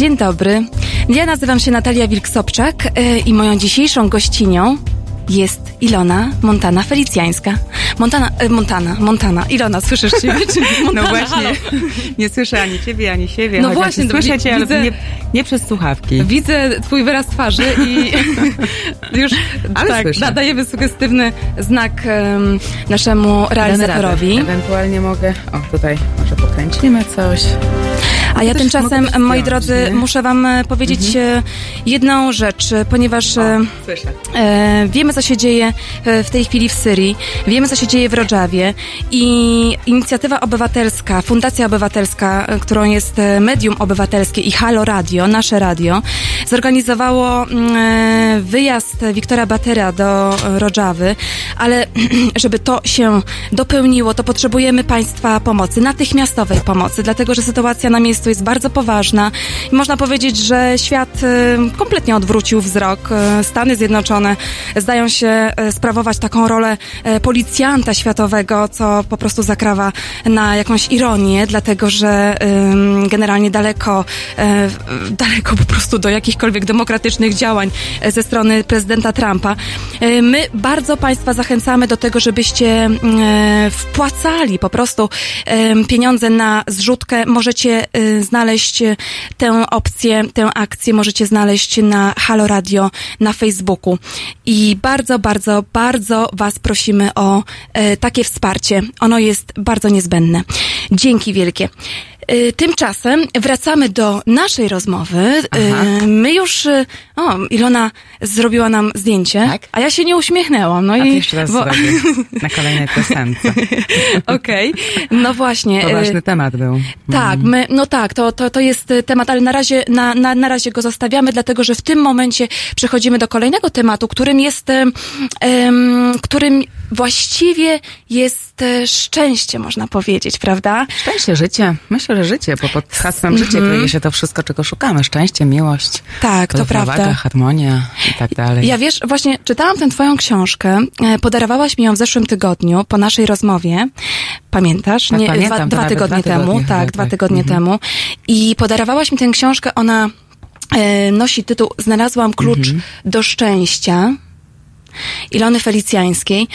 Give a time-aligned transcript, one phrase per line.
[0.00, 0.62] Dzień dobry.
[1.08, 4.76] Ja nazywam się Natalia Wilk-Sobczak y, i moją dzisiejszą gościnią
[5.28, 7.54] jest Ilona Montana Felicjańska.
[7.98, 9.44] Montana, Montana, Montana.
[9.50, 10.46] Ilona, słyszysz ciebie?
[10.54, 11.50] Czy Montana, No właśnie, halo.
[12.18, 13.60] nie słyszę ani ciebie, ani siebie.
[13.62, 14.92] No chociaż właśnie, to słyszę cię, ale widzę- nie,
[15.34, 16.24] nie przez słuchawki.
[16.24, 18.12] Widzę twój wyraz twarzy i
[19.20, 19.32] już
[19.74, 20.20] Ale tak, słyszę.
[20.20, 22.58] nadajemy sugestywny znak em,
[22.88, 24.38] naszemu realizatorowi.
[24.38, 27.42] Ewentualnie mogę, o tutaj może pokręcimy coś.
[28.34, 29.78] A ja Też tymczasem, moi zdjąć, drodzy, nie?
[29.78, 29.98] Mhm.
[29.98, 31.42] muszę wam e, powiedzieć e,
[31.86, 33.24] jedną rzecz, e, ponieważ
[33.84, 34.12] Słyszę.
[34.34, 35.72] e, wiemy, co się dzieje
[36.04, 38.74] w tej chwili w Syrii, wiemy, co się dzieje w Rodżawie
[39.10, 46.02] i inicjatywa obywatelska, Fundacja Obywatelska, którą jest Medium Obywatelskie i Halo Radio, nasze radio,
[46.46, 51.16] zorganizowało mm, e, wyjazd Wiktora Batyra do Rodżawy,
[51.56, 51.86] ale
[52.42, 58.28] żeby to się dopełniło, to potrzebujemy Państwa pomocy, natychmiastowej pomocy, dlatego że sytuacja na miejscu
[58.28, 59.30] jest bardzo poważna
[59.72, 63.00] i można powiedzieć, że świat e, kompletnie odwrócił wzrok.
[63.12, 64.36] E, Stany Zjednoczone
[64.76, 66.76] zdają się sprawować taką rolę
[67.22, 69.92] policjanta światowego, co po prostu zakrawa
[70.24, 72.36] na jakąś ironię, dlatego że
[73.08, 74.04] generalnie daleko,
[75.10, 77.70] daleko po prostu do jakichkolwiek demokratycznych działań
[78.00, 79.56] e, ze strony prezydenta Trumpa.
[80.00, 85.08] E, My bardzo Państwa zachęcamy do tego, żebyście e, wpłacali po prostu
[85.88, 87.26] pieniądze na zrzutkę.
[87.26, 87.86] Możecie
[88.20, 88.82] znaleźć
[89.36, 93.98] tę opcję, tę akcję możecie znaleźć na Halo Radio na Facebooku.
[94.46, 97.42] I bardzo, bardzo, bardzo Was prosimy o
[98.00, 98.82] takie wsparcie.
[99.00, 100.42] Ono jest bardzo niezbędne.
[100.92, 101.68] Dzięki wielkie.
[102.30, 105.42] E, Tymczasem wracamy do naszej rozmowy.
[105.50, 105.60] Aha.
[106.02, 106.86] E, My już, e,
[107.16, 109.68] o, Ilona zrobiła nam zdjęcie, Tak?
[109.72, 110.86] a ja się nie uśmiechnęłam.
[110.86, 111.78] No A i jeszcze raz bo- zrobię
[112.42, 113.54] na kolejnej piosence.
[114.36, 114.74] Okej,
[115.10, 115.82] no właśnie.
[115.82, 116.80] To ważny temat był.
[117.12, 120.34] tak, my, no tak, to, to, to jest y, temat, ale na razie, na, na,
[120.34, 124.70] na razie go zostawiamy, dlatego że w tym momencie przechodzimy do kolejnego tematu, którym jest,
[124.70, 124.92] em,
[126.22, 126.62] którym
[126.92, 127.80] właściwie
[128.10, 130.86] jest szczęście, można powiedzieć, prawda?
[131.02, 131.74] Szczęście, życie.
[131.90, 135.04] Myślę, że życie, bo pod hasłem życie kryje się to wszystko, czego szukamy.
[135.04, 136.20] Szczęście, miłość, Mhm.
[136.40, 137.14] Tak, to prawda.
[137.14, 138.66] harmonia i tak dalej.
[138.66, 142.98] Ja wiesz, właśnie czytałam tę twoją książkę, e, podarowałaś mi ją w zeszłym tygodniu po
[142.98, 143.88] naszej rozmowie.
[144.50, 145.08] Pamiętasz?
[145.08, 146.44] Tak, pamiętam, dwa, dwa tygodnie dwa temu.
[146.44, 147.10] tygodnie tak, chyba, dwa tak.
[147.10, 147.64] tygodnie Mhm.
[147.64, 147.78] temu.
[148.28, 150.10] I podarowałaś mi tę książkę, ona
[150.76, 152.82] e, nosi tytuł Znalazłam klucz Mhm.
[153.04, 154.12] do szczęścia.
[155.30, 156.48] Ilony Felicjańskiej.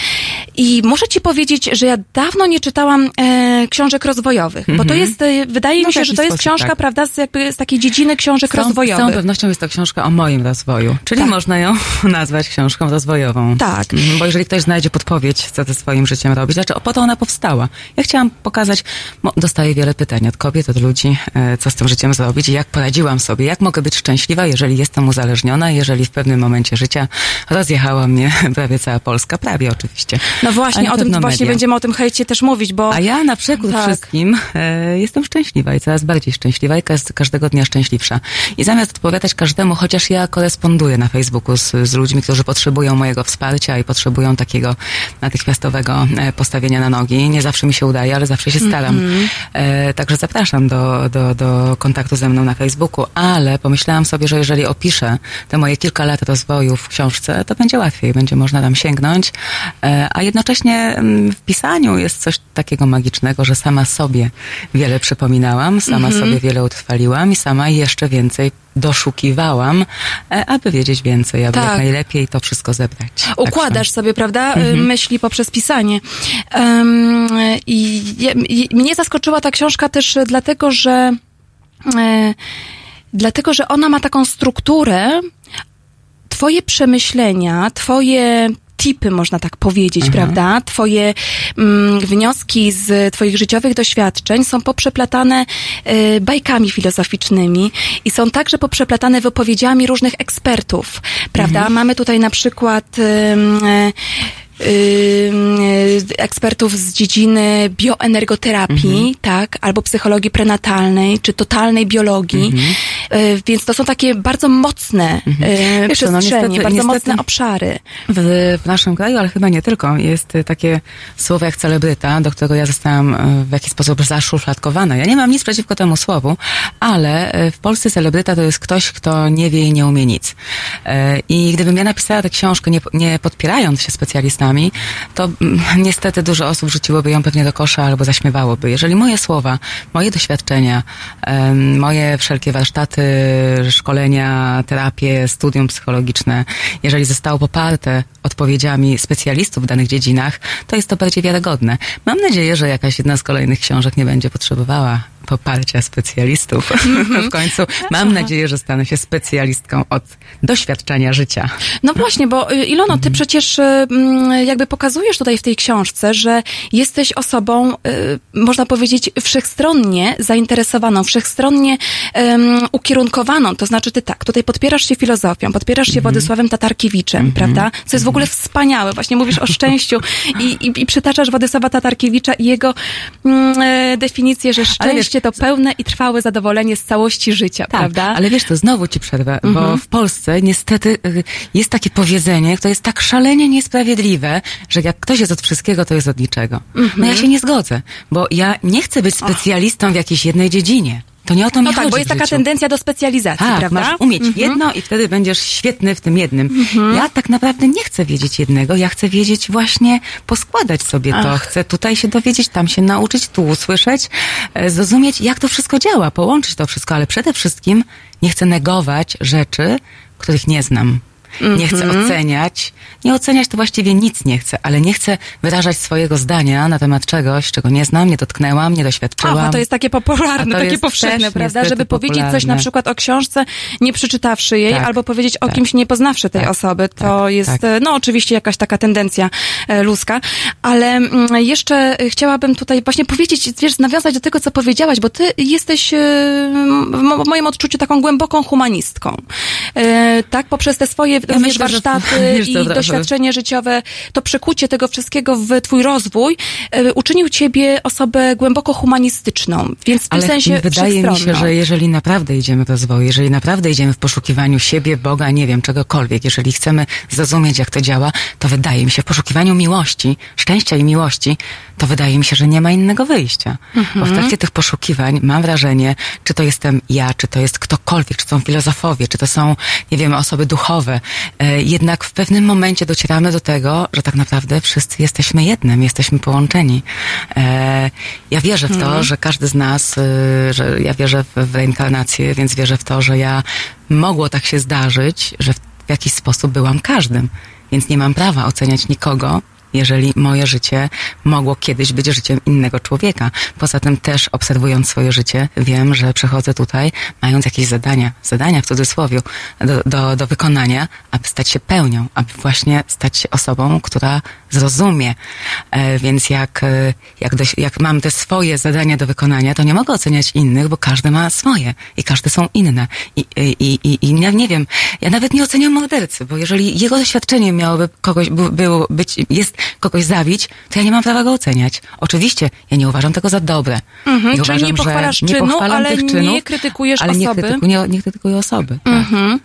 [0.57, 5.21] I muszę ci powiedzieć, że ja dawno nie czytałam e, książek rozwojowych, bo to jest,
[5.21, 6.77] e, wydaje No mi się, że jakiś to jest sposób, książka, tak.
[6.77, 8.97] prawda, z, jakby z takiej dziedziny książek Z całą- Z rozwojowych.
[9.03, 11.29] całą pewnością jest to książka o moim rozwoju, czyli Tak.
[11.29, 13.57] można ją nazwać książką rozwojową.
[13.57, 13.93] Tak.
[13.93, 17.15] Mhm, Bo jeżeli ktoś znajdzie podpowiedź, co ze swoim życiem robić, znaczy po to ona
[17.15, 17.69] powstała.
[17.97, 18.83] Ja chciałam pokazać,
[19.23, 22.51] bo dostaję wiele pytań od kobiet, od ludzi, e, co z tym życiem zrobić i
[22.51, 27.07] jak poradziłam sobie, jak mogę być szczęśliwa, jeżeli jestem uzależniona, jeżeli w pewnym momencie życia
[27.49, 28.24] rozjechała mnie
[28.55, 30.19] prawie cała Polska, prawie oczywiście.
[30.43, 31.47] No właśnie, o tym właśnie media.
[31.47, 33.87] będziemy o tym hejcie też mówić, bo A ja na przekór Tak.
[33.87, 36.83] wszystkim e, jestem szczęśliwa i coraz bardziej szczęśliwa i
[37.15, 38.19] każdego dnia szczęśliwsza.
[38.57, 43.23] I zamiast odpowiadać każdemu, chociaż ja koresponduję na Facebooku z, z ludźmi, którzy potrzebują mojego
[43.23, 44.75] wsparcia i potrzebują takiego
[45.21, 49.01] natychmiastowego e, postawienia na nogi, nie zawsze mi się udaje, ale zawsze się staram.
[49.53, 54.37] E, także zapraszam do, do, do kontaktu ze mną na Facebooku, ale pomyślałam sobie, że
[54.37, 55.17] jeżeli opiszę
[55.49, 59.33] te moje kilka lat rozwoju w książce, to będzie łatwiej, będzie można tam sięgnąć,
[59.83, 64.29] e, a jednocześnie mm, w pisaniu jest coś takiego magicznego, że sama sobie
[64.73, 69.85] wiele przypominałam, sama sobie wiele utrwaliłam i sama jeszcze więcej doszukiwałam,
[70.31, 71.63] e, aby wiedzieć więcej, aby Tak.
[71.65, 73.11] jak najlepiej to wszystko zebrać.
[73.37, 74.85] układasz sobie, prawda, y, Mhm.
[74.85, 75.99] myśli poprzez pisanie.
[76.55, 77.27] Um,
[77.67, 78.03] I
[78.49, 81.11] i mnie zaskoczyła ta książka też dlatego, że
[81.97, 82.33] e,
[83.13, 85.21] dlatego, że ona ma taką strukturę,
[86.35, 90.61] twoje przemyślenia, twoje tipy, można tak powiedzieć, prawda?
[90.61, 91.13] Twoje
[91.57, 95.45] mm, wnioski z twoich życiowych doświadczeń są poprzeplatane
[95.83, 97.71] e, bajkami filozoficznymi
[98.05, 101.01] i są także poprzeplatane wypowiedziami różnych ekspertów,
[101.31, 101.69] prawda?
[101.69, 103.65] Mamy tutaj na przykład e, ym,
[104.59, 112.47] e, ekspertów z dziedziny bioenergoterapii, tak, albo psychologii prenatalnej, czy totalnej biologii.
[112.47, 112.59] E,
[113.47, 115.89] Więc to są takie bardzo mocne e, Mhm.
[115.89, 117.79] Wiesz no niestety- bardzo niestety- mocne obszary.
[118.09, 120.81] W, w naszym kraju, ale chyba nie tylko, jest takie
[121.17, 124.95] słowo jak celebryta, do którego ja zostałam y, w jakiś sposób zaszufladkowana.
[124.95, 126.37] Ja nie mam nic przeciwko temu słowu,
[126.79, 130.35] ale w Polsce celebryta to jest ktoś, kto nie wie i nie umie nic.
[131.29, 134.71] I gdybym ja napisała tę książkę nie, nie podpierając się specjalistami,
[135.15, 138.69] to mm, niestety dużo osób rzuciłoby ją pewnie do kosza albo zaśmiewałoby.
[138.69, 139.59] Jeżeli moje słowa,
[139.93, 140.83] moje doświadczenia,
[141.77, 142.94] moje wszelkie warsztaty,
[143.69, 146.45] szkolenia, terapie, studium psychologiczne,
[146.83, 151.77] jeżeli zostało poparte odpowiedziami specjalistów w danych dziedzinach, to jest to bardziej wiarygodne.
[152.05, 156.71] Mam nadzieję, że jakaś jedna z kolejnych książek nie będzie potrzebowała poparcia specjalistów.
[157.27, 160.03] w końcu mam nadzieję, że stanę się specjalistką od
[160.43, 161.49] doświadczenia życia.
[161.83, 162.99] No właśnie, bo y, Ilono, Mhm.
[163.01, 167.75] ty przecież y, mm, jakby pokazujesz tutaj w tej książce, że jesteś osobą, y,
[168.33, 171.77] można powiedzieć, wszechstronnie zainteresowaną, wszechstronnie
[172.15, 173.55] um, ukierunkowaną.
[173.55, 175.93] To znaczy ty tak, tutaj podpierasz się filozofią, podpierasz Mhm.
[175.95, 177.71] się Władysławem Tatarkiewiczem, prawda?
[177.85, 178.93] Co jest w ogóle wspaniałe.
[178.93, 179.99] Właśnie mówisz o szczęściu
[180.41, 182.73] i, i, i przytaczasz Władysława Tatarkiewicza i jego
[183.25, 188.03] mm, e, definicję, że Ale to pełne i trwałe zadowolenie z całości życia, Tak, prawda?
[188.03, 191.23] ale wiesz, to znowu ci przerwę, bo w Polsce niestety y,
[191.53, 195.93] jest takie powiedzenie, które jest tak szalenie niesprawiedliwe, że jak ktoś jest od wszystkiego, to
[195.95, 196.61] jest od niczego.
[196.97, 197.81] No ja się nie zgodzę,
[198.11, 201.01] bo ja nie chcę być specjalistą w jakiejś jednej dziedzinie.
[201.25, 203.59] To nie o to mi No chodzi tak, bo jest taka tendencja do specjalizacji, Tak,
[203.59, 203.79] prawda?
[203.79, 206.65] masz umieć jedno i wtedy będziesz świetny w tym jednym.
[206.95, 211.31] Ja tak naprawdę nie chcę wiedzieć jednego, ja chcę wiedzieć właśnie, poskładać sobie to.
[211.31, 211.41] Ach.
[211.41, 214.09] Chcę tutaj się dowiedzieć, tam się nauczyć, tu usłyszeć,
[214.53, 217.83] e, zrozumieć, jak to wszystko działa, połączyć to wszystko, ale przede wszystkim
[218.21, 219.79] nie chcę negować rzeczy,
[220.17, 220.99] których nie znam.
[221.57, 222.73] Nie chcę oceniać.
[223.05, 227.05] Nie oceniać to właściwie nic nie chcę, ale nie chcę wyrażać swojego zdania na temat
[227.05, 229.37] czegoś, czego nie znam, nie dotknęłam, nie doświadczyłam.
[229.37, 231.65] Aha, to jest takie popularne, takie jest powszechne, prawda?
[231.65, 233.45] Żeby powiedzieć coś na przykład o książce,
[233.81, 235.55] nie przeczytawszy jej, Tak, albo powiedzieć o tak.
[235.55, 236.89] kimś nie poznawszy tej Tak, osoby.
[236.89, 237.63] To tak, jest, tak.
[237.63, 239.29] e, no oczywiście jakaś taka tendencja
[239.67, 240.21] e, ludzka.
[240.61, 245.31] Ale mm, jeszcze chciałabym tutaj właśnie powiedzieć, wiesz, nawiązać do tego, co powiedziałaś, bo ty
[245.37, 245.97] jesteś e,
[246.91, 249.21] w mo- w moim odczuciu taką głęboką humanistką.
[250.29, 253.81] Tak, poprzez te swoje również myślę, że- warsztaty wiesz, i dobra, że- doświadczenie życiowe,
[254.13, 256.37] to przekucie tego wszystkiego w twój rozwój
[256.71, 261.53] e, uczynił ciebie osobę głęboko humanistyczną, więc w tym Ale sensie wydaje mi się, że
[261.53, 266.23] jeżeli naprawdę idziemy w rozwoju, jeżeli naprawdę idziemy w poszukiwaniu siebie, Boga, nie wiem, czegokolwiek,
[266.23, 270.83] jeżeli chcemy zrozumieć, jak to działa, to wydaje mi się, w poszukiwaniu miłości, szczęścia i
[270.83, 271.37] miłości,
[271.77, 273.57] to wydaje mi się, że nie ma innego wyjścia.
[273.75, 274.15] Bo w Mhm.
[274.15, 278.29] trakcie tych poszukiwań mam wrażenie, czy to jestem ja, czy to jest ktokolwiek, czy to
[278.29, 279.55] są filozofowie, czy to są,
[279.91, 280.99] nie wiem, osoby duchowe,
[281.57, 286.83] jednak w pewnym momencie docieramy do tego, że tak naprawdę wszyscy jesteśmy jednym, jesteśmy połączeni.
[287.37, 287.91] E,
[288.31, 290.01] ja wierzę w to, że każdy z nas, y,
[290.53, 293.43] że ja wierzę w, reinkarnację, więc wierzę w to, że ja
[293.89, 297.29] mogło tak się zdarzyć, że w jakiś sposób byłam każdym.
[297.71, 299.41] Więc nie mam prawa oceniać nikogo,
[299.75, 300.89] jeżeli moje życie
[301.23, 303.31] mogło kiedyś być życiem innego człowieka.
[303.59, 306.91] Poza tym też obserwując swoje życie, wiem, że przychodzę tutaj
[307.21, 309.19] mając jakieś zadania, zadania w cudzysłowie,
[309.59, 315.15] do, do, do wykonania, aby stać się pełnią, aby właśnie stać się osobą, która zrozumie.
[315.71, 319.73] E, więc jak, e, jak, doś, jak mam te swoje zadania do wykonania, to nie
[319.73, 322.87] mogę oceniać innych, bo każdy ma swoje i każde są inne.
[323.15, 324.67] I, i, i, i ja nie wiem,
[325.01, 329.57] ja nawet nie oceniam mordercy, bo jeżeli jego doświadczeniem miałoby kogoś, bu- było być, jest
[329.79, 331.81] kogoś zabić, to ja nie mam prawa go oceniać.
[331.99, 333.79] Oczywiście, ja nie uważam tego za dobre.
[334.05, 337.15] Mhm, Nie nie uważam, że pochwalasz nie czynu, pochwalam ale tych nie czynów, krytykujesz ale
[337.15, 337.41] nie osoby.
[337.41, 338.77] krytykuję, nie krytykuję osoby.
[338.83, 338.93] Tak.
[338.93, 339.39] Mhm.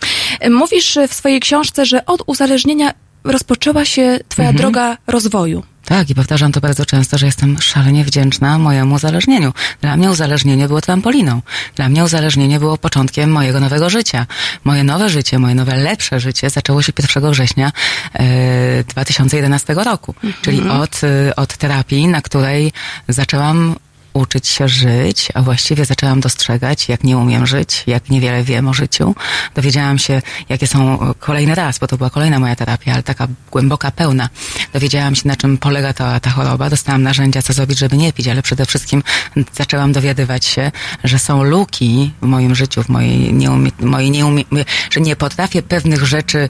[0.50, 2.93] Mówisz w swojej książce, że od uzależnienia
[3.25, 4.57] rozpoczęła się twoja Mhm.
[4.62, 5.62] droga rozwoju.
[5.90, 9.52] Tak, i powtarzam to bardzo często, że jestem szalenie wdzięczna mojemu uzależnieniu.
[9.80, 11.42] Dla mnie uzależnienie było trampoliną.
[11.76, 14.26] Dla mnie uzależnienie było początkiem mojego nowego życia.
[14.64, 17.73] Moje nowe życie, moje nowe, lepsze życie zaczęło się 1 września
[18.14, 20.14] e, 2011 roku.
[20.42, 22.73] Czyli od, e, od terapii, na której
[23.09, 23.76] zaczęłam
[24.12, 28.75] uczyć się żyć, a właściwie zaczęłam dostrzegać, jak nie umiem żyć, jak niewiele wiem o
[28.75, 29.14] życiu.
[29.55, 33.29] Dowiedziałam się, jakie są e, kolejny raz, bo to była kolejna moja terapia, ale taka
[33.50, 34.29] głęboka, pełna.
[34.73, 36.71] Dowiedziałam się, na czym polega ta, ta choroba.
[36.71, 39.02] Dostałam narzędzia, co zrobić, żeby nie pić, ale przede wszystkim
[39.52, 40.73] zaczęłam dowiadywać się,
[41.05, 44.45] że są luki w moim życiu, w mojej nieumie, mojej nieumie,
[44.90, 46.49] że nie potrafię pewnych rzeczy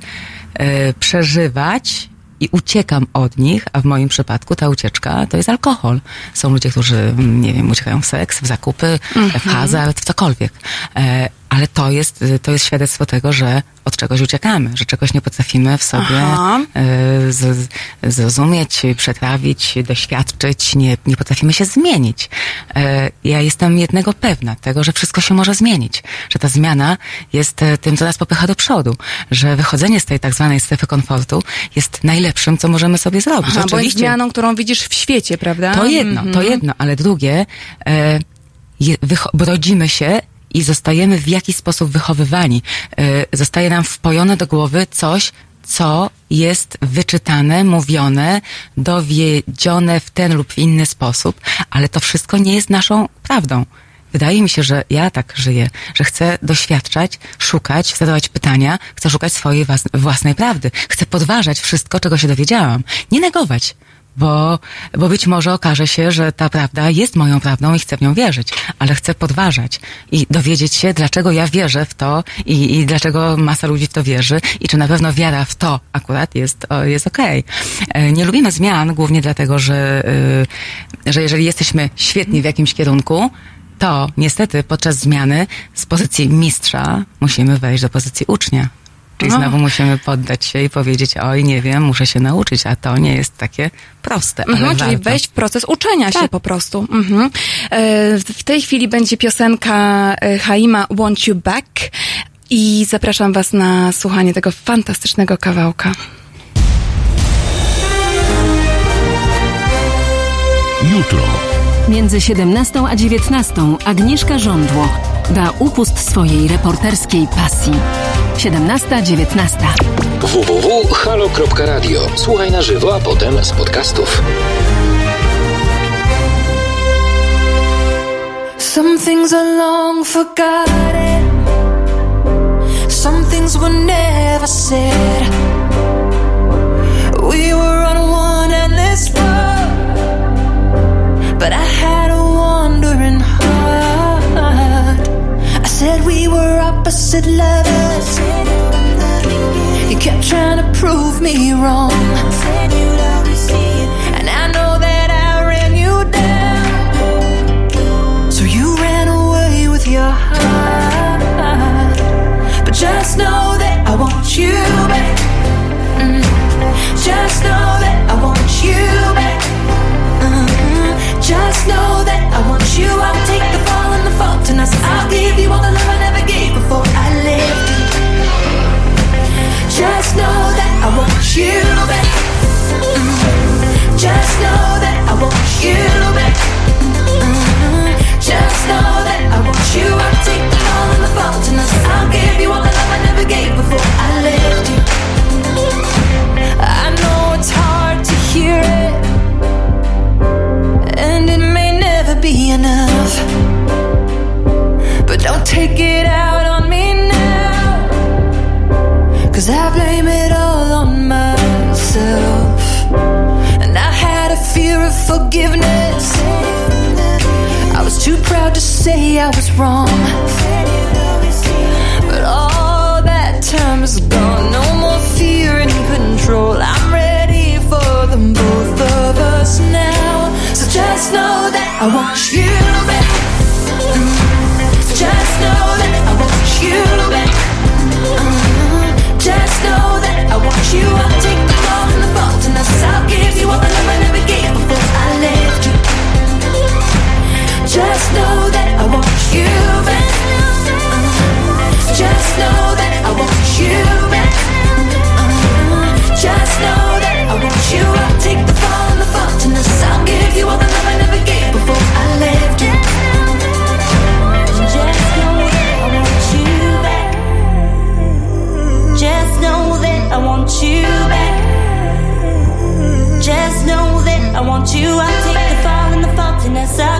[0.54, 6.00] e, przeżywać, i uciekam od nich, a w moim przypadku ta ucieczka to jest alkohol.
[6.34, 10.52] Są ludzie, którzy, mm, nie wiem, uciekają w seks, w zakupy, w hazard, w cokolwiek.
[10.96, 15.14] E, ale to jest, y, to jest świadectwo tego, że od czegoś uciekamy, że czegoś
[15.14, 16.16] nie potrafimy w sobie
[17.28, 17.68] y, z,
[18.02, 22.24] zrozumieć, przetrawić, doświadczyć, nie, nie potrafimy się zmienić.
[22.76, 22.80] Y,
[23.24, 26.96] Ja jestem jednego pewna, tego, że wszystko się może zmienić, że ta zmiana
[27.32, 28.96] jest tym, co nas popycha do przodu,
[29.30, 31.42] że wychodzenie z tej tak zwanej strefy komfortu
[31.76, 33.50] jest najlepszym, co możemy sobie zrobić.
[33.50, 35.74] Aha, bo jest Oczywiście zmianą, którą widzisz w świecie, prawda?
[35.74, 36.32] to jedno, Mhm.
[36.34, 37.46] to jedno, ale drugie,
[39.34, 40.20] bo rodzimy się
[40.54, 42.62] i zostajemy w jakiś sposób wychowywani.
[42.98, 48.40] E, zostaje nam wpojone do głowy coś, co jest wyczytane, mówione,
[48.76, 51.40] dowiedzione w ten lub w inny sposób,
[51.70, 53.66] ale to wszystko nie jest naszą prawdą.
[54.12, 59.32] Wydaje mi się, że ja tak żyję, że chcę doświadczać, szukać, zadawać pytania, chcę szukać
[59.32, 60.70] swojej włas- własnej prawdy.
[60.88, 62.84] Chcę podważać wszystko, czego się dowiedziałam.
[63.10, 63.76] Nie negować,
[64.16, 64.58] bo,
[64.98, 68.14] bo być może okaże się, że ta prawda jest moją prawdą i chcę w nią
[68.14, 68.48] wierzyć,
[68.78, 69.80] ale chcę podważać
[70.12, 74.02] i dowiedzieć się, dlaczego ja wierzę w to i, i dlaczego masa ludzi w to
[74.02, 77.44] wierzy i czy na pewno wiara w to akurat jest, jest okej.
[77.88, 80.02] E, Nie lubimy zmian głównie dlatego, że,
[81.06, 83.30] y, że jeżeli jesteśmy świetni w jakimś kierunku,
[83.78, 88.79] to niestety podczas zmiany z pozycji mistrza musimy wejść do pozycji ucznia.
[89.20, 89.38] Czyli No.
[89.38, 93.14] znowu musimy poddać się i powiedzieć, oj, nie wiem, muszę się nauczyć, a to nie
[93.14, 93.70] jest takie
[94.02, 95.10] proste, ale Mhm, czyli warto.
[95.10, 96.30] wejść w proces uczenia się Tak.
[96.30, 96.86] po prostu.
[96.92, 97.30] Mhm.
[97.70, 99.76] E, w- W tej chwili będzie piosenka
[100.20, 101.66] e, Haima Want You Back
[102.50, 105.92] i zapraszam Was na słuchanie tego fantastycznego kawałka.
[110.96, 111.18] Jutro.
[111.88, 114.88] Między 17 a 19 Agnieszka Żądło
[115.30, 117.72] da upust swojej reporterskiej pasji.
[118.40, 119.66] 17-19.
[120.20, 122.00] www.halo.radio.
[122.14, 124.22] Słuchaj na żywo, a potem z podcastów.
[128.58, 131.44] Some things are long forgotten.
[132.88, 135.28] Some things were never said.
[137.22, 139.68] We were on one endless road,
[141.38, 143.99] but I had a wandering heart.
[145.80, 148.18] Said we were opposite lovers.
[149.90, 151.90] You kept trying to prove me wrong.
[154.18, 156.60] And I know that I ran you down.
[158.30, 161.22] So you ran away with your heart.
[162.66, 164.52] But just know that I want you
[164.92, 165.18] back.
[165.96, 166.22] Mm.
[167.02, 168.84] Just know that I want you
[169.16, 169.40] back.
[170.20, 171.22] Mhm.
[171.22, 172.90] Just know that I want you.
[173.00, 173.49] I'll take
[174.20, 177.06] fall and fault, and I'll give you all the love I never gave before I
[177.24, 177.84] left you.
[179.80, 181.56] Just know that I want you
[181.88, 182.08] back.
[184.04, 185.80] Just know that I want you
[186.18, 186.36] back.
[188.20, 189.88] Just know that I want you.
[190.04, 191.56] I'll take the fall and the fault, and
[191.92, 194.80] I'll give you all the love I never gave before I left you.
[196.60, 198.92] I know it's hard to hear it,
[201.08, 202.89] and it may never be enough.
[205.50, 207.88] Take it out on me now,
[209.34, 212.60] cause I blame it all on myself.
[213.60, 216.04] And I had a fear of forgiveness.
[217.74, 219.88] I was too proud to say I was wrong.
[222.06, 224.52] But all that time is gone.
[224.52, 226.58] No more fear and control.
[226.62, 230.32] I'm ready for them both of us now.
[230.54, 232.46] So just know that I want you
[232.86, 234.39] back.
[235.00, 236.76] Just know that I want you
[237.08, 237.32] back.
[238.04, 239.18] Uh-huh.
[239.18, 241.39] Just know that I want you.
[273.22, 274.98] Just know that I want you.
[275.00, 276.78] I take the fall and the faultiness.
[276.78, 276.99] I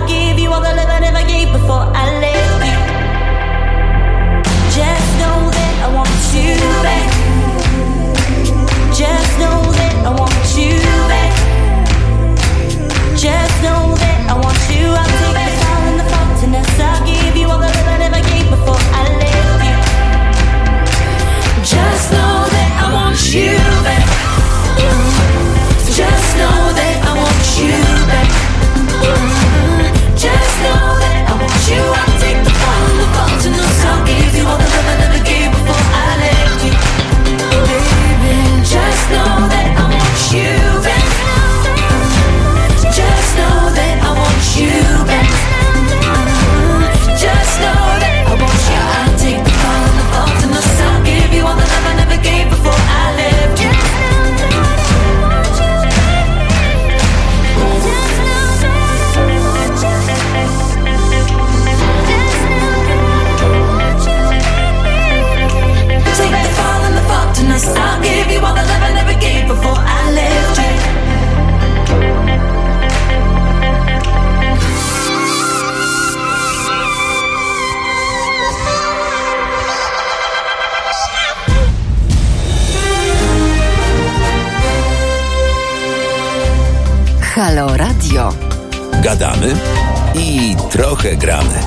[91.01, 91.59] trochę gramy.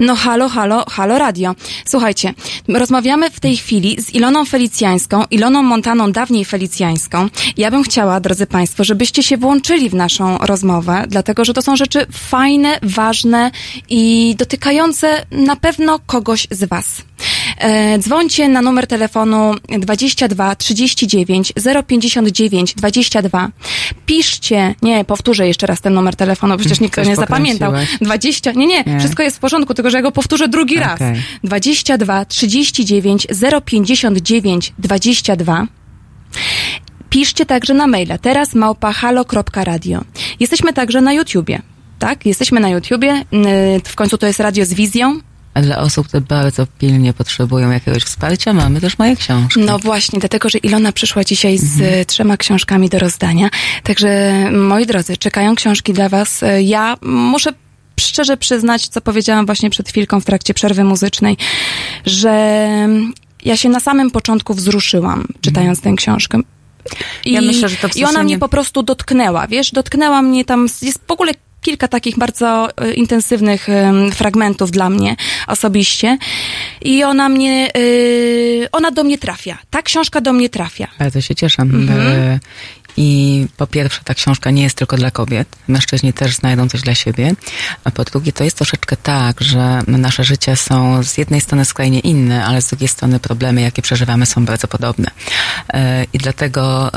[0.00, 1.54] No halo, halo, halo radio.
[1.86, 2.34] Słuchajcie,
[2.68, 7.28] rozmawiamy w tej chwili z Iloną Felicjańską, Iloną Montaną, dawniej Felicjańską.
[7.56, 11.76] Ja bym chciała, drodzy Państwo, żebyście się włączyli w naszą rozmowę, dlatego że to są
[11.76, 13.50] rzeczy fajne, ważne
[13.88, 17.02] i dotykające na pewno kogoś z Was.
[17.58, 21.52] E, dzwońcie na numer telefonu 22 39
[21.86, 23.50] 059 22.
[24.06, 27.70] Piszcie, nie, powtórzę jeszcze raz ten numer telefonu, przecież nikt nie zapamiętał.
[27.72, 28.00] pokręciłeś.
[28.00, 28.98] 20, nie, nie, Nie.
[28.98, 30.94] wszystko jest w porządku, tylko że ja go powtórzę drugi raz.
[30.94, 31.22] Okej.
[31.44, 33.26] 22 39
[33.64, 35.66] 059 22.
[37.10, 40.04] Piszcie także na maila teraz małpa.halo.radio.
[40.40, 41.62] Jesteśmy także na YouTubie.
[41.98, 43.08] Tak, jesteśmy na YouTubie.
[43.32, 45.20] Yy, W końcu to jest radio z wizją.
[45.56, 49.60] A dla osób, które bardzo pilnie potrzebują jakiegoś wsparcia, mamy też moje książki.
[49.60, 52.00] No właśnie, dlatego, że Ilona przyszła dzisiaj z Mhm.
[52.00, 53.48] e, trzema książkami do rozdania.
[53.82, 56.42] Także, moi drodzy, czekają książki dla Was.
[56.42, 57.52] E, Ja muszę
[58.00, 61.36] szczerze przyznać, co powiedziałam właśnie przed chwilką w trakcie przerwy muzycznej,
[62.06, 62.68] że
[63.44, 66.40] ja się na samym początku wzruszyłam, czytając tę książkę.
[67.24, 70.44] I, Ja myślę, że to w I ona mnie po prostu dotknęła, wiesz, dotknęła mnie
[70.44, 71.32] tam, jest w ogóle
[71.66, 73.66] kilka takich bardzo e, intensywnych
[74.14, 76.18] fragmentów dla mnie osobiście
[76.82, 79.58] i ona mnie, e, ona do mnie trafia.
[79.70, 80.88] Ta książka do mnie trafia.
[80.98, 81.62] Bardzo się cieszę.
[81.62, 82.00] Mhm.
[82.00, 82.38] E,
[82.96, 85.48] I po pierwsze, ta książka nie jest tylko dla kobiet.
[85.68, 87.34] Mężczyźni też znajdą coś dla siebie.
[87.84, 92.00] A po drugie, to jest troszeczkę tak, że nasze życia są z jednej strony skrajnie
[92.00, 95.10] inne, ale z drugiej strony problemy, jakie przeżywamy, są bardzo podobne.
[96.12, 96.90] I dlatego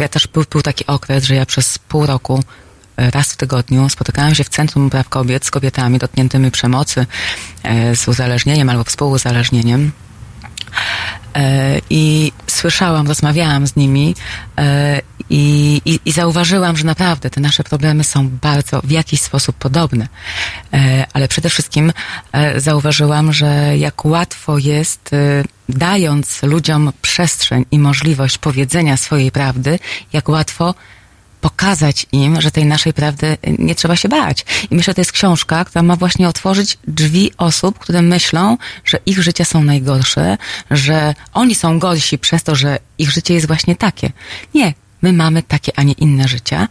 [0.00, 2.42] ja też był, był taki okres, że ja przez pół roku
[2.96, 7.06] raz w tygodniu spotykałam się w Centrum Praw Kobiet z kobietami dotkniętymi przemocy,
[7.62, 9.92] e, z uzależnieniem albo współuzależnieniem.
[11.34, 14.14] E, I słyszałam, rozmawiałam z nimi
[14.58, 19.56] e, i, i, i zauważyłam, że naprawdę te nasze problemy są bardzo w jakiś sposób
[19.56, 20.08] podobne.
[21.12, 21.92] Ale przede wszystkim
[22.56, 25.10] zauważyłam, że jak łatwo jest,
[25.68, 29.78] dając ludziom przestrzeń i możliwość powiedzenia swojej prawdy,
[30.12, 30.74] jak łatwo
[31.46, 34.44] pokazać im, że tej naszej prawdy nie trzeba się bać.
[34.70, 38.98] I myślę, że to jest książka, która ma właśnie otworzyć drzwi osób, które myślą, że
[39.06, 40.38] ich życia są najgorsze,
[40.70, 44.12] że oni są gorsi przez to, że ich życie jest właśnie takie.
[44.54, 46.68] Nie, my mamy takie, a nie inne życia.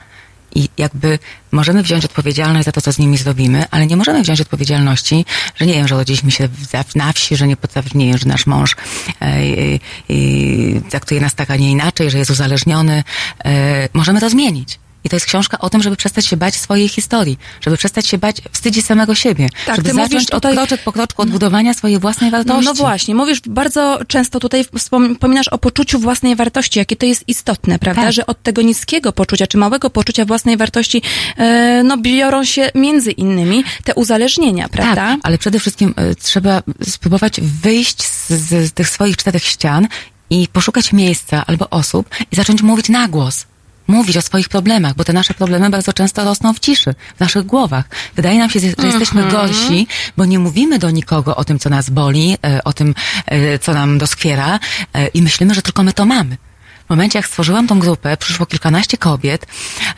[0.55, 1.19] I jakby
[1.51, 5.65] możemy wziąć odpowiedzialność za to, co z nimi zrobimy, ale nie możemy wziąć odpowiedzialności, że
[5.65, 6.49] nie wiem, że rodziliśmy się
[6.95, 8.75] na wsi, że nie potrafi, nie wiem, że nasz mąż
[9.21, 13.03] e, e, e, traktuje nas tak, a nie inaczej, że jest uzależniony.
[13.45, 14.79] E, możemy to zmienić.
[15.05, 18.17] I to jest książka o tym, żeby przestać się bać swojej historii, żeby przestać się
[18.17, 22.31] bać wstydzić samego siebie, Tak, żeby zacząć tutaj- od kroczek po kroczku odbudowania swojej własnej
[22.31, 22.65] wartości.
[22.65, 27.79] No właśnie, mówisz bardzo często tutaj wspominasz o poczuciu własnej wartości, jakie to jest istotne,
[27.79, 28.01] prawda?
[28.01, 28.13] Tak.
[28.13, 31.01] Że od tego niskiego poczucia, czy małego poczucia własnej wartości,
[31.37, 34.95] e, no biorą się między innymi te uzależnienia, prawda?
[34.95, 39.87] Tak, ale przede wszystkim y, trzeba spróbować wyjść z, z tych swoich czterech ścian
[40.29, 43.45] i poszukać miejsca albo osób i zacząć mówić na głos.
[43.87, 47.45] Mówić o swoich problemach, bo te nasze problemy bardzo często rosną w ciszy, w naszych
[47.45, 47.85] głowach.
[48.15, 51.89] Wydaje nam się, że jesteśmy gorsi, bo nie mówimy do nikogo o tym, co nas
[51.89, 52.95] boli, e, o tym,
[53.25, 54.59] e, co nam doskwiera
[54.93, 56.37] e, i myślimy, że tylko my to mamy.
[56.85, 59.45] W momencie, jak stworzyłam tą grupę, przyszło kilkanaście kobiet,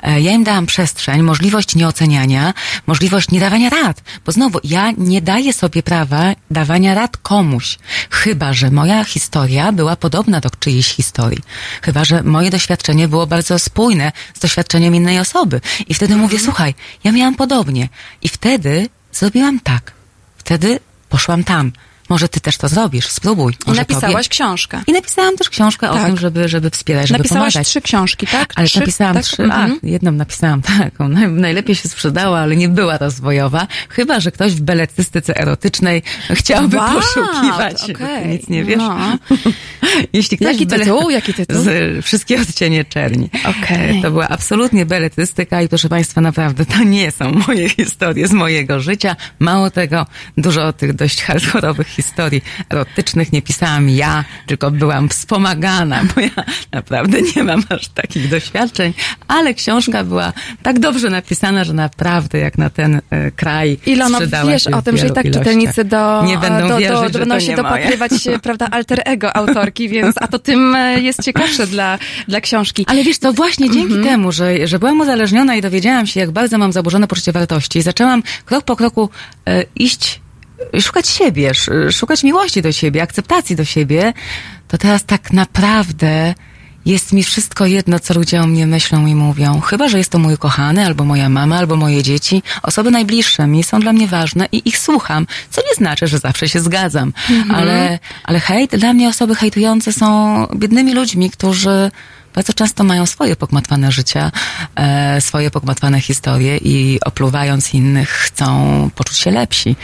[0.02, 2.54] e, ja im dałam przestrzeń, możliwość nieoceniania,
[2.88, 4.02] możliwość nie dawania rad.
[4.26, 7.78] Bo znowu, ja nie daję sobie prawa dawania rad komuś.
[8.10, 11.42] Chyba, że moja historia była podobna do czyjejś historii.
[11.82, 15.62] Chyba, że moje doświadczenie było bardzo spójne z doświadczeniem innej osoby.
[15.88, 16.74] I wtedy mówię, słuchaj,
[17.04, 17.90] ja miałam podobnie.
[18.22, 19.92] I wtedy zrobiłam tak.
[20.38, 21.72] Wtedy poszłam tam.
[22.10, 23.54] Może ty też to zrobisz, spróbuj.
[23.54, 24.30] I Może napisałaś tobie...
[24.30, 24.82] książkę.
[24.88, 26.06] I napisałam też książkę o Tak.
[26.06, 27.68] tym, żeby, żeby wspierać, żeby Napisałaś pomagać.
[27.68, 28.54] trzy książki, tak?
[28.56, 29.24] Ale trzy, napisałam tak?
[29.24, 29.80] trzy, Mhm.
[29.84, 34.54] a jedną napisałam taką, naj, najlepiej się sprzedała, ale nie była rozwojowa, chyba, że ktoś
[34.54, 37.92] w beletystyce erotycznej chciałby Wow, poszukiwać.
[37.92, 38.28] okej.
[38.34, 38.78] Nic nie wiesz.
[38.78, 39.18] No.
[40.14, 41.10] Jeśli ktoś Jaki bele- tytuł?
[41.10, 41.62] Jaki tytuł?
[41.62, 43.30] Z Wszystkie odcienie czerni.
[43.46, 44.02] Okej.
[44.02, 48.80] To była absolutnie beletystyka i proszę Państwa, naprawdę to nie są moje historie z mojego
[48.80, 49.16] życia.
[49.40, 50.06] Mało tego,
[50.38, 57.18] dużo tych dość hardkorowych historii erotycznych nie pisałam ja, tylko byłam wspomagana, bo ja naprawdę
[57.36, 58.94] nie mam aż takich doświadczeń,
[59.28, 60.34] ale książka była
[60.64, 63.78] tak dobrze napisana, że naprawdę jak na ten e, kraj
[64.10, 65.44] sprzedała wiesz o tym, że i tak ilościach.
[65.44, 68.12] czytelnicy do, nie będą do, wierzyć, do, będą się dopatrywać,
[68.44, 72.86] prawda, alter ego autorki, więc a to tym e, jest ciekawsze dla, dla książki.
[72.88, 74.04] Ale wiesz, to właśnie dzięki Mhm.
[74.04, 78.24] temu, że, że byłam uzależniona i dowiedziałam się, jak bardzo mam zaburzone poczucie wartości, zaczęłam
[78.46, 79.10] krok po kroku
[79.48, 80.22] e, iść
[80.82, 84.14] szukać siebie, sz- szukać miłości do siebie, akceptacji do siebie,
[84.68, 86.34] to teraz tak naprawdę
[86.86, 89.60] jest mi wszystko jedno, co ludzie o mnie myślą i mówią.
[89.60, 92.44] Chyba, że jest to mój kochany, albo moja mama, albo moje dzieci.
[92.64, 96.50] Osoby najbliższe mi są dla mnie ważne i ich słucham, co nie znaczy, że zawsze
[96.50, 97.14] się zgadzam.
[97.54, 101.92] Ale, ale hejt, dla mnie osoby hejtujące są biednymi ludźmi, którzy
[102.38, 104.32] bardzo często mają swoje pogmatwane życia,
[104.76, 109.76] e, swoje pogmatwane historie i opluwając innych chcą poczuć się lepsi.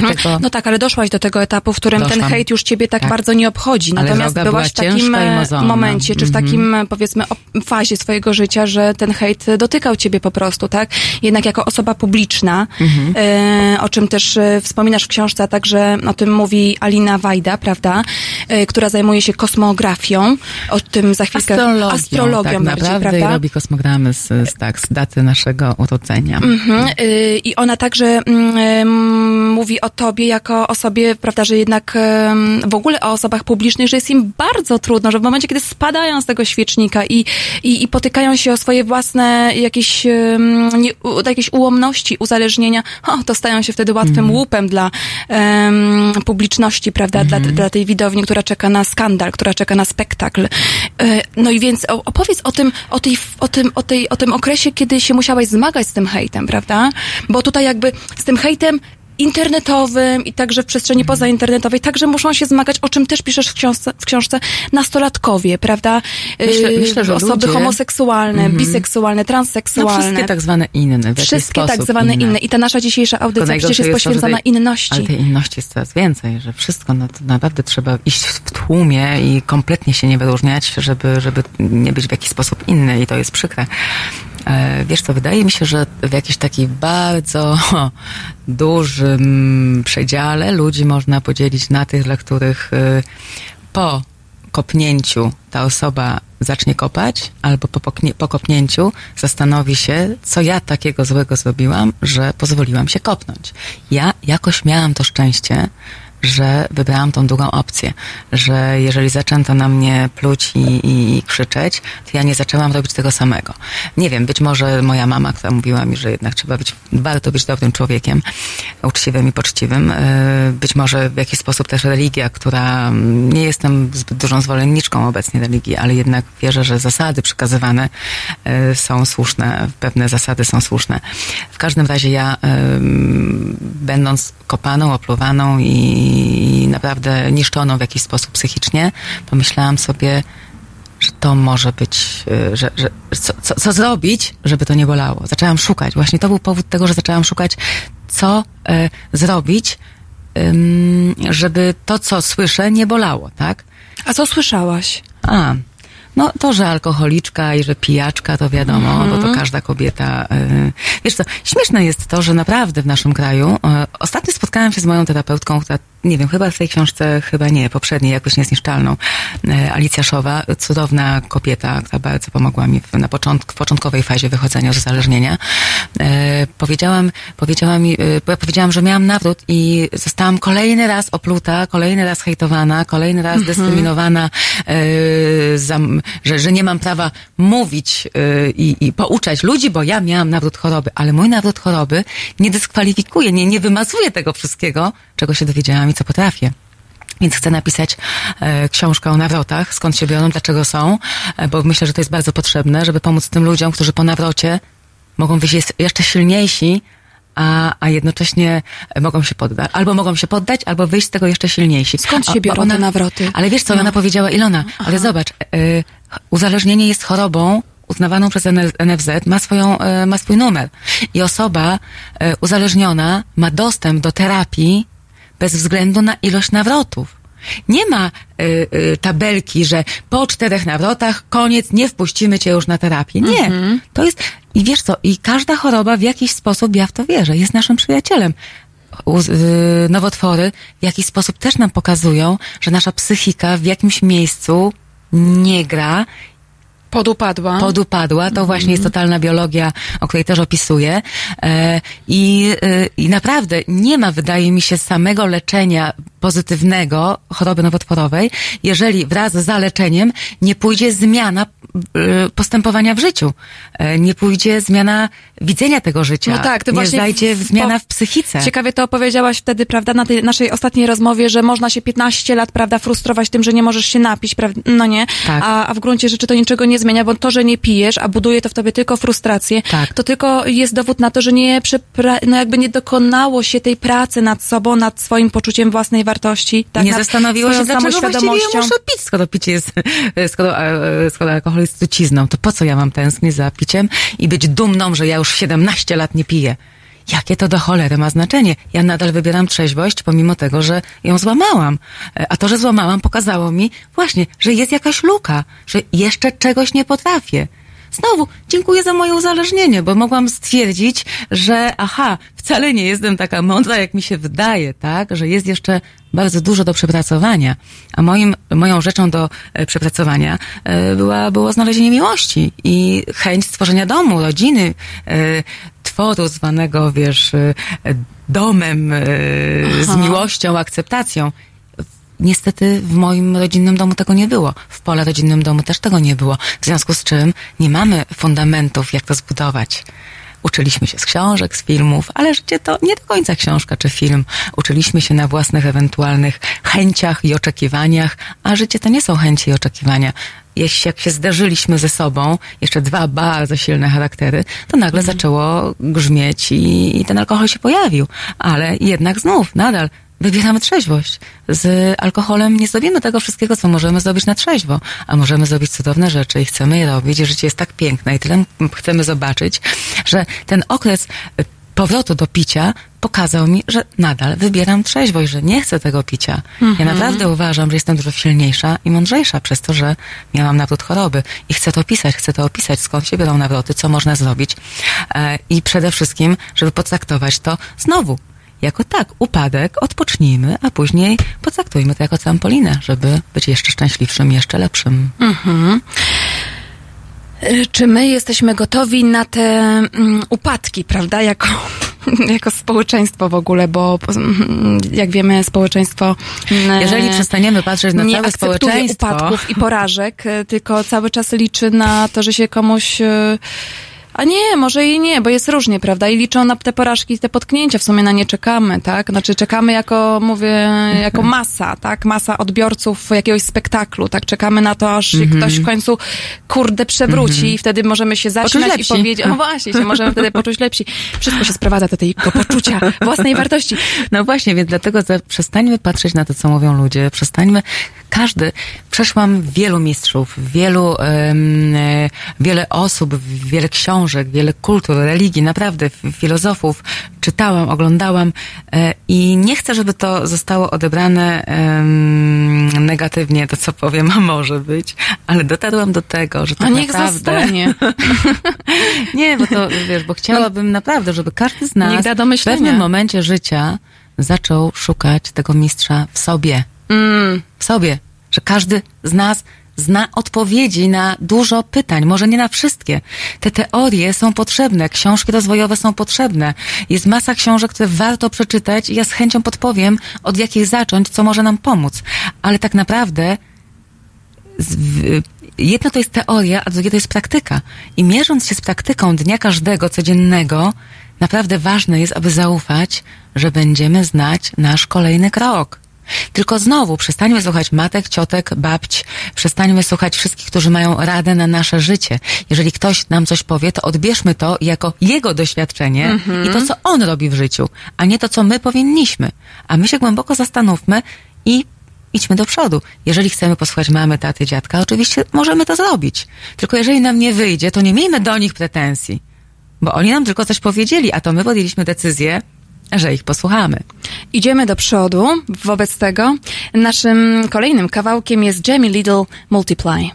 [0.00, 2.30] Dlatego No tak, ale doszłaś do tego etapu, w którym ten Doszłam.
[2.30, 3.10] hejt już ciebie tak, Tak.
[3.10, 3.92] bardzo nie obchodzi.
[3.96, 6.44] Ale Natomiast byłaś w takim e, momencie, czy w Mhm.
[6.44, 7.24] takim, e, powiedzmy,
[7.64, 10.90] fazie swojego życia, że ten hejt dotykał ciebie po prostu, tak?
[11.22, 13.80] Jednak jako osoba publiczna, Mhm.
[13.80, 18.02] o czym też wspominasz w książce, a także o tym mówi Alina Wajda, prawda?
[18.68, 20.36] Która zajmuje się kosmografią.
[20.70, 21.56] O tym za chwilkę...
[21.92, 23.34] astrologią, astrologią tak bardziej, naprawdę i prawda?
[23.34, 26.36] robi kosmogramy z, z, tak, z daty naszego urodzenia.
[26.36, 26.88] Mhm.
[27.00, 31.98] Y, I ona także mm, mówi o tobie jako osobie, prawda, że jednak
[32.66, 36.20] w ogóle o osobach publicznych, że jest im bardzo trudno, że w momencie, kiedy spadają
[36.20, 37.24] z tego świecznika i,
[37.62, 40.04] i, i potykają się o swoje własne jakieś,
[40.78, 40.90] nie,
[41.26, 44.90] jakieś ułomności, uzależnienia, o, to stają się wtedy łatwym łupem dla
[46.24, 50.44] publiczności, prawda, dla, dla tej widowni, która czeka na skandal, która czeka na spektakl.
[50.44, 50.48] Y,
[51.36, 54.72] No i więc opowiedz o tym, o tej, o tym, o tej, o tym okresie,
[54.72, 56.90] kiedy się musiałaś zmagać z tym hejtem, prawda?
[57.28, 58.80] Bo tutaj jakby z tym hejtem
[59.20, 63.54] internetowym i także w przestrzeni pozainternetowej, także muszą się zmagać, o czym też piszesz w
[63.54, 64.40] książce, w książce
[64.72, 66.02] nastolatkowie, prawda?
[66.40, 70.02] Myślę- Yy, myślę, że Osoby ludzie- homoseksualne, biseksualne, No transseksualne.
[70.02, 71.14] wszystkie tak zwane inne.
[71.14, 72.38] Wszystkie tak zwane inne.
[72.38, 74.94] I ta nasza dzisiejsza audycja przecież jest to, poświęcona tej- inności.
[74.94, 79.08] Ale tej inności jest coraz więcej, że wszystko no, to naprawdę trzeba iść w tłumie
[79.22, 83.16] i kompletnie się nie wyróżniać, żeby, żeby nie być w jakiś sposób inny i to
[83.16, 83.66] jest przykre.
[84.46, 87.58] E, Wiesz co, wydaje mi się, że w jakiś taki bardzo
[88.48, 93.02] dużym przedziale ludzi można podzielić na tych, dla których y,
[93.72, 94.02] po
[94.52, 101.04] kopnięciu ta osoba zacznie kopać, albo po, poknie, po kopnięciu zastanowi się, co ja takiego
[101.04, 103.54] złego zrobiłam, że pozwoliłam się kopnąć.
[103.90, 105.68] Ja jakoś miałam to szczęście,
[106.22, 107.92] że wybrałam tą drugą opcję,
[108.32, 112.92] że jeżeli zaczęto na mnie pluć i, i, i krzyczeć, to ja nie zaczęłam robić
[112.92, 113.54] tego samego.
[113.96, 117.44] Nie wiem, być może moja mama, która mówiła mi, że jednak trzeba być, warto być
[117.44, 118.22] dobrym człowiekiem,
[118.82, 123.90] uczciwym i poczciwym, y, być może w jakiś sposób też religia, która mm, nie jestem
[123.94, 127.88] zbyt dużą zwolenniczką obecnie religii, ale jednak wierzę, że zasady przekazywane
[128.70, 131.00] y, są słuszne, pewne zasady są słuszne.
[131.50, 132.36] W każdym razie ja,
[133.60, 136.09] będąc kopaną, opluwaną i
[136.68, 138.92] naprawdę niszczoną w jakiś sposób psychicznie,
[139.26, 140.22] pomyślałam sobie,
[141.00, 145.26] że to może być, y, że, że co, co, co zrobić, żeby to nie bolało.
[145.26, 145.94] Zaczęłam szukać.
[145.94, 147.56] Właśnie to był powód tego, że zaczęłam szukać,
[148.08, 149.78] co e, zrobić,
[150.38, 153.64] ym, żeby to, co słyszę, nie bolało, tak?
[154.04, 155.02] A co słyszałaś?
[155.22, 155.54] A,
[156.16, 160.28] no to, że alkoholiczka i że pijaczka, to wiadomo, bo to każda kobieta.
[160.32, 160.72] Y,
[161.04, 163.58] wiesz co, śmieszne jest to, że naprawdę w naszym kraju, y,
[163.98, 167.70] ostatnio spotkałam się z moją terapeutką, która, nie wiem, chyba w tej książce, chyba nie,
[167.70, 168.96] poprzedniej, jakoś niezniszczalną,
[169.48, 174.28] y, Alicja Szowa, cudowna kobieta, która bardzo pomogła mi w, na początku, w początkowej fazie
[174.28, 175.38] wychodzenia z uzależnienia.
[176.00, 176.06] Y,
[176.58, 182.04] powiedziałam, powiedziała mi, y, ja powiedziałam, że miałam nawrót i zostałam kolejny raz opluta, kolejny
[182.04, 184.30] raz hejtowana, kolejny raz dyskryminowana,
[185.54, 185.78] y, za,
[186.24, 190.56] że, że nie mam prawa mówić y, i, i pouczać ludzi, bo ja miałam nawrót
[190.56, 192.04] choroby, ale mój nawrót choroby
[192.40, 196.50] nie dyskwalifikuje, nie, nie wymazuje tego wszystkiego, czego się dowiedziałam i co potrafię.
[197.20, 197.96] Więc chcę napisać
[198.40, 200.98] e, książkę o nawrotach, skąd się biorą, dlaczego są,
[201.36, 204.60] e, bo myślę, że to jest bardzo potrzebne, żeby pomóc tym ludziom, którzy po nawrocie
[205.18, 206.82] mogą wyjść jest- jeszcze silniejsi,
[207.34, 208.62] a, a jednocześnie
[209.00, 209.70] mogą się poddać.
[209.72, 211.98] Albo mogą się poddać, albo wyjść z tego jeszcze silniejsi.
[211.98, 213.30] Skąd się biorą te nawroty?
[213.32, 213.80] Ale wiesz co, No.
[213.80, 215.84] ona powiedziała, Ilona, ale zobacz, y,
[216.30, 218.44] uzależnienie jest chorobą uznawaną przez
[218.78, 220.68] NFZ, ma, swoją, y, ma swój numer.
[221.14, 221.78] I osoba y,
[222.40, 224.86] uzależniona ma dostęp do terapii
[225.38, 227.20] bez względu na ilość nawrotów.
[227.68, 232.78] Nie ma y, y, tabelki, że po czterech nawrotach koniec, nie wpuścimy cię już na
[232.78, 233.20] terapię.
[233.20, 233.50] Nie.
[233.92, 234.22] To jest,
[234.54, 237.76] i wiesz co, i każda choroba w jakiś sposób, ja w to wierzę, jest naszym
[237.76, 238.34] przyjacielem.
[239.04, 244.72] Uz, y, nowotwory w jakiś sposób też nam pokazują, że nasza psychika w jakimś miejscu
[245.12, 246.06] nie gra
[246.90, 247.58] Podupadła.
[247.60, 248.30] podupadła.
[248.30, 251.02] To właśnie jest totalna biologia, o której też opisuję.
[251.42, 258.30] E, I, e, I naprawdę nie ma, wydaje mi się, samego leczenia pozytywnego choroby nowotworowej,
[258.62, 261.46] jeżeli wraz z zaleczeniem nie pójdzie zmiana
[262.26, 263.32] y, postępowania w życiu,
[263.78, 265.08] e, nie pójdzie zmiana
[265.40, 268.42] widzenia tego życia, No tak, ty nie właśnie zajdzie w- zmiana w psychice.
[268.42, 272.52] Ciekawie to opowiedziałaś wtedy, prawda, na tej naszej ostatniej rozmowie, że można się 15 lat,
[272.52, 275.42] prawda, frustrować tym, że nie możesz się napić, prawda, no nie, Tak.
[275.46, 278.08] a, a w gruncie rzeczy to niczego nie zmienia, bo to, że nie pijesz, a
[278.08, 279.94] buduje to w tobie tylko frustrację, Tak.
[279.94, 281.60] to tylko jest dowód na to, że nie
[282.26, 286.84] no jakby nie dokonało się tej pracy nad sobą, nad swoim poczuciem własnej wartości, tak,
[286.84, 289.72] nie zastanowiło się, dlaczego właściwie ja muszę pić, skoro picie jest,
[290.28, 294.28] skoro, e, skoro alkohol jest trucizną, to po co ja mam tęsknić za piciem i
[294.28, 296.56] być dumną, że ja już 17 lat nie piję?
[297.12, 298.56] Jakie to do cholery ma znaczenie?
[298.72, 301.78] Ja nadal wybieram trzeźwość, pomimo tego, że ją złamałam.
[302.16, 306.74] E, A to, że złamałam, pokazało mi właśnie, że jest jakaś luka, że jeszcze czegoś
[306.74, 307.48] nie potrafię.
[307.92, 313.76] Znowu, dziękuję za moje uzależnienie, bo mogłam stwierdzić, że aha, wcale nie jestem taka mądra,
[313.76, 315.16] jak mi się wydaje, tak?
[315.16, 315.80] Że jest jeszcze
[316.14, 317.56] bardzo dużo do przepracowania.
[317.92, 323.86] A moim, moją rzeczą do e, przepracowania e, była, było znalezienie miłości i chęć stworzenia
[323.86, 324.74] domu, rodziny,
[325.06, 325.42] e,
[325.82, 327.32] tworu zwanego, wiesz,
[328.30, 328.98] domem e,
[329.84, 331.32] z miłością, akceptacją.
[332.20, 334.54] Niestety w moim rodzinnym domu tego nie było.
[334.68, 336.38] W pole rodzinnym domu też tego nie było.
[336.60, 339.84] W związku z czym nie mamy fundamentów, jak to zbudować.
[340.42, 344.24] Uczyliśmy się z książek, z filmów, ale życie to nie do końca książka czy film.
[344.56, 349.52] Uczyliśmy się na własnych ewentualnych chęciach i oczekiwaniach, a życie to nie są chęci i
[349.52, 350.12] oczekiwania.
[350.56, 356.52] Jeśli jak się zderzyliśmy ze sobą, jeszcze dwa bardzo silne charaktery, to nagle zaczęło grzmieć
[356.52, 358.06] i, i ten alkohol się pojawił.
[358.38, 361.20] Ale jednak znów, nadal wybieramy trzeźwość.
[361.48, 366.10] Z alkoholem nie zrobimy tego wszystkiego, co możemy zrobić na trzeźwo, a możemy zrobić cudowne
[366.10, 367.18] rzeczy i chcemy je robić.
[367.20, 369.60] I życie jest tak piękne i tyle chcemy zobaczyć,
[370.06, 371.08] że ten okres
[371.40, 376.42] y, powrotu do picia pokazał mi, że nadal wybieram trzeźwość, że nie chcę tego picia.
[376.78, 379.96] Ja naprawdę uważam, że jestem dużo silniejsza i mądrzejsza przez to, że
[380.34, 383.88] miałam nawrót choroby i chcę to opisać, chcę to opisać, skąd się biorą nawroty, co
[383.88, 384.56] można zrobić
[385.14, 388.18] e, i przede wszystkim, żeby potraktować to znowu
[388.62, 394.58] jako tak, upadek, odpocznijmy, a później potraktujmy to jako trampolinę, żeby być jeszcze szczęśliwszym, jeszcze
[394.58, 395.10] lepszym.
[397.42, 401.46] Y, Czy my jesteśmy gotowi na te mm, upadki, prawda, jako,
[402.34, 406.16] jako społeczeństwo w ogóle, bo mm, jak wiemy, społeczeństwo
[406.50, 411.32] mm, Jeżeli przestaniemy patrzeć na nie całe społeczeństwo, upadków i porażek, y, tylko cały czas
[411.32, 413.02] liczy na to, że się komuś...
[414.20, 416.08] A nie, może i nie, bo jest różnie, prawda?
[416.08, 417.78] I liczą na te porażki te potknięcia.
[417.78, 419.10] W sumie na nie czekamy, tak?
[419.10, 420.68] Znaczy czekamy jako, mówię,
[421.02, 422.04] jako masa, tak?
[422.04, 424.26] Masa odbiorców jakiegoś spektaklu, tak?
[424.26, 425.98] Czekamy na to, aż się ktoś w końcu,
[426.48, 430.60] kurde, przewróci i wtedy możemy się zaśmiać i powiedzieć, no właśnie, się możemy wtedy poczuć
[430.60, 430.84] lepsi.
[431.20, 433.76] Wszystko się sprowadza do tego poczucia własnej wartości.
[434.12, 437.62] No właśnie, więc dlatego przestańmy patrzeć na to, co mówią ludzie, przestańmy,
[438.10, 438.52] każdy,
[438.90, 441.34] przeszłam wielu mistrzów, wielu, e,
[442.40, 446.84] wiele osób, wiele książek, wiele kultur, religii, naprawdę, filozofów,
[447.20, 448.32] czytałam, oglądałam
[448.72, 451.44] e, i nie chcę, żeby to zostało odebrane
[452.80, 454.96] negatywnie, to co powiem, a może być,
[455.26, 457.12] ale dotarłam do tego, że A tak niech naprawdę...
[457.12, 457.74] zostanie.
[459.14, 462.06] Nie, bo to, wiesz, bo chciałabym naprawdę, żeby każdy z nas
[462.40, 463.78] w pewnym momencie życia
[464.18, 466.64] zaczął szukać tego mistrza w sobie.
[466.88, 467.42] Mm.
[467.58, 467.98] W sobie.
[468.30, 469.44] Że każdy z nas
[469.80, 473.00] zna odpowiedzi na dużo pytań, może nie na wszystkie.
[473.40, 476.54] Te teorie są potrzebne, książki rozwojowe są potrzebne.
[476.90, 481.24] Jest masa książek, które warto przeczytać i ja z chęcią podpowiem, od jakich zacząć, co
[481.24, 482.02] może nam pomóc.
[482.42, 483.36] Ale tak naprawdę
[485.58, 487.60] jedno to jest teoria, a drugie to jest praktyka.
[487.96, 490.72] I mierząc się z praktyką dnia każdego, codziennego,
[491.20, 493.04] naprawdę ważne jest, aby zaufać,
[493.36, 495.80] że będziemy znać nasz kolejny krok.
[496.32, 501.80] Tylko znowu przestańmy słuchać matek, ciotek, babć, przestańmy słuchać wszystkich, którzy mają radę na nasze
[501.80, 502.18] życie.
[502.50, 507.02] Jeżeli ktoś nam coś powie, to odbierzmy to jako jego doświadczenie i to, co on
[507.02, 509.30] robi w życiu, a nie to, co my powinniśmy.
[509.68, 511.02] A my się głęboko zastanówmy
[511.44, 511.64] i
[512.12, 512.82] idźmy do przodu.
[513.06, 516.26] Jeżeli chcemy posłuchać mamy, taty, dziadka, oczywiście możemy to zrobić.
[516.56, 519.22] Tylko jeżeli nam nie wyjdzie, to nie miejmy do nich pretensji.
[519.82, 522.42] Bo oni nam tylko coś powiedzieli, a to my podjęliśmy decyzję,
[522.92, 523.80] że ich posłuchamy.
[524.32, 525.26] Idziemy do przodu.
[525.64, 526.36] Wobec tego
[526.74, 530.10] naszym kolejnym kawałkiem jest Jamie Little Multiply.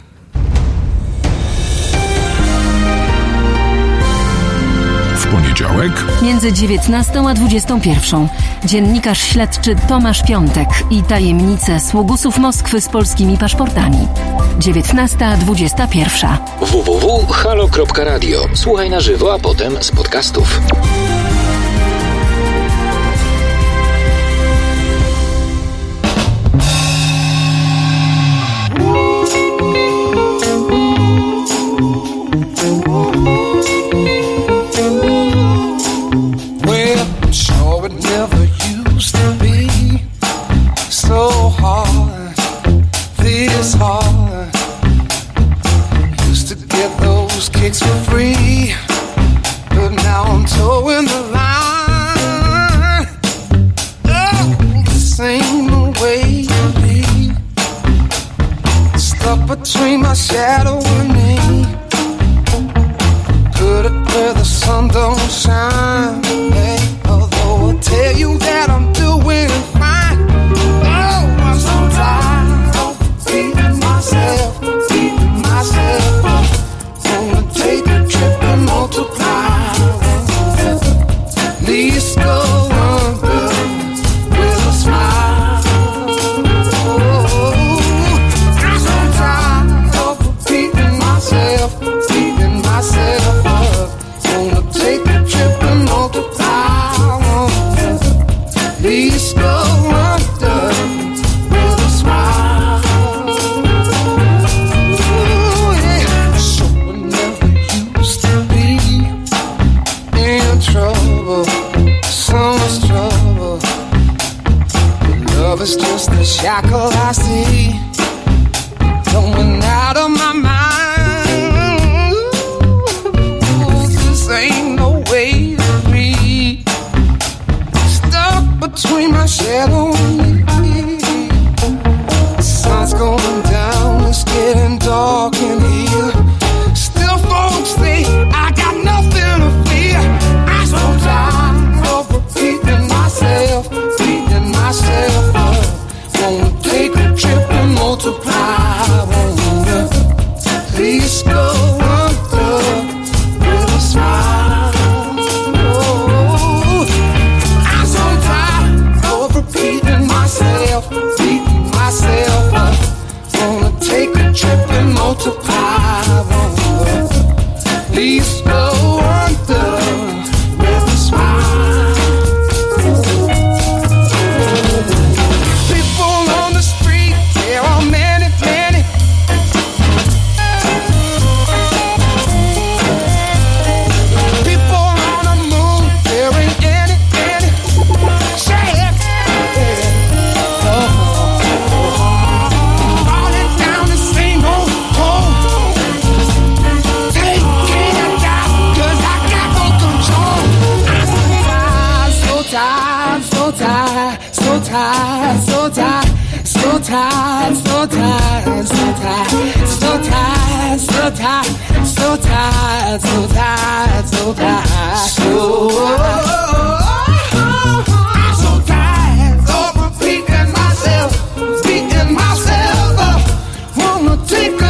[5.16, 8.28] W poniedziałek Między 19 a 21
[8.66, 14.08] dziennikarz śledczy Tomasz Piątek i tajemnice sługusów Moskwy z polskimi paszportami.
[14.60, 16.38] 19.21.
[16.62, 18.46] www.halo.radio.
[18.54, 20.62] Słuchaj na żywo, a potem z podcastów.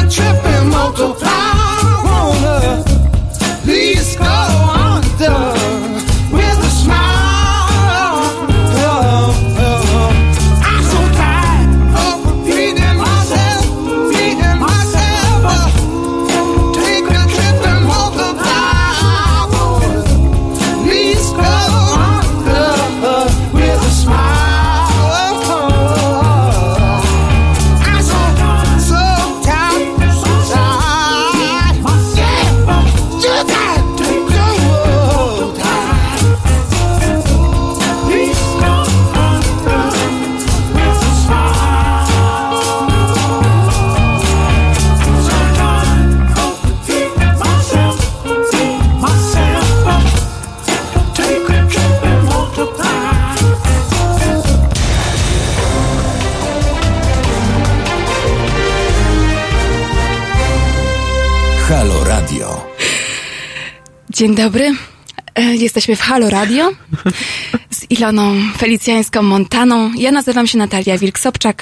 [0.09, 1.35] trip multiple.
[64.15, 64.75] Dzień dobry.
[65.35, 66.71] E, jesteśmy w Halo Radio
[67.69, 69.91] z Iloną Felicjańską Montaną.
[69.97, 71.53] Ja nazywam się Natalia Wilk-Sobczak.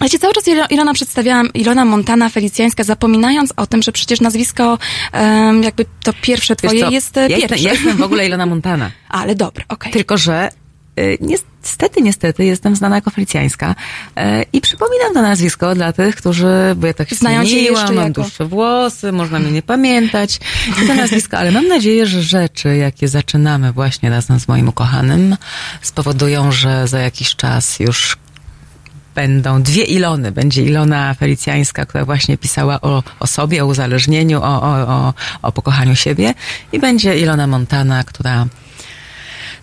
[0.00, 4.78] Ja się cały czas Ilona przedstawiałam, Ilona Montana Felicjańska, zapominając o tym, że przecież nazwisko
[5.12, 7.54] um, jakby to pierwsze twoje jest e, ja pierwsze.
[7.54, 8.90] Jestem, ja jestem w ogóle Ilona Montana.
[9.08, 9.76] Ale dobra, okej.
[9.76, 9.92] Okay.
[9.92, 10.50] Tylko, że
[10.96, 13.74] E, niestety, niestety, jestem znana jako Felicjańska
[14.16, 18.08] e, i przypominam to nazwisko dla tych, którzy, bo ja tak Znają zmieniłam, jeszcze mam
[18.08, 18.20] jako...
[18.20, 20.40] dłuższe włosy, można mnie nie pamiętać
[20.86, 25.36] to nazwisko, ale mam nadzieję, że rzeczy, jakie zaczynamy właśnie razem z moim ukochanym,
[25.82, 28.16] spowodują, że za jakiś czas już
[29.14, 30.32] będą dwie Ilony.
[30.32, 35.52] Będzie Ilona Felicjańska, która właśnie pisała o, o sobie, o uzależnieniu, o, o, o, o
[35.52, 36.34] pokochaniu siebie
[36.72, 38.46] i będzie Ilona Montana, która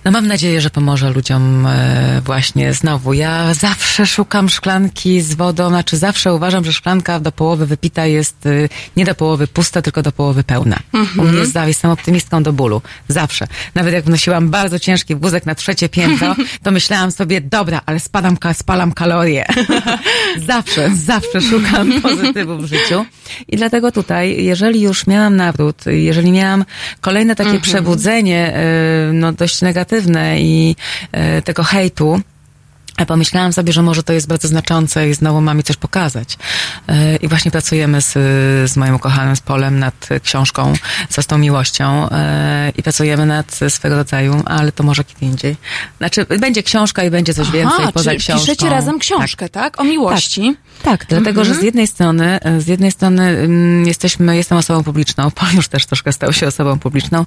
[0.06, 3.14] no mam nadzieję, że pomoże ludziom e, właśnie znowu.
[3.14, 8.46] Ja zawsze szukam szklanki z wodą, znaczy zawsze uważam, że szklanka do połowy wypita jest
[8.46, 8.50] e,
[8.98, 10.80] nie do połowy pusta, tylko do połowy pełna.
[11.18, 12.82] U mnie jest, jestem optymistką do bólu.
[13.08, 13.48] Zawsze.
[13.76, 18.38] Nawet jak wnosiłam bardzo ciężki wózek na trzecie piętro, to myślałam sobie, dobra, ale spadam,
[18.54, 19.46] spalam kalorie.
[20.48, 23.06] zawsze, zawsze szukam pozytywu w życiu.
[23.48, 26.66] I dlatego tutaj, jeżeli już miałam nawrót, jeżeli miałam
[27.02, 29.93] kolejne takie przebudzenie, e, no dość negatywne
[30.40, 30.76] i
[31.12, 32.22] e, tego hejtu,
[33.08, 36.38] pomyślałam sobie, że może to jest bardzo znaczące i znowu mam mi coś pokazać.
[36.88, 38.12] E, I właśnie pracujemy z,
[38.72, 40.74] z moim ukochanym, z Polem nad książką
[41.10, 45.56] Co z tą miłością e, i pracujemy nad swego rodzaju, ale to może kiedy indziej.
[45.98, 48.46] Znaczy, będzie książka i będzie coś więcej Aha, poza czyli książką.
[48.46, 49.80] piszecie razem książkę, tak?
[49.80, 50.56] O miłości.
[50.84, 55.54] Tak, dlatego, że z jednej strony, z jednej strony mm, jesteśmy, jestem osobą publiczną, Paul
[55.56, 57.26] już też troszkę stał się osobą publiczną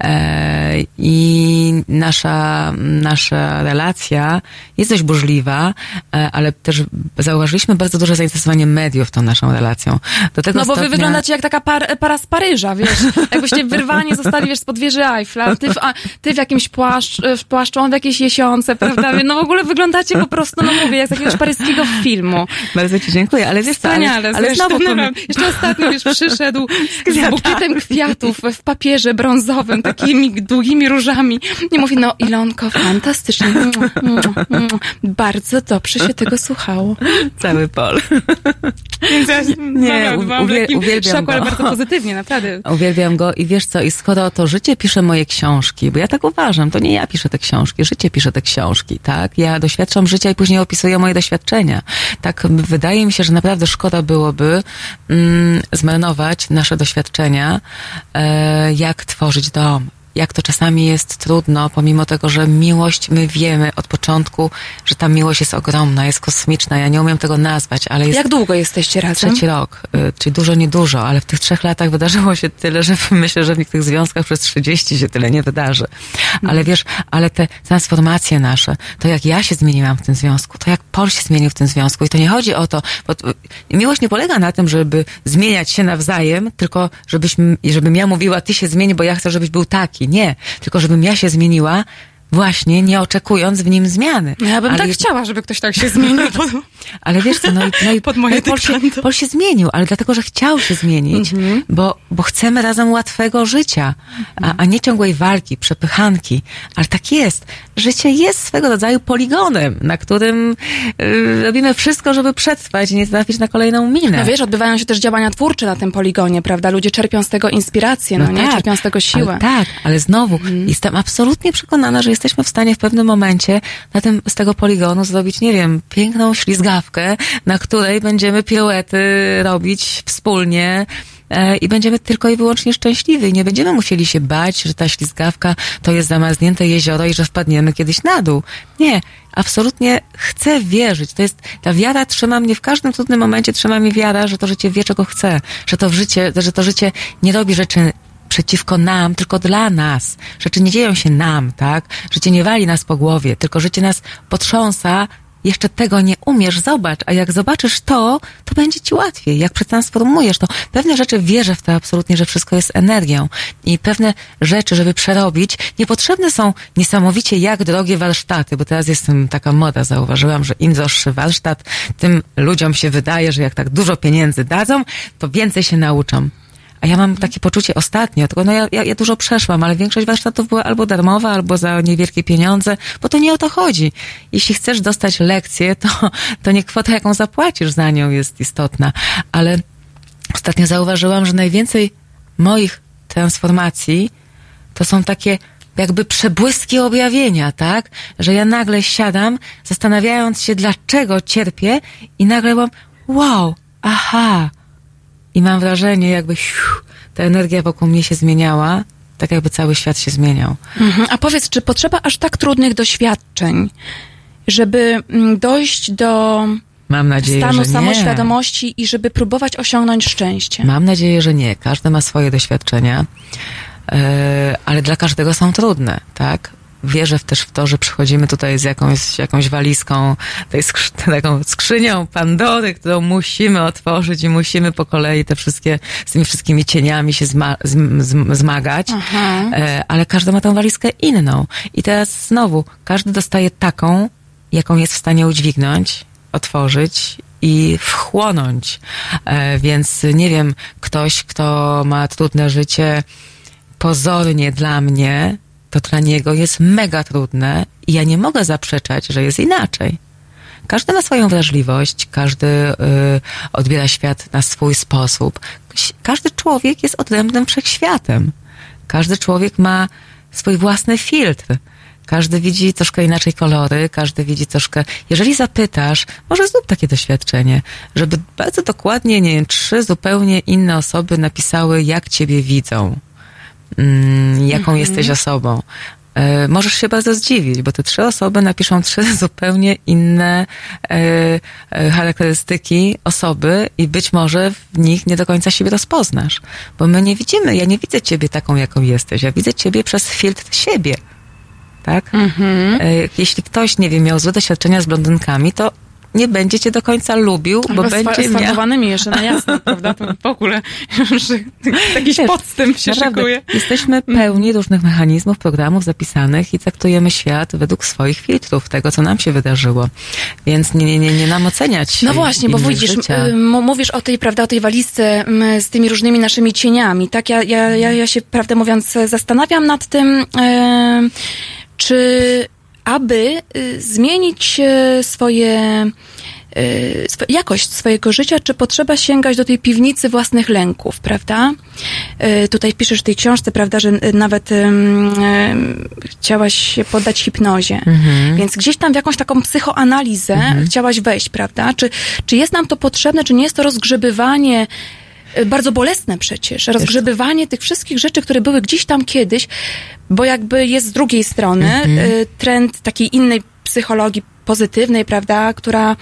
[0.00, 4.42] e, i nasza, nasza relacja
[4.76, 5.74] jest dość burzliwa,
[6.14, 6.82] e, ale też
[7.18, 9.98] zauważyliśmy bardzo duże zainteresowanie mediów tą naszą relacją.
[10.34, 12.88] Do tego No bo wy wyglądacie jak taka par, para z Paryża, wiesz?
[13.32, 17.44] Jakbyście wyrwani zostali, wiesz, spod wieży Eiffla, ty w, a, ty w jakimś płaszcz, w
[17.44, 19.12] płaszczu, on w jakiejś jesionce, prawda?
[19.24, 22.46] No w ogóle wyglądacie po prostu, no mówię, jak z jakiegoś paryskiego filmu.
[22.74, 26.04] Bardzo ci dziękuję, ale wiesz co, ale, ale zresztą, znowu no, powiem- Jeszcze ostatnio, wiesz,
[26.04, 26.66] przyszedł
[27.14, 31.40] z bukietem kwiatów w papierze brązowym, takimi długimi różami.
[31.72, 33.46] I mówi, no Ilonko, fantastycznie.
[35.04, 36.96] Bardzo dobrze się tego słuchało.
[37.38, 38.00] cały Pol.
[39.10, 41.46] Więc ja Nie, byłam w uwiel- uwielbiam szoku, ale go.
[41.46, 42.60] bardzo pozytywnie, naprawdę.
[42.74, 46.24] Uwielbiam go i wiesz co, i skoro to życie pisze moje książki, bo ja tak
[46.24, 49.38] uważam, to nie ja piszę te książki, życie pisze te książki, tak?
[49.38, 51.82] Ja doświadczam życia i później opisuję moje doświadczenia.
[52.20, 54.62] Tak, wydaje mi się, że naprawdę szkoda byłoby
[55.08, 57.60] mm, zmarnować nasze doświadczenia,
[58.14, 59.86] e, jak tworzyć dom.
[60.14, 64.50] Jak to czasami jest trudno, pomimo tego, że miłość, my wiemy od początku,
[64.84, 66.78] że ta miłość jest ogromna, jest kosmiczna.
[66.78, 69.30] Ja nie umiem tego nazwać, ale jest Jak długo jesteście razem?
[69.30, 72.96] Trzeci rok, y, czyli dużo, niedużo, ale w tych trzech latach wydarzyło się tyle, że
[73.10, 75.86] myślę, że w niektórych związkach przez 30 się tyle nie wydarzy.
[76.48, 80.70] Ale wiesz, ale te transformacje nasze, to jak ja się zmieniłam w tym związku, to
[80.70, 83.34] jak Paul się zmienił w tym związku i to nie chodzi o to, bo t-
[83.70, 88.54] miłość nie polega na tym, żeby zmieniać się nawzajem, tylko żebyśmy, żebym ja mówiła, ty
[88.54, 89.99] się zmieni, bo ja chcę, żebyś był taki.
[90.08, 91.84] Nie, tylko żebym ja się zmieniła
[92.32, 94.36] właśnie nie oczekując w nim zmiany.
[94.40, 96.30] No ja bym Ale tak jest- chciała, żeby ktoś tak się zmienił.
[96.30, 96.50] Pod...
[97.00, 98.80] ale wiesz co, no i, no i Pod moje no i Pol, się.
[99.02, 101.62] Pol się zmienił, ale dlatego, że chciał się zmienić, Mhm.
[101.68, 103.94] bo, bo chcemy razem łatwego życia,
[104.42, 106.42] a, a nie ciągłej walki, przepychanki.
[106.76, 107.46] Ale tak jest.
[107.76, 110.56] Życie jest swego rodzaju poligonem, na którym
[111.02, 114.18] y, robimy wszystko, żeby przetrwać i nie trafić na kolejną minę.
[114.18, 116.70] No wiesz, odbywają się też działania twórcze na tym poligonie, prawda?
[116.70, 118.48] Ludzie czerpią z tego inspirację, no, nie?
[118.48, 119.30] Czerpią z tego siłę.
[119.30, 120.68] Ale tak, ale znowu Mhm.
[120.68, 123.60] jestem absolutnie przekonana, że jesteśmy w stanie w pewnym momencie
[123.94, 127.16] na tym, z tego poligonu zrobić, nie wiem, piękną ślizgawkę,
[127.46, 128.98] na której będziemy piruety
[129.42, 130.86] robić wspólnie.
[131.30, 133.32] e, I będziemy tylko i wyłącznie szczęśliwi.
[133.32, 137.72] Nie będziemy musieli się bać, że ta ślizgawka to jest zamarznięte jezioro i że wpadniemy
[137.72, 138.42] kiedyś na dół.
[138.80, 139.00] Nie,
[139.32, 141.12] absolutnie chcę wierzyć.
[141.12, 144.46] To jest, ta wiara trzyma mnie w każdym trudnym momencie, trzyma mnie wiara, że to
[144.46, 145.40] życie wie, czego chce.
[145.66, 146.92] Że to życie, że to życie
[147.22, 147.92] nie robi rzeczy
[148.30, 150.16] przeciwko nam, tylko dla nas.
[150.38, 151.84] Rzeczy nie dzieją się nam, tak?
[152.10, 155.08] Życie nie wali nas po głowie, tylko życie nas potrząsa.
[155.44, 159.38] Jeszcze tego nie umiesz, zobacz, a jak zobaczysz to, to będzie ci łatwiej.
[159.38, 160.46] Jak przetransformujesz to.
[160.72, 163.28] Pewne rzeczy wierzę w to absolutnie, że wszystko jest energią.
[163.64, 169.28] I pewne rzeczy, żeby przerobić, niepotrzebne są niesamowicie jak drogie warsztaty, bo teraz jest tym
[169.28, 171.64] taka moda, zauważyłam, że im droższy warsztat,
[171.96, 174.84] tym ludziom się wydaje, że jak tak dużo pieniędzy dadzą,
[175.18, 176.28] to więcej się nauczą.
[176.80, 180.06] A ja mam takie poczucie ostatnio, tylko no ja, ja, ja dużo przeszłam, ale większość
[180.06, 183.92] warsztatów była albo darmowa, albo za niewielkie pieniądze, bo to nie o to chodzi.
[184.32, 185.88] Jeśli chcesz dostać lekcję, to,
[186.42, 188.92] to nie kwota, jaką zapłacisz za nią jest istotna.
[189.32, 189.58] Ale
[190.34, 191.92] ostatnio zauważyłam, że najwięcej
[192.38, 194.10] moich transformacji
[194.74, 195.38] to są takie
[195.76, 197.90] jakby przebłyski objawienia, tak?
[198.18, 201.80] Że ja nagle siadam, zastanawiając się, dlaczego cierpię
[202.18, 202.70] i nagle mam,
[203.08, 204.50] wow, aha,
[205.34, 206.62] i mam wrażenie, jakby siu,
[207.14, 208.84] ta energia wokół mnie się zmieniała,
[209.18, 210.56] tak jakby cały świat się zmieniał.
[210.80, 211.06] Mhm.
[211.10, 213.70] A powiedz, czy potrzeba aż tak trudnych doświadczeń,
[214.48, 216.46] żeby mm, dojść do
[216.88, 217.72] Mam nadzieję, stanu że nie.
[217.74, 220.64] samoświadomości i żeby próbować osiągnąć szczęście?
[220.64, 221.56] Mam nadzieję, że nie.
[221.56, 223.06] Każdy ma swoje doświadczenia,
[223.92, 226.50] e, ale dla każdego są trudne, tak?
[226.84, 230.16] Wierzę też w to, że przychodzimy tutaj z jakąś, jakąś walizką,
[230.50, 236.12] tej skrzy, taką skrzynią Pandory, którą musimy otworzyć i musimy po kolei te wszystkie, z
[236.12, 238.88] tymi wszystkimi cieniami się zma, zm, zm, zmagać.
[239.52, 241.46] E, ale każdy ma tą walizkę inną.
[241.74, 244.08] I teraz znowu, każdy dostaje taką,
[244.52, 248.80] jaką jest w stanie udźwignąć, otworzyć i wchłonąć.
[249.24, 253.02] E, więc nie wiem, ktoś, kto ma trudne życie,
[253.78, 255.36] pozornie dla mnie,
[255.70, 259.98] to dla niego jest mega trudne i ja nie mogę zaprzeczać, że jest inaczej.
[260.66, 262.74] Każdy ma swoją wrażliwość, każdy y,
[263.52, 265.40] odbiera świat na swój sposób.
[266.02, 268.32] Każdy człowiek jest odrębnym wszechświatem.
[268.86, 269.88] Każdy człowiek ma
[270.30, 271.44] swój własny filtr.
[272.06, 274.84] Każdy widzi troszkę inaczej kolory, każdy widzi troszkę.
[275.10, 277.62] Jeżeli zapytasz, może zrób takie doświadczenie,
[277.96, 282.98] żeby bardzo dokładnie, nie wiem, trzy zupełnie inne osoby napisały, jak ciebie widzą
[283.78, 285.62] mm, jaką jesteś osobą.
[286.14, 290.46] E, możesz się bardzo zdziwić, bo te trzy osoby napiszą trzy zupełnie inne
[290.90, 291.40] e,
[291.70, 296.40] e, charakterystyki osoby i być może w nich nie do końca siebie rozpoznasz.
[296.78, 299.22] Bo my nie widzimy, ja nie widzę ciebie taką, jaką jesteś.
[299.22, 300.94] Ja widzę ciebie przez filtr siebie.
[301.82, 302.10] Tak?
[302.14, 305.72] E, jeśli ktoś, nie wiem, miał złe doświadczenia z blondynkami, to
[306.14, 308.30] nie będzie cię do końca lubił, bo Albo będzie miał...
[308.30, 309.94] sfarbowanymi jeszcze na jasno, prawda?
[309.94, 310.62] To w ogóle
[311.94, 313.42] jakiś Wiesz, podstęp się Naprawdę, szykuje.
[313.54, 319.18] Jesteśmy pełni różnych mechanizmów, programów zapisanych i traktujemy świat według swoich filtrów, tego, co nam
[319.18, 319.88] się wydarzyło.
[320.46, 322.02] Więc nie, nie, nie, nie nam oceniać.
[322.02, 322.90] No właśnie, bo widzisz,
[323.62, 325.24] mówisz o tej, prawda, o tej walizce
[325.60, 327.28] z tymi różnymi naszymi cieniami, tak?
[327.28, 331.08] Ja, ja, ja, ja się, prawdę mówiąc, zastanawiam nad tym, e,
[331.76, 332.48] czy
[332.90, 335.86] aby y, zmienić e, swoje
[336.56, 341.52] y, jakość swojego życia, czy potrzeba sięgać do tej piwnicy własnych lęków, prawda?
[342.44, 345.14] Y, Tutaj piszesz w tej książce, prawda, że y, nawet ym,
[346.10, 347.80] chciałaś się poddać hipnozie.
[348.36, 351.74] Więc gdzieś tam w jakąś taką psychoanalizę chciałaś wejść, prawda?
[351.74, 351.90] Czy,
[352.26, 354.99] czy jest nam to potrzebne, czy nie jest to rozgrzebywanie y,
[355.46, 359.48] bardzo bolesne przecież, rozgrzebywanie tych wszystkich rzeczy, które były gdzieś tam kiedyś,
[360.10, 365.96] bo jakby jest z drugiej strony y, trend takiej innej psychologii pozytywnej, prawda, która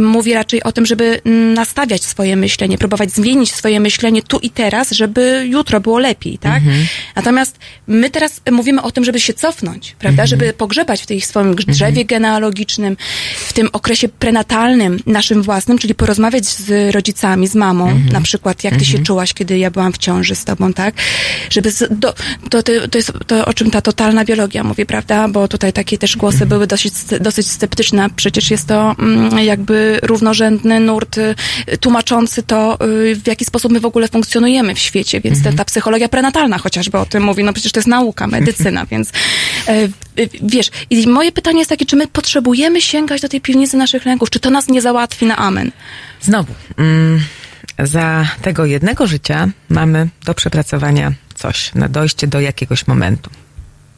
[0.00, 1.20] mówi raczej o tym, żeby
[1.54, 6.62] nastawiać swoje myślenie, próbować zmienić swoje myślenie tu i teraz, żeby jutro było lepiej, tak?
[7.16, 11.54] Natomiast my teraz mówimy o tym, żeby się cofnąć, prawda, żeby pogrzebać w tej swoim
[11.54, 12.96] drzewie genealogicznym,
[13.36, 18.76] w tym okresie prenatalnym naszym własnym, czyli porozmawiać z rodzicami, z mamą, na przykład, jak
[18.76, 20.94] ty się czułaś, kiedy ja byłam w ciąży z tobą, tak?
[21.50, 22.14] Żeby z, do,
[22.50, 25.28] to, to, to jest to, o czym ta totalna biologia mówi, prawda?
[25.28, 28.10] Bo tutaj takie też głosy były dosyć, dosyć sceptyczne.
[28.16, 31.34] Przecież jest to mm, jakby równorzędny nurt y,
[31.80, 35.64] tłumaczący to, y, w jaki sposób my w ogóle funkcjonujemy w świecie, więc ta, ta
[35.64, 39.12] psychologia prenatalna chociażby o tym mówi, no przecież to jest nauka, medycyna, więc
[39.68, 39.84] e,
[40.18, 44.06] y, wiesz, i moje pytanie jest takie, czy my potrzebujemy sięgać do tej piwnicy naszych
[44.06, 45.70] lęków, czy to nas nie załatwi na amen?
[46.20, 47.20] Znowu, mm,
[47.78, 53.30] za tego jednego życia mamy do przepracowania coś, na dojście do jakiegoś momentu.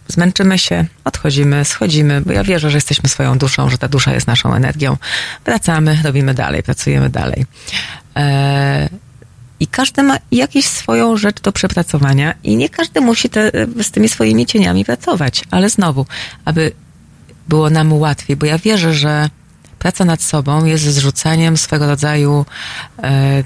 [0.09, 4.26] Zmęczymy się, odchodzimy, schodzimy, bo ja wierzę, że jesteśmy swoją duszą, że ta dusza jest
[4.26, 4.96] naszą energią.
[5.44, 7.46] Wracamy, robimy dalej, pracujemy dalej.
[8.16, 8.88] E,
[9.61, 13.50] I każdy ma jakąś swoją rzecz do przepracowania i nie każdy musi te,
[13.82, 15.44] z tymi swoimi cieniami pracować.
[15.50, 16.07] Ale znowu,
[16.44, 16.72] aby
[17.48, 19.30] było nam łatwiej, bo ja wierzę, że
[19.78, 22.46] praca nad sobą jest zrzucaniem swego rodzaju
[23.03, 23.44] e,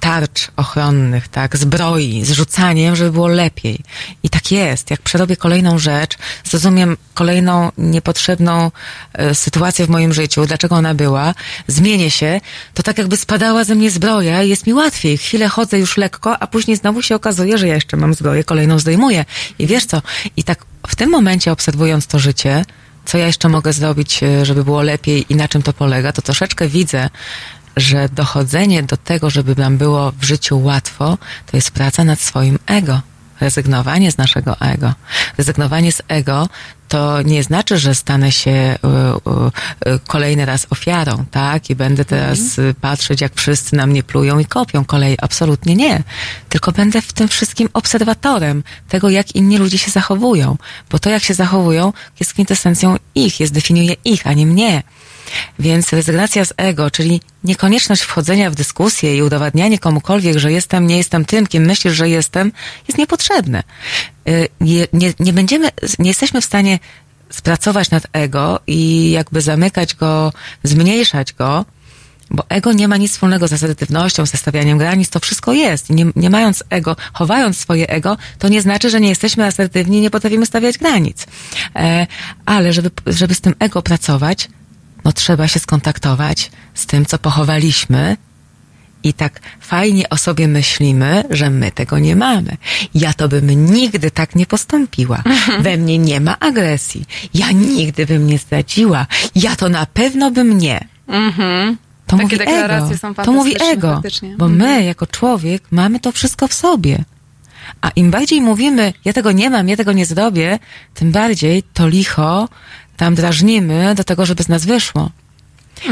[0.00, 3.78] tarcz ochronnych, tak, zbroi, zrzucaniem, żeby było lepiej.
[4.22, 4.90] I tak jest.
[4.90, 8.70] Jak przerobię kolejną rzecz, zrozumiem kolejną niepotrzebną
[9.12, 11.34] e, sytuację w moim życiu, dlaczego ona była,
[11.66, 12.40] zmienię się,
[12.74, 15.18] to tak jakby spadała ze mnie zbroja i jest mi łatwiej.
[15.18, 18.78] Chwilę chodzę już lekko, a później znowu się okazuje, że ja jeszcze mam zbroję, kolejną
[18.78, 19.24] zdejmuję.
[19.58, 20.02] I wiesz co?
[20.36, 22.64] I tak w tym momencie obserwując to życie,
[23.04, 26.22] co ja jeszcze mogę zrobić, e, żeby było lepiej i na czym to polega, to
[26.22, 27.10] troszeczkę widzę,
[27.76, 31.18] że dochodzenie do tego, żeby nam było w życiu łatwo,
[31.50, 33.00] to jest praca nad swoim ego.
[33.40, 34.94] Rezygnowanie z naszego ego.
[35.38, 36.48] Rezygnowanie z ego
[36.92, 41.70] to nie znaczy, że stanę się y, y, y, kolejny raz ofiarą, tak?
[41.70, 45.16] I będę teraz y, patrzeć, jak wszyscy na mnie plują i kopią kolej.
[45.22, 46.02] Absolutnie nie.
[46.48, 50.56] Tylko będę w tym wszystkim obserwatorem tego, jak inni ludzie się zachowują.
[50.90, 54.82] Bo to, jak się zachowują, jest kwintesencją ich, jest definiuje ich, a nie mnie.
[55.58, 60.96] Więc rezygnacja z ego, czyli niekonieczność wchodzenia w dyskusję i udowadnianie komukolwiek, że jestem, nie
[60.96, 62.52] jestem tym, kim myślisz, że jestem,
[62.88, 63.62] jest niepotrzebne.
[64.28, 65.68] Y, Nie, nie, nie będziemy,
[65.98, 66.78] nie jesteśmy w stanie
[67.30, 71.64] spracować nad ego i jakby zamykać go, zmniejszać go,
[72.32, 75.90] Bo ego nie ma nic wspólnego z asertywnością, ze stawianiem granic, to wszystko jest.
[75.90, 80.10] Nie, nie mając ego, chowając swoje ego, to nie znaczy, że nie jesteśmy asertywni nie
[80.10, 81.26] potrafimy stawiać granic.
[81.76, 82.06] E,
[82.46, 84.48] ale żeby, żeby z tym ego pracować,
[85.04, 88.16] no trzeba się skontaktować z tym, co pochowaliśmy
[89.04, 92.56] i tak fajnie o sobie myślimy, że my tego nie mamy.
[92.94, 95.22] Ja to bym nigdy tak nie postąpiła.
[95.64, 97.04] We mnie nie ma agresji.
[97.34, 99.06] Ja nigdy bym nie zdradziła.
[99.34, 100.88] Ja to na pewno bym nie.
[102.06, 103.24] To Takie mówi deklaracje ego.
[103.24, 103.94] To mówi ego.
[103.94, 104.34] faktycznie.
[104.38, 107.04] Bo my, jako człowiek, mamy to wszystko w sobie.
[107.80, 110.58] A im bardziej mówimy, ja tego nie mam, ja tego nie zrobię,
[110.94, 112.48] tym bardziej to licho
[113.04, 115.10] tam drażnimy do tego, żeby z nas wyszło.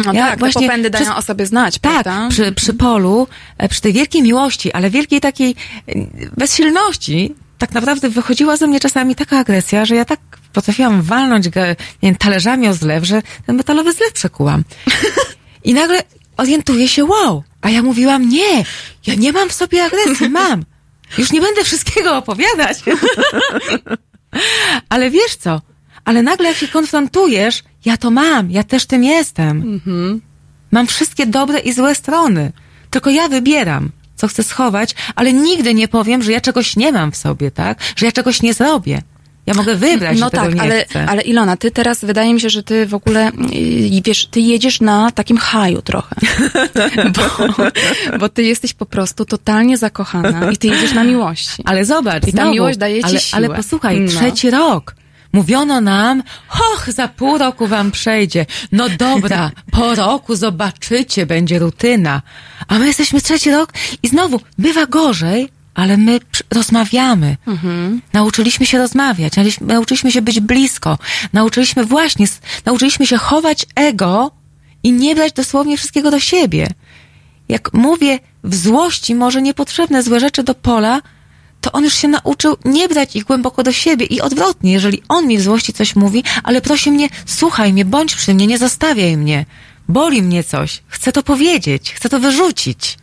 [0.07, 2.29] No Ja tak, właśnie te popędy dają przez- o sobie znać, Tak, prawda?
[2.31, 5.55] przy, przy polu, e, przy tej wielkiej miłości, ale wielkiej takiej
[5.89, 5.93] e,
[6.37, 10.21] bezsilności, tak naprawdę wychodziła ze mnie czasami taka agresja, że ja tak
[10.53, 14.65] potrafiłam walnąć nie wiem, talerzami o zlew, że ten metalowy zlew przekułam.
[15.65, 16.03] I nagle
[16.37, 18.65] orientuję się, wow, a ja mówiłam, nie,
[19.07, 20.65] ja nie mam w sobie agresji, mam.
[21.19, 22.79] Już nie będę wszystkiego opowiadać.
[24.89, 25.61] Ale wiesz co?
[26.11, 29.81] Ale nagle jak się konfrontujesz, ja to mam, ja też tym jestem.
[30.71, 32.53] Mam wszystkie dobre i złe strony.
[32.91, 37.13] Tylko ja wybieram, co chcę schować, ale nigdy nie powiem, że ja czegoś nie mam
[37.13, 37.79] w sobie, tak?
[37.97, 39.03] Że ja czegoś nie zrobię.
[39.47, 41.07] Ja mogę wybrać, No tak, ale, chcę.
[41.09, 43.31] ale Ilona, ty teraz wydaje mi się, że ty w ogóle,
[44.05, 46.17] wiesz, ty jedziesz na takim haju trochę.
[47.17, 47.49] Bo,
[48.19, 51.63] bo ty jesteś po prostu totalnie zakochana i ty jedziesz na miłości.
[51.65, 53.37] Ale zobacz, I ta znowu, miłość daje ci ale, siłę.
[53.37, 54.09] ale posłuchaj, No.
[54.11, 54.95] trzeci rok.
[55.33, 58.47] Mówiono nam, och, za pół roku wam przejdzie.
[58.72, 62.22] No dobra, po roku zobaczycie, będzie rutyna.
[62.68, 63.72] A my jesteśmy trzeci rok
[64.03, 66.20] i znowu bywa gorzej, ale my
[66.51, 67.37] rozmawiamy.
[67.47, 68.01] Mhm.
[68.12, 70.99] Nauczyliśmy się rozmawiać, nauczyliśmy- się być blisko,
[71.33, 72.26] nauczyliśmy właśnie,
[72.64, 74.31] nauczyliśmy się chować ego
[74.83, 76.68] i nie brać dosłownie wszystkiego do siebie.
[77.49, 81.01] Jak mówię w złości może niepotrzebne złe rzeczy do pola,
[81.61, 85.27] to on już się nauczył nie brać ich głęboko do siebie i odwrotnie, jeżeli on
[85.27, 89.17] mi w złości coś mówi, ale prosi mnie, słuchaj mnie, bądź przy mnie, nie zostawiaj
[89.17, 89.47] mnie,
[89.89, 92.99] boli mnie coś, chcę to powiedzieć, chcę to wyrzucić.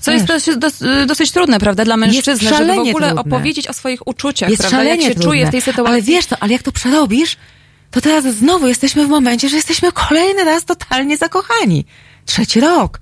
[0.00, 0.74] Co jest dosyć, dos,
[1.06, 3.14] dosyć trudne, prawda, dla mężczyzny, żeby w ogóle trudne.
[3.14, 5.24] opowiedzieć o swoich uczuciach, Jest prawda, jak się trudne.
[5.24, 5.92] czuje w tej sytuacji.
[5.92, 7.36] Ale wiesz to, ale jak to przerobisz,
[7.90, 11.84] to teraz znowu jesteśmy w momencie, że jesteśmy kolejny raz totalnie zakochani.
[12.26, 13.00] Trzeci rok.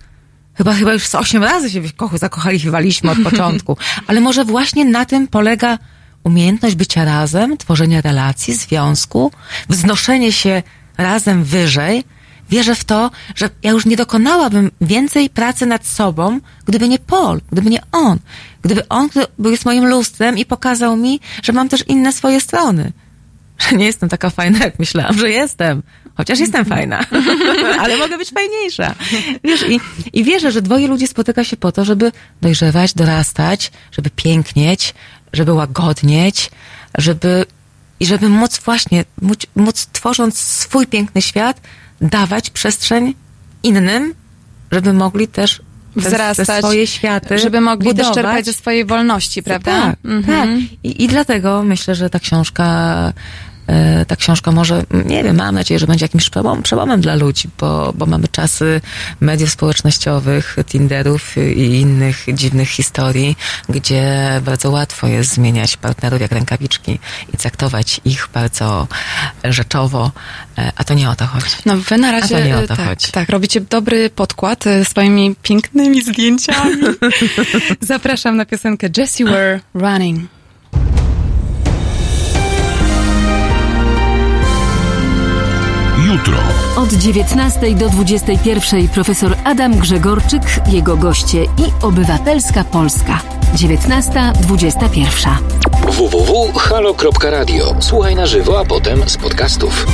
[0.55, 3.77] Chyba, chyba już z osiem razy się w kochu zakochaliwaliśmy od początku.
[4.07, 5.79] Ale może właśnie na tym polega
[6.25, 9.33] umiejętność bycia razem, tworzenia relacji, związku,
[9.69, 10.63] wznoszenie się
[10.99, 12.05] razem wyżej.
[12.51, 17.41] Wierzę w to, że ja już nie dokonałabym więcej pracy nad sobą, gdyby nie Paul,
[17.53, 18.19] gdyby nie on.
[18.63, 22.93] Gdyby on był jest moim lustrem i pokazał mi, że mam też inne swoje strony.
[23.59, 25.83] Że nie jestem taka fajna, jak myślałam, że jestem.
[26.17, 27.05] Chociaż jestem fajna,
[27.83, 28.95] ale mogę być fajniejsza.
[29.45, 29.81] Wiesz, i,
[30.13, 34.95] i wierzę, że dwoje ludzi spotyka się po to, żeby dojrzewać, dorastać, żeby pięknieć,
[35.33, 36.51] żeby łagodnieć,
[36.99, 37.45] żeby
[38.01, 41.61] i żeby móc właśnie, móc, móc tworząc swój piękny świat,
[42.01, 43.15] dawać przestrzeń
[43.63, 44.15] innym,
[44.73, 45.63] żeby mogli też
[45.95, 48.15] te, Wzrastać, te swoje światy żeby mogli też budować.
[48.15, 49.83] czerpać ze swojej wolności, prawda?
[49.83, 50.25] Tak, Mhm.
[50.59, 50.69] tak.
[50.85, 53.13] I, I dlatego myślę, że ta książka,
[54.07, 57.93] ta książka może, nie wiem, mam nadzieję, że będzie jakimś przełom, przełomem dla ludzi, bo,
[57.97, 58.81] bo mamy czasy
[59.21, 63.37] mediów społecznościowych, Tinderów i innych dziwnych historii,
[63.69, 66.99] gdzie bardzo łatwo jest zmieniać partnerów jak rękawiczki
[67.35, 68.87] i traktować ich bardzo
[69.45, 70.11] rzeczowo,
[70.59, 71.47] e, a to nie o to chodzi.
[71.67, 73.13] No wy na razie, A to nie o to tak, chodzi.
[73.13, 76.77] tak, robicie dobry podkład e, swoimi pięknymi zdjęciami.
[77.81, 80.31] Zapraszam na piosenkę Jessie Were Running.
[86.13, 86.39] Jutro.
[86.77, 93.21] Od 19 do 21 profesor Adam Grzegorczyk, jego goście i Obywatelska Polska.
[93.55, 95.37] 19.21.
[95.87, 97.77] www.halo.radio.
[97.81, 99.87] Słuchaj na żywo, a potem z podcastów.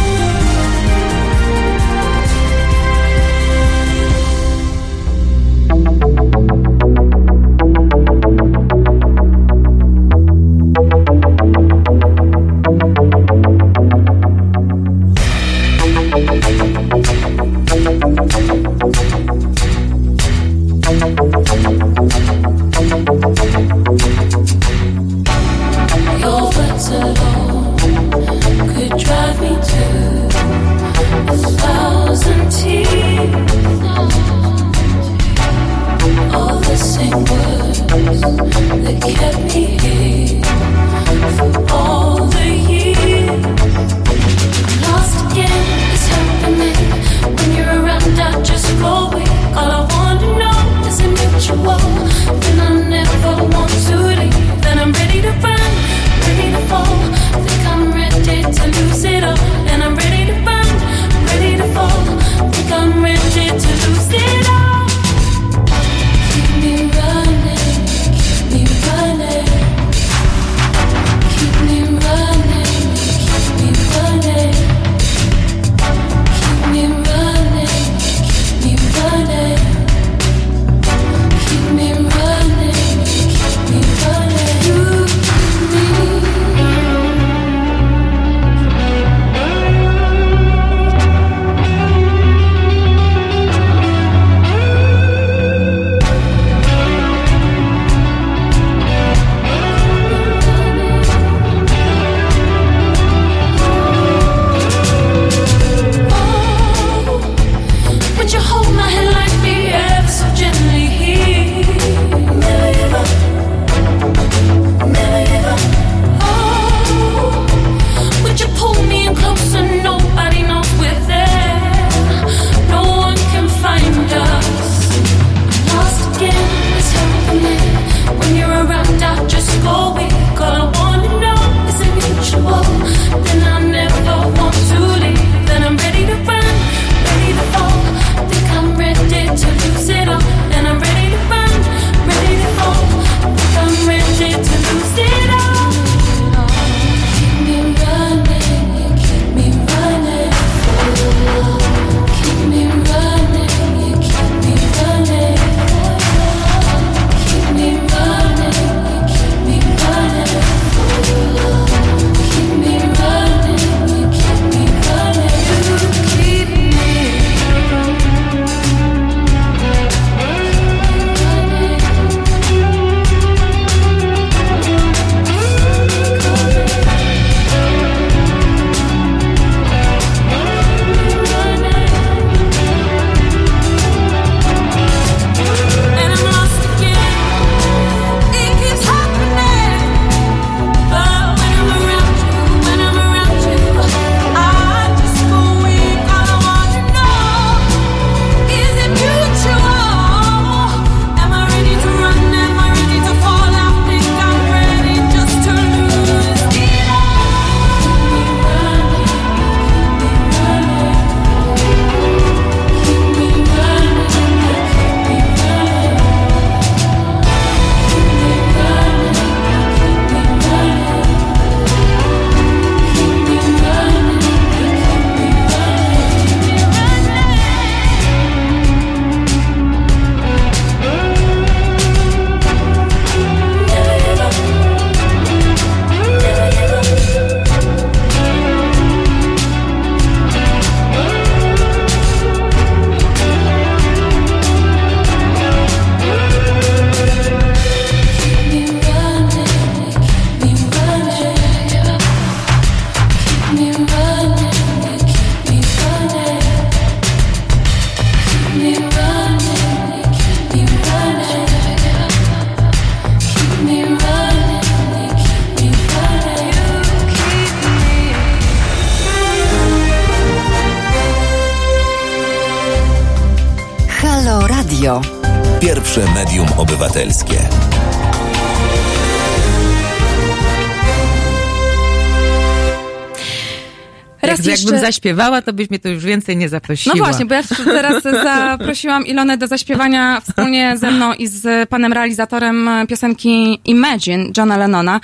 [284.92, 286.94] Zaśpiewała, to byś mnie tu już więcej nie zaprosiła.
[286.96, 291.92] No właśnie, bo ja teraz zaprosiłam Ilonę do zaśpiewania wspólnie ze mną i z panem
[291.92, 295.00] realizatorem piosenki Imagine Johna Lennona.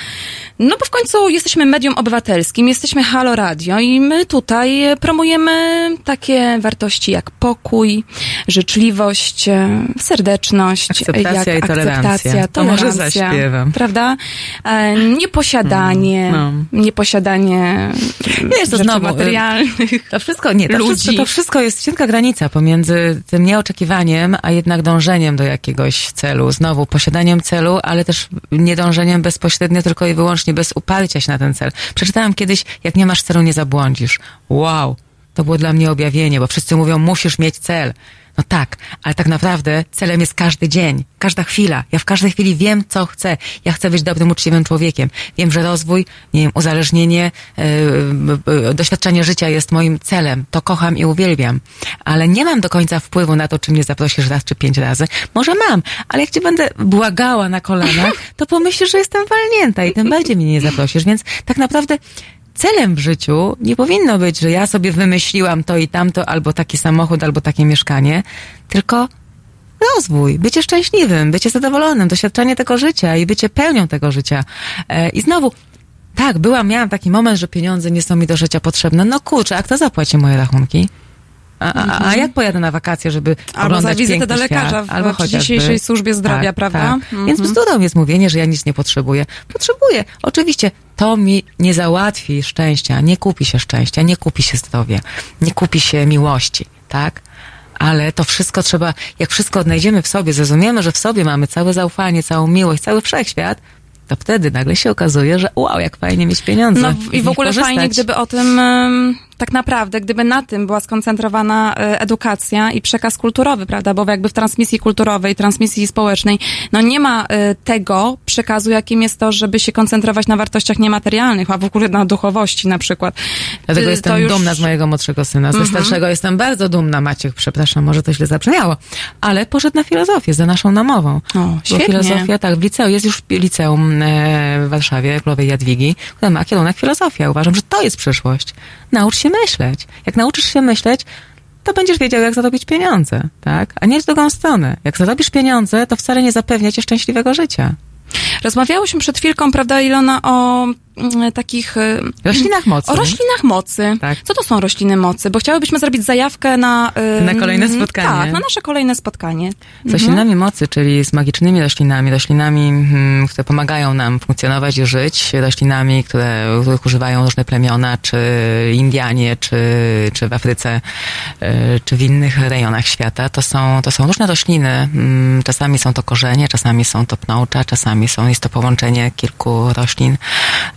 [0.59, 5.53] No bo w końcu jesteśmy medium obywatelskim, jesteśmy Halo Radio i my tutaj promujemy
[6.05, 8.05] takie wartości jak pokój,
[8.49, 9.47] życzliwość,
[10.01, 12.11] serdeczność, Akceptacja jak i tolerancja.
[12.11, 13.73] akceptacja, To może tolerancja, zaśpiewam.
[13.73, 14.17] Prawda?
[14.65, 16.53] E, Nieposiadanie, No.
[16.73, 17.91] nieposiadanie
[18.27, 19.25] Wiesz, to rzeczy znowu, y,
[20.11, 20.95] To wszystko, nie, to Ludzi.
[20.95, 26.53] wszystko, to wszystko jest cienka granica pomiędzy tym nieoczekiwaniem, a jednak dążeniem do jakiegoś celu.
[26.53, 31.39] Znowu, posiadaniem celu, ale też nie dążeniem bezpośrednio, tylko i wyłącznie bez uparcia się na
[31.39, 31.71] ten cel.
[31.95, 34.19] Przeczytałam kiedyś, jak nie masz celu, nie zabłądzisz.
[34.49, 34.97] Wow!
[35.35, 37.95] To było dla mnie objawienie, bo wszyscy mówią, musisz mieć cel.
[38.39, 41.85] No tak, ale tak naprawdę celem jest każdy dzień, każda chwila.
[41.93, 43.37] Ja w każdej chwili wiem, co chcę.
[43.65, 45.11] Ja chcę być dobrym, uczciwym człowiekiem.
[45.39, 47.65] Wiem, że rozwój, nie wiem, uzależnienie, yy,
[48.67, 50.45] yy, doświadczenie życia jest moim celem.
[50.51, 51.61] To kocham i uwielbiam.
[52.05, 55.05] Ale nie mam do końca wpływu na to, czy mnie zaprosisz raz czy pięć razy.
[55.35, 59.93] Może mam, ale jak cię będę błagała na kolanach, to pomyślisz, że jestem walnięta i
[59.93, 61.05] tym bardziej mnie nie zaprosisz.
[61.05, 61.99] Więc tak naprawdę
[62.55, 66.79] celem w życiu nie powinno być, że ja sobie wymyśliłam to i tamto, albo taki
[66.79, 68.23] samochód, albo takie mieszkanie,
[68.69, 69.09] tylko
[69.97, 74.45] rozwój, bycie szczęśliwym, bycie zadowolonym, doświadczenie tego życia i bycie pełnią tego życia.
[74.89, 75.53] E, I znowu,
[76.15, 79.05] tak, byłam, miałam taki moment, że pieniądze nie są mi do życia potrzebne.
[79.05, 80.89] No kurczę, a kto zapłaci moje rachunki?
[81.65, 83.49] A, a, a jak pojadę na wakacje, żeby Mhm.
[83.55, 84.87] Albo oglądać za wizytę do lekarza świat?
[84.87, 86.79] w- Albo przy chociażby- dzisiejszej służbie zdrowia, tak, prawda?
[86.79, 86.95] Tak.
[86.95, 87.27] Mhm.
[87.27, 89.27] Więc bzdurą jest mówienie, że ja nic nie potrzebuję.
[89.53, 90.05] Potrzebuję.
[90.23, 94.99] Oczywiście to mi nie załatwi szczęścia, nie kupi się szczęścia, nie kupi się zdrowia,
[95.41, 97.21] nie kupi się miłości, tak?
[97.79, 101.73] Ale to wszystko trzeba, jak wszystko odnajdziemy w sobie, zrozumiemy, że w sobie mamy całe
[101.73, 103.61] zaufanie, całą miłość, cały wszechświat,
[104.09, 106.81] to wtedy nagle się okazuje, że wow, jak fajnie mieć pieniądze.
[106.81, 107.75] No i w ogóle korzystać.
[107.75, 108.61] fajnie, gdyby o tym
[109.39, 113.95] tak naprawdę, gdyby na tym była skoncentrowana e, edukacja i przekaz kulturowy, prawda?
[113.95, 116.39] Bo jakby w transmisji kulturowej, transmisji społecznej,
[116.73, 121.51] no nie ma e, tego przekazu, jakim jest to, żeby się koncentrować na wartościach niematerialnych,
[121.51, 123.15] a w ogóle na duchowości na przykład.
[123.67, 125.53] Dlatego Y, jestem to już- dumna z mojego młodszego syna.
[125.53, 128.77] Ze starszego jestem bardzo dumna, Maciek, przepraszam, może to źle zabrzmiało,
[129.21, 131.21] ale poszedł na filozofię za naszą namową.
[131.35, 131.87] O, Bo świetnie.
[131.87, 136.45] filozofia, tak, w liceum, jest już w liceum e, w Warszawie, Królowej Jadwigi, które ma
[136.45, 137.31] kierunek filozofia.
[137.31, 138.55] Uważam, że to jest przyszłość.
[138.93, 139.87] Naucz się myśleć.
[140.07, 141.01] Jak nauczysz się myśleć,
[141.65, 143.75] to będziesz wiedział, jak zarobić pieniądze, tak?
[143.81, 144.77] A nie w drugą stronę.
[144.85, 147.75] Jak zarobisz pieniądze, to wcale nie zapewnia ci szczęśliwego życia.
[148.45, 150.67] Rozmawiałyśmy przed chwilką, prawda, Ilona, o
[151.35, 151.77] takich...
[151.77, 152.93] e, Roślinach mocy.
[152.93, 153.97] O roślinach mocy.
[154.01, 154.19] Tak.
[154.25, 155.31] Co to są rośliny mocy?
[155.31, 156.93] Bo chciałybyśmy zrobić zajawkę na...
[156.95, 158.09] e, Na kolejne spotkanie.
[158.09, 159.51] Tak, na nasze kolejne spotkanie.
[159.85, 165.33] Z roślinami mocy, czyli z magicznymi roślinami, roślinami, mm, które pomagają nam funkcjonować i żyć,
[165.33, 168.17] roślinami, które, których używają różne plemiona, czy
[168.75, 169.57] Indianie, czy,
[170.13, 170.81] czy w Afryce,
[171.41, 173.29] e, czy w innych rejonach świata.
[173.29, 174.69] To są, to są różne rośliny.
[174.95, 179.73] Mm, Czasami są to korzenie, czasami są to pnącza, czasami są, jest to połączenie kilku
[179.73, 180.17] roślin,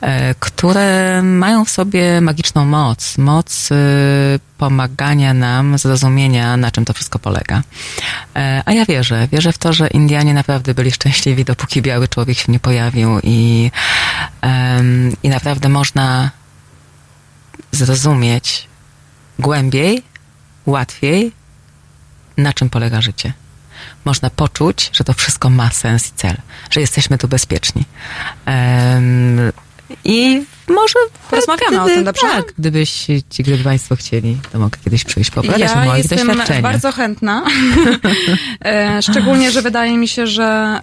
[0.01, 0.06] e,
[0.39, 3.17] które mają w sobie magiczną moc.
[3.17, 3.75] Moc e,
[4.57, 7.63] pomagania nam zrozumienia, na czym to wszystko polega.
[8.35, 12.37] E, A ja wierzę, wierzę w to, że Indianie naprawdę byli szczęśliwi, dopóki biały człowiek
[12.37, 13.71] się nie pojawił i,
[15.23, 16.31] i naprawdę można
[17.71, 18.67] zrozumieć
[19.39, 20.03] głębiej,
[20.65, 21.31] łatwiej,
[22.37, 23.33] na czym polega życie.
[24.05, 26.37] Można poczuć, że to wszystko ma sens i cel,
[26.69, 27.85] że jesteśmy tu bezpieczni.
[29.89, 30.99] I może
[31.29, 32.21] Porozmawiamy o tym, dobrze?
[32.21, 32.91] Tak, gdybyś
[33.29, 36.61] ci, gdyby Państwo chcieli, to mogę kiedyś przyjść pogadać o Ja moich jestem doświadczeniach.
[36.61, 37.43] bardzo chętna.
[38.65, 40.79] E, Szczególnie, że wydaje mi się, że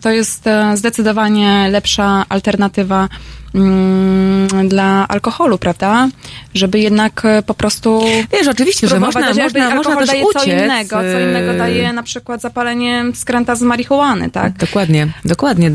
[0.00, 3.08] to jest e, zdecydowanie lepsza alternatywa
[3.54, 6.08] mm, dla alkoholu, prawda?
[6.54, 8.02] Żeby jednak e, po prostu
[8.32, 10.42] Wiesz, oczywiście, że można, można, można też daje uciec.
[10.42, 14.52] co innego, co innego daje na przykład zapalenie skręta z marihuany, tak?
[14.52, 15.70] Dokładnie, dokładnie.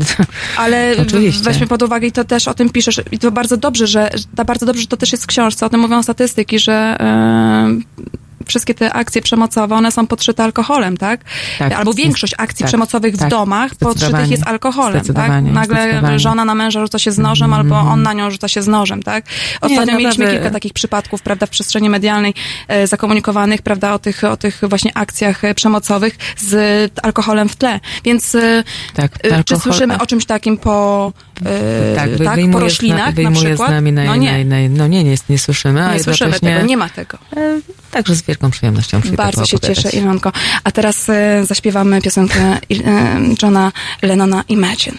[0.56, 1.42] Ale Oczywiście.
[1.44, 4.10] weźmy pod uwagę i to też o tym piszesz i to bardzo dobrze, że
[4.46, 8.04] bardzo dobrze, że to też jest w książce, o tym mówią statystyki, że e,
[8.46, 11.20] wszystkie te akcje przemocowe, one są podszyte alkoholem, tak?
[11.58, 11.72] Tak.
[11.72, 13.28] Albo większość akcji Tak, przemocowych w tak.
[13.30, 15.30] domach podszytych jest alkoholem, tak?
[15.42, 18.68] Nagle żona na męża rzuca się z nożem, albo on na nią rzuca się z
[18.68, 19.24] nożem, tak?
[19.60, 22.34] Ostatnio Nie, mieliśmy naprawdę- kilka takich przypadków, prawda, w przestrzeni medialnej
[22.68, 27.80] e, zakomunikowanych, prawda, o tych, o tych właśnie akcjach e, przemocowych z alkoholem w tle.
[28.04, 28.64] Więc e,
[28.94, 31.12] Tak, Czy alkohol- słyszymy o czymś takim po
[31.46, 33.68] e, tak, tak, wyjmuje po na- roślinach na wyjmuje przykład.
[33.68, 36.66] z nami naj, no nie, naj, naj, no nie, nie, nie słyszymy, nie słyszymy tego,
[36.66, 37.18] nie ma tego.
[37.36, 37.60] e,
[37.90, 39.84] także z wielką przyjemnością przyjdę Bardzo się poopowiadać.
[39.84, 40.32] cieszę, Ilonko.
[40.64, 42.58] A teraz e, zaśpiewamy piosenkę e,
[43.42, 43.72] Johna
[44.02, 44.98] Lennona Imagine.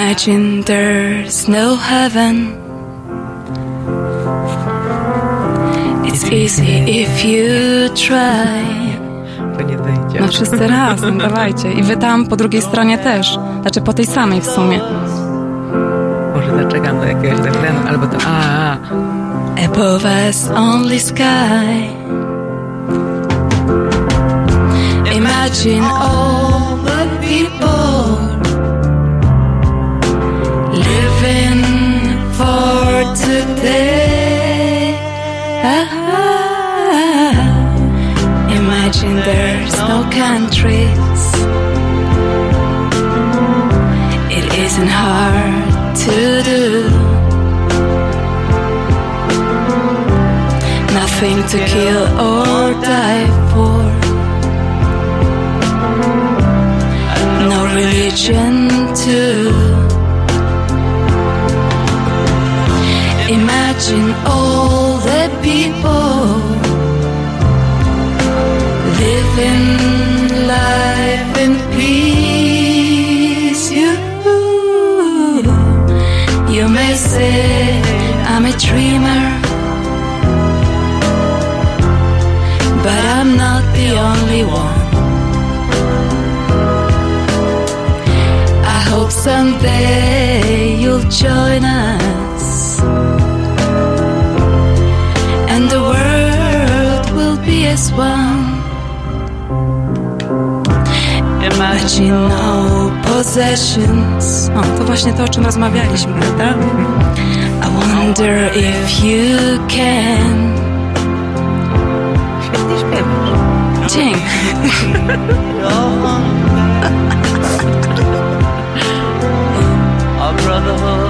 [0.00, 2.56] Imagine there's no heaven.
[6.08, 8.64] It's easy if you try.
[9.56, 10.20] To nie wyjdzie.
[10.20, 11.72] No wszyscy razem, dawajcie.
[11.72, 13.38] I wy tam po drugiej stronie też.
[13.60, 14.80] Znaczy po tej samej w sumie.
[16.34, 18.76] Może zaczekam do jakiegoś refrenu, albo to a, a.
[19.66, 21.90] Above us only sky.
[25.16, 27.89] Imagine all the people
[40.34, 41.22] countries.
[44.38, 45.64] It isn't hard
[46.04, 46.16] to
[46.50, 46.64] do.
[51.00, 53.80] Nothing to kill or die for.
[57.50, 58.54] No religion
[59.04, 59.50] too.
[63.38, 64.49] Imagine all
[78.70, 79.50] dreamer.
[82.82, 84.80] but I'm not the only one.
[88.76, 92.80] I hope someday you'll join us,
[95.52, 98.40] and the world will be as one.
[101.52, 104.50] Imagine no possessions.
[104.56, 106.54] O, to właśnie to, o czym rozmawialiśmy, prawda?
[108.10, 110.54] I wonder if you can.
[112.42, 113.92] Świetnie śpiewasz.
[113.92, 114.20] Dzięki.
[120.20, 121.09] a brotherhood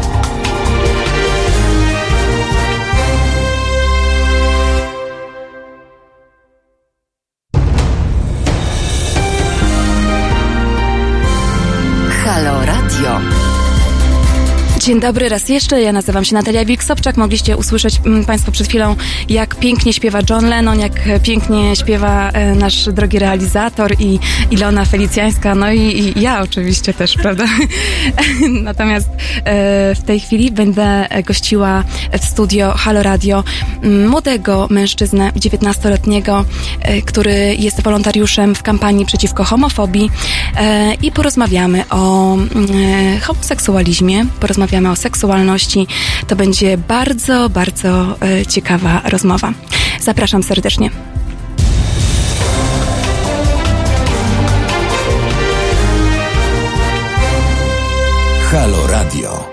[14.91, 17.17] Dzień dobry raz jeszcze, ja nazywam się Natalia Wilk-Sobczak.
[17.17, 18.95] Mogliście usłyszeć mm, Państwo przed chwilą,
[19.29, 20.91] jak pięknie śpiewa John Lennon, jak
[21.23, 24.19] pięknie śpiewa e, nasz drogi realizator i
[24.51, 27.45] Ilona Felicjańska, no i, i ja oczywiście też, prawda?
[28.63, 31.83] Natomiast e, w tej chwili będę gościła
[32.21, 33.43] w studio Halo Radio
[33.83, 36.45] mm, młodego mężczyznę, 19-letniego,
[36.81, 40.11] e, który jest wolontariuszem w kampanii przeciwko homofobii
[41.01, 45.87] i porozmawiamy o mm, homoseksualizmie, porozmawiamy o seksualności.
[46.27, 49.53] To będzie bardzo, bardzo e, ciekawa rozmowa.
[49.99, 50.89] Zapraszam serdecznie.
[58.51, 59.50] Halo Radio.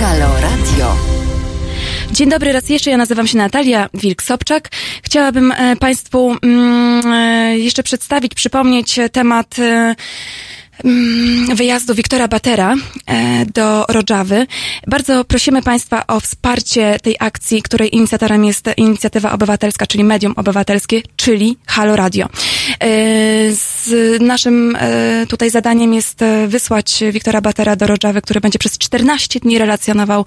[0.00, 0.94] Halo Radio.
[2.12, 4.68] Dzień dobry raz jeszcze, ja nazywam się Natalia Wilk-Sobczak.
[5.02, 9.94] Chciałabym e, Państwu mm, e, jeszcze przedstawić, przypomnieć temat e,
[11.54, 12.74] wyjazdu Wiktora Batera
[13.06, 14.46] e, do Rodżawy.
[14.86, 21.02] Bardzo prosimy Państwa o wsparcie tej akcji, której inicjatorem jest inicjatywa obywatelska, czyli medium obywatelskie,
[21.16, 22.26] czyli Halo Radio.
[22.26, 22.28] E,
[23.52, 23.90] Z
[24.22, 29.58] naszym e, tutaj zadaniem jest wysłać Wiktora Batera do Rodżawy, który będzie przez 14 dni
[29.58, 30.24] relacjonował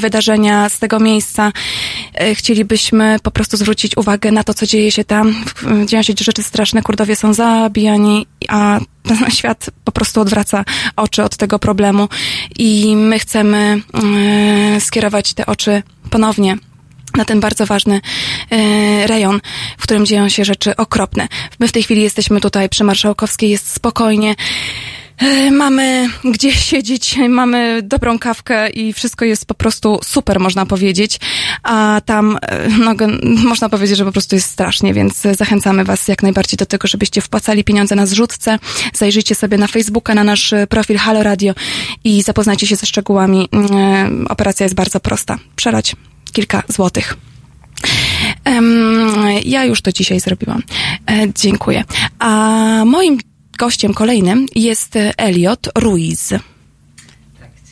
[0.00, 1.52] wydarzenia z tego miejsca.
[2.34, 5.44] Chcielibyśmy po prostu zwrócić uwagę na to, co dzieje się tam.
[5.86, 8.80] Dzieją się rzeczy straszne, Kurdowie są zabijani, a
[9.36, 10.64] świat po prostu odwraca
[10.96, 12.08] oczy od tego problemu
[12.58, 13.80] i my chcemy
[14.76, 16.56] e, skierować te oczy ponownie
[17.16, 18.00] na ten bardzo ważny
[18.50, 19.40] e, rejon,
[19.78, 21.28] w którym dzieją się rzeczy okropne.
[21.60, 24.34] My w tej chwili jesteśmy tutaj przy Marszałkowskiej, jest spokojnie.
[25.18, 31.20] E, Mamy gdzie siedzieć, mamy dobrą kawkę i wszystko jest po prostu super, można powiedzieć.
[31.62, 36.22] A tam, e, no, można powiedzieć, że po prostu jest strasznie, więc zachęcamy Was jak
[36.22, 38.58] najbardziej do tego, żebyście wpłacali pieniądze na zrzutce.
[38.94, 41.54] Zajrzyjcie sobie na Facebooka, na nasz e, profil Halo Radio
[42.04, 43.48] i zapoznajcie się ze szczegółami.
[43.52, 45.38] E, Operacja jest bardzo prosta.
[45.56, 45.96] Przelać
[46.32, 47.16] kilka złotych.
[49.44, 50.62] Ja już to dzisiaj zrobiłam.
[51.34, 51.84] Dziękuję.
[52.18, 53.18] A moim
[53.56, 56.28] gościem kolejnym jest Elliot Ruiz.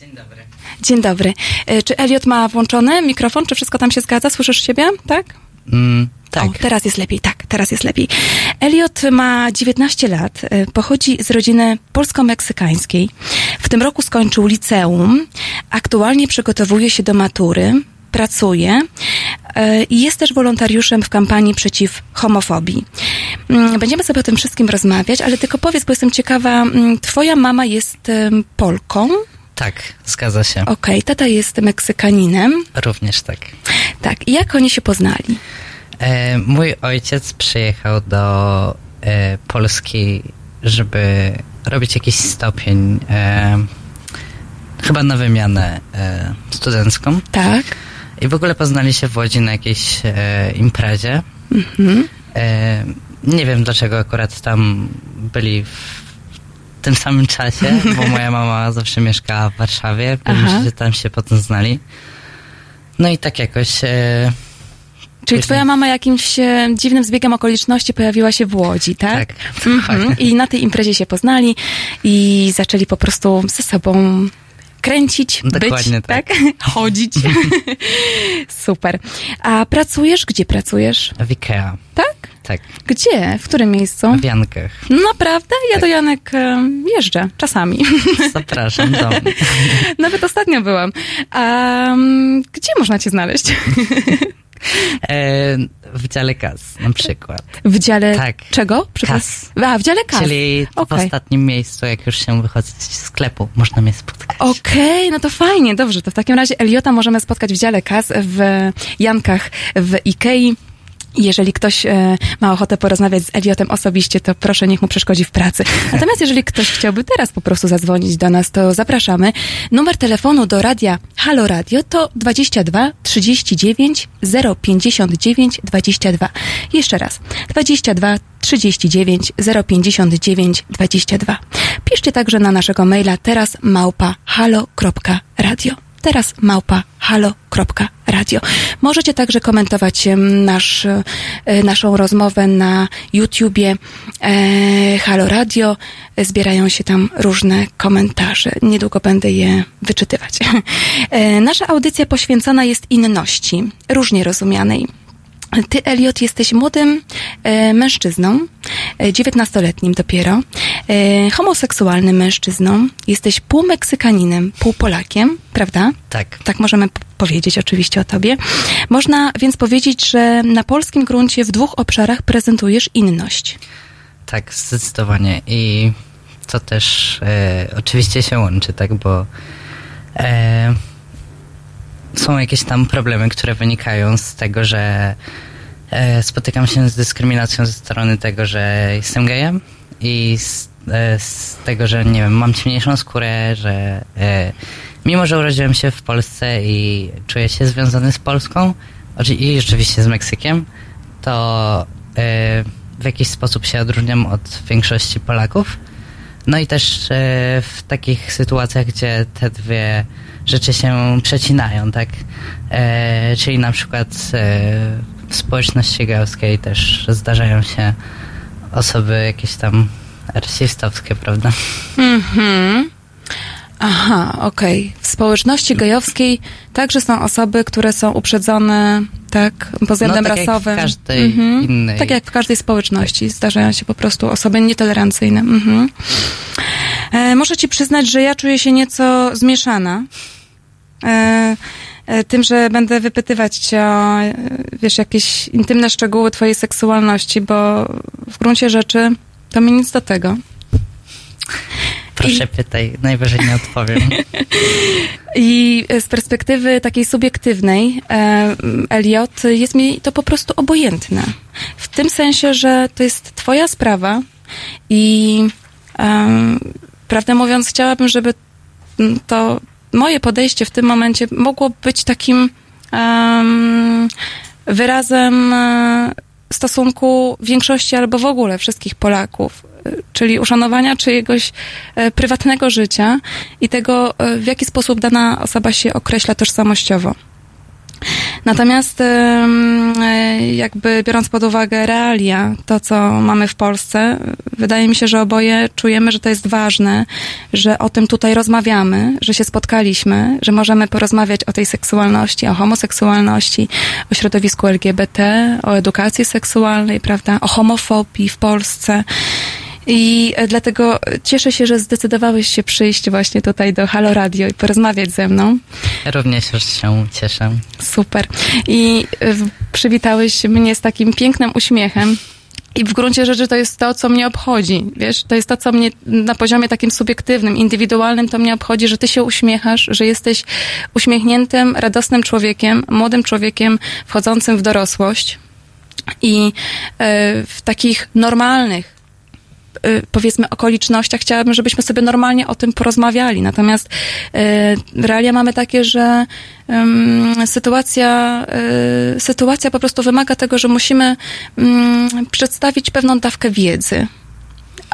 [0.01, 0.37] Dzień dobry.
[0.83, 1.33] Dzień dobry.
[1.67, 3.47] E, Czy Elliot ma włączony mikrofon?
[3.47, 4.31] Czy wszystko tam się zgadza?
[4.31, 4.89] Słyszysz siebie?
[5.07, 5.27] Tak?
[5.73, 6.45] Mm, tak.
[6.45, 8.09] O, teraz jest lepiej, tak, teraz jest lepiej.
[8.61, 13.09] Elliot ma 19 lat, e, pochodzi z rodziny polsko-meksykańskiej.
[13.61, 15.27] W tym roku skończył liceum,
[15.71, 17.83] aktualnie przygotowuje się do matury,
[18.13, 18.81] pracuje
[19.55, 22.85] e, i jest też wolontariuszem w kampanii przeciw homofobii.
[23.49, 27.37] Mm, Będziemy sobie o tym wszystkim rozmawiać, ale tylko powiedz, bo jestem ciekawa, mm, twoja
[27.37, 27.97] mama jest
[28.57, 29.09] Polką,
[29.55, 29.75] Tak,
[30.07, 30.65] zgadza się.
[30.67, 33.39] okej, tata jest Meksykaninem, Również tak.
[34.03, 35.39] tak, i jak oni się poznali?
[35.99, 40.23] E, mój ojciec przyjechał do e, Polski,
[40.63, 41.33] żeby
[41.67, 43.59] robić jakiś stopień, e,
[44.83, 47.21] chyba na wymianę e, studencką.
[47.33, 47.65] Tak.
[48.23, 51.23] I w ogóle poznali się w Łodzi na jakiejś e, imprezie.
[51.53, 52.09] Mhm.
[52.37, 52.85] E,
[53.25, 59.51] nie wiem dlaczego akurat tam byli w tym samym czasie, bo moja mama zawsze mieszkała
[59.51, 60.59] w Warszawie, w każdym Aha.
[60.59, 61.79] razie tam się potem znali.
[62.99, 63.85] No i tak jakoś...
[63.85, 64.33] E,
[65.25, 69.29] Czyli Później- twoja mama jakimś e, dziwnym zbiegiem okoliczności pojawiła się w Łodzi, tak?
[69.29, 70.19] Tak, Mhm.
[70.19, 71.57] I na tej imprezie się poznali
[72.05, 73.95] i zaczęli po prostu ze sobą
[74.83, 76.27] kręcić, Dokładnie być, tak?
[76.73, 77.15] Chodzić.
[78.65, 78.99] Super.
[79.41, 80.27] A pracujesz?
[80.27, 81.11] Gdzie pracujesz?
[81.21, 81.77] w Ikea.
[81.95, 82.15] Tak?
[82.43, 83.39] Tak, Gdzie?
[83.39, 84.13] W którym miejscu?
[84.15, 84.71] w Jankach.
[85.13, 85.55] Naprawdę?
[85.75, 86.31] Ja do Janek
[86.97, 87.85] jeżdżę czasami.
[88.33, 89.21] Zapraszam do mnie.
[89.99, 90.93] Nawet ostatnio byłam.
[91.31, 91.41] A
[91.87, 93.45] mm, gdzie można cię znaleźć?
[95.09, 95.57] E,
[95.95, 97.43] w dziale kas na przykład.
[97.65, 98.37] W dziale Tak.
[98.51, 98.87] czego?
[99.07, 99.51] Kas.
[99.65, 100.21] A, w dziale kas.
[100.21, 101.05] Czyli w Okej.
[101.05, 104.37] ostatnim miejscu, jak już się wychodzi z sklepu, można mnie spotkać.
[104.39, 106.03] Okej, no to fajnie, dobrze.
[106.03, 110.57] To w takim razie Eliota możemy spotkać w dziale kas w Jankach w Ikei.
[111.17, 115.31] Jeżeli ktoś e, ma ochotę porozmawiać z Eliotem osobiście, to proszę, niech mu przeszkodzi w
[115.31, 115.65] pracy.
[115.93, 119.33] Natomiast jeżeli ktoś chciałby teraz po prostu zadzwonić do nas, to zapraszamy.
[119.71, 124.09] Numer telefonu do radia Halo Radio to 22 39
[124.63, 126.29] 059 22.
[126.73, 127.21] Jeszcze raz.
[127.49, 129.33] 22 39
[129.67, 131.39] 059 22.
[131.85, 135.92] Piszcie także na naszego maila teraz małpa halo.radio.
[136.03, 138.41] Teraz małpa halo.radio.
[138.83, 143.77] Możecie także komentować nasz, e, naszą rozmowę na YouTubie
[144.21, 145.77] e, Halo Radio.
[146.19, 148.51] Zbierają się tam różne komentarze.
[148.63, 150.39] Niedługo będę je wyczytywać.
[151.11, 155.02] E, nasza audycja poświęcona jest inności, różnie rozumianej.
[155.69, 157.03] Ty, Eliot, jesteś młodym
[157.43, 158.47] e, mężczyzną,
[158.99, 160.41] e, 19-letnim dopiero,
[160.89, 162.89] e, homoseksualnym mężczyzną.
[163.07, 165.91] Jesteś pół Meksykaninem, pół Polakiem, prawda?
[166.11, 166.39] Tak.
[166.45, 166.89] Tak możemy
[167.19, 168.37] powiedzieć oczywiście o tobie.
[168.91, 173.59] Można więc powiedzieć, że na polskim gruncie w dwóch obszarach prezentujesz inność.
[174.27, 175.43] Tak, zdecydowanie.
[175.47, 175.93] I
[176.47, 179.27] to też e, oczywiście się łączy, tak, bo
[180.17, 180.75] e,
[182.15, 185.15] są jakieś tam problemy, które wynikają z tego, że
[185.91, 189.61] e, spotykam się z dyskryminacją ze strony tego, że jestem gejem
[190.01, 194.53] i z, e, z tego, że nie wiem, mam ciemniejszą skórę, że e,
[195.05, 198.75] mimo, że urodziłem się w Polsce i czuję się związany z Polską
[199.39, 200.65] i rzeczywiście z Meksykiem,
[201.23, 201.87] to
[202.99, 205.77] w jakiś sposób się odróżniam od większości Polaków.
[206.47, 207.09] No i też
[207.63, 210.05] w takich sytuacjach, gdzie te dwie
[210.47, 212.09] rzeczy się przecinają, tak?
[212.71, 214.61] E, czyli na przykład e,
[215.29, 217.93] w społeczności gejowskiej też zdarzają się
[218.73, 219.89] osoby jakieś tam
[220.35, 221.53] rasistowskie, prawda?
[221.99, 222.91] Mhm.
[223.79, 224.93] Aha, okej.
[225.01, 226.41] W społeczności gejowskiej
[226.73, 230.77] także są osoby, które są uprzedzone, tak, pod względem No, tak jak w rasowym.
[230.77, 231.99] każdej innej.
[231.99, 233.29] Tak jak w każdej społeczności.
[233.31, 235.41] Zdarzają się po prostu osoby nietolerancyjne.
[235.41, 235.89] Mhm.
[237.13, 240.05] E, muszę ci przyznać, że ja czuję się nieco zmieszana.
[241.05, 241.57] E,
[242.07, 244.19] e, tym, że będę wypytywać cię o,
[244.83, 247.85] wiesz, jakieś intymne szczegóły twojej seksualności, bo
[248.31, 249.11] w gruncie rzeczy
[249.51, 250.37] to mi nic do tego.
[252.15, 254.01] Proszę pytaj, najwyżej nie odpowiem.
[255.37, 258.57] I z perspektywy takiej subiektywnej, e,
[258.89, 261.23] Elliot, jest mi to po prostu obojętne.
[261.77, 264.21] W tym sensie, że to jest twoja sprawa
[264.91, 265.39] i
[265.99, 266.59] em,
[267.13, 268.35] prawdę mówiąc, chciałabym, żeby
[269.27, 269.61] to
[269.93, 272.51] moje podejście w tym momencie mogło być takim
[272.93, 274.09] em,
[274.67, 276.13] wyrazem e,
[276.53, 281.53] stosunku większości albo w ogóle wszystkich Polaków, e, czyli uszanowania czyjegoś
[281.95, 283.19] e, prywatnego życia
[283.61, 287.15] i tego, w jaki sposób dana osoba się określa tożsamościowo.
[288.45, 289.49] Natomiast e,
[290.53, 294.19] jakby biorąc pod uwagę realia, to co mamy w Polsce,
[294.59, 297.07] wydaje mi się, że oboje czujemy, że to jest ważne,
[297.53, 302.55] że o tym tutaj rozmawiamy, że się spotkaliśmy, że możemy porozmawiać o tej seksualności, o
[302.55, 303.69] homoseksualności,
[304.13, 309.05] o środowisku LGBT, o edukacji seksualnej, prawda, o homofobii w Polsce.
[309.87, 314.55] I e, dlatego cieszę się, że zdecydowałeś się przyjść właśnie tutaj do Halo Radio i
[314.55, 315.59] porozmawiać ze mną.
[316.15, 317.51] Również się cieszę.
[317.83, 318.27] Super.
[318.69, 319.37] I y,
[319.73, 322.17] przywitałeś mnie z takim pięknym uśmiechem.
[322.75, 324.87] I w gruncie rzeczy to jest to, co mnie obchodzi.
[324.97, 328.99] Wiesz, to jest to, co mnie na poziomie takim subiektywnym, indywidualnym, to mnie obchodzi, że
[328.99, 330.45] ty się uśmiechasz, że jesteś
[330.95, 335.39] uśmiechniętym, radosnym człowiekiem, młodym człowiekiem wchodzącym w dorosłość.
[336.23, 336.53] I y,
[337.47, 339.02] w takich normalnych,
[340.11, 343.43] powiedzmy, okolicznościach chciałabym, żebyśmy sobie normalnie o tym porozmawiali.
[343.43, 346.27] Natomiast y, realia mamy takie, że
[347.47, 348.45] sytuacja,
[349.17, 351.17] y, sytuacja po prostu wymaga tego, że musimy
[352.31, 354.07] przedstawić pewną dawkę wiedzy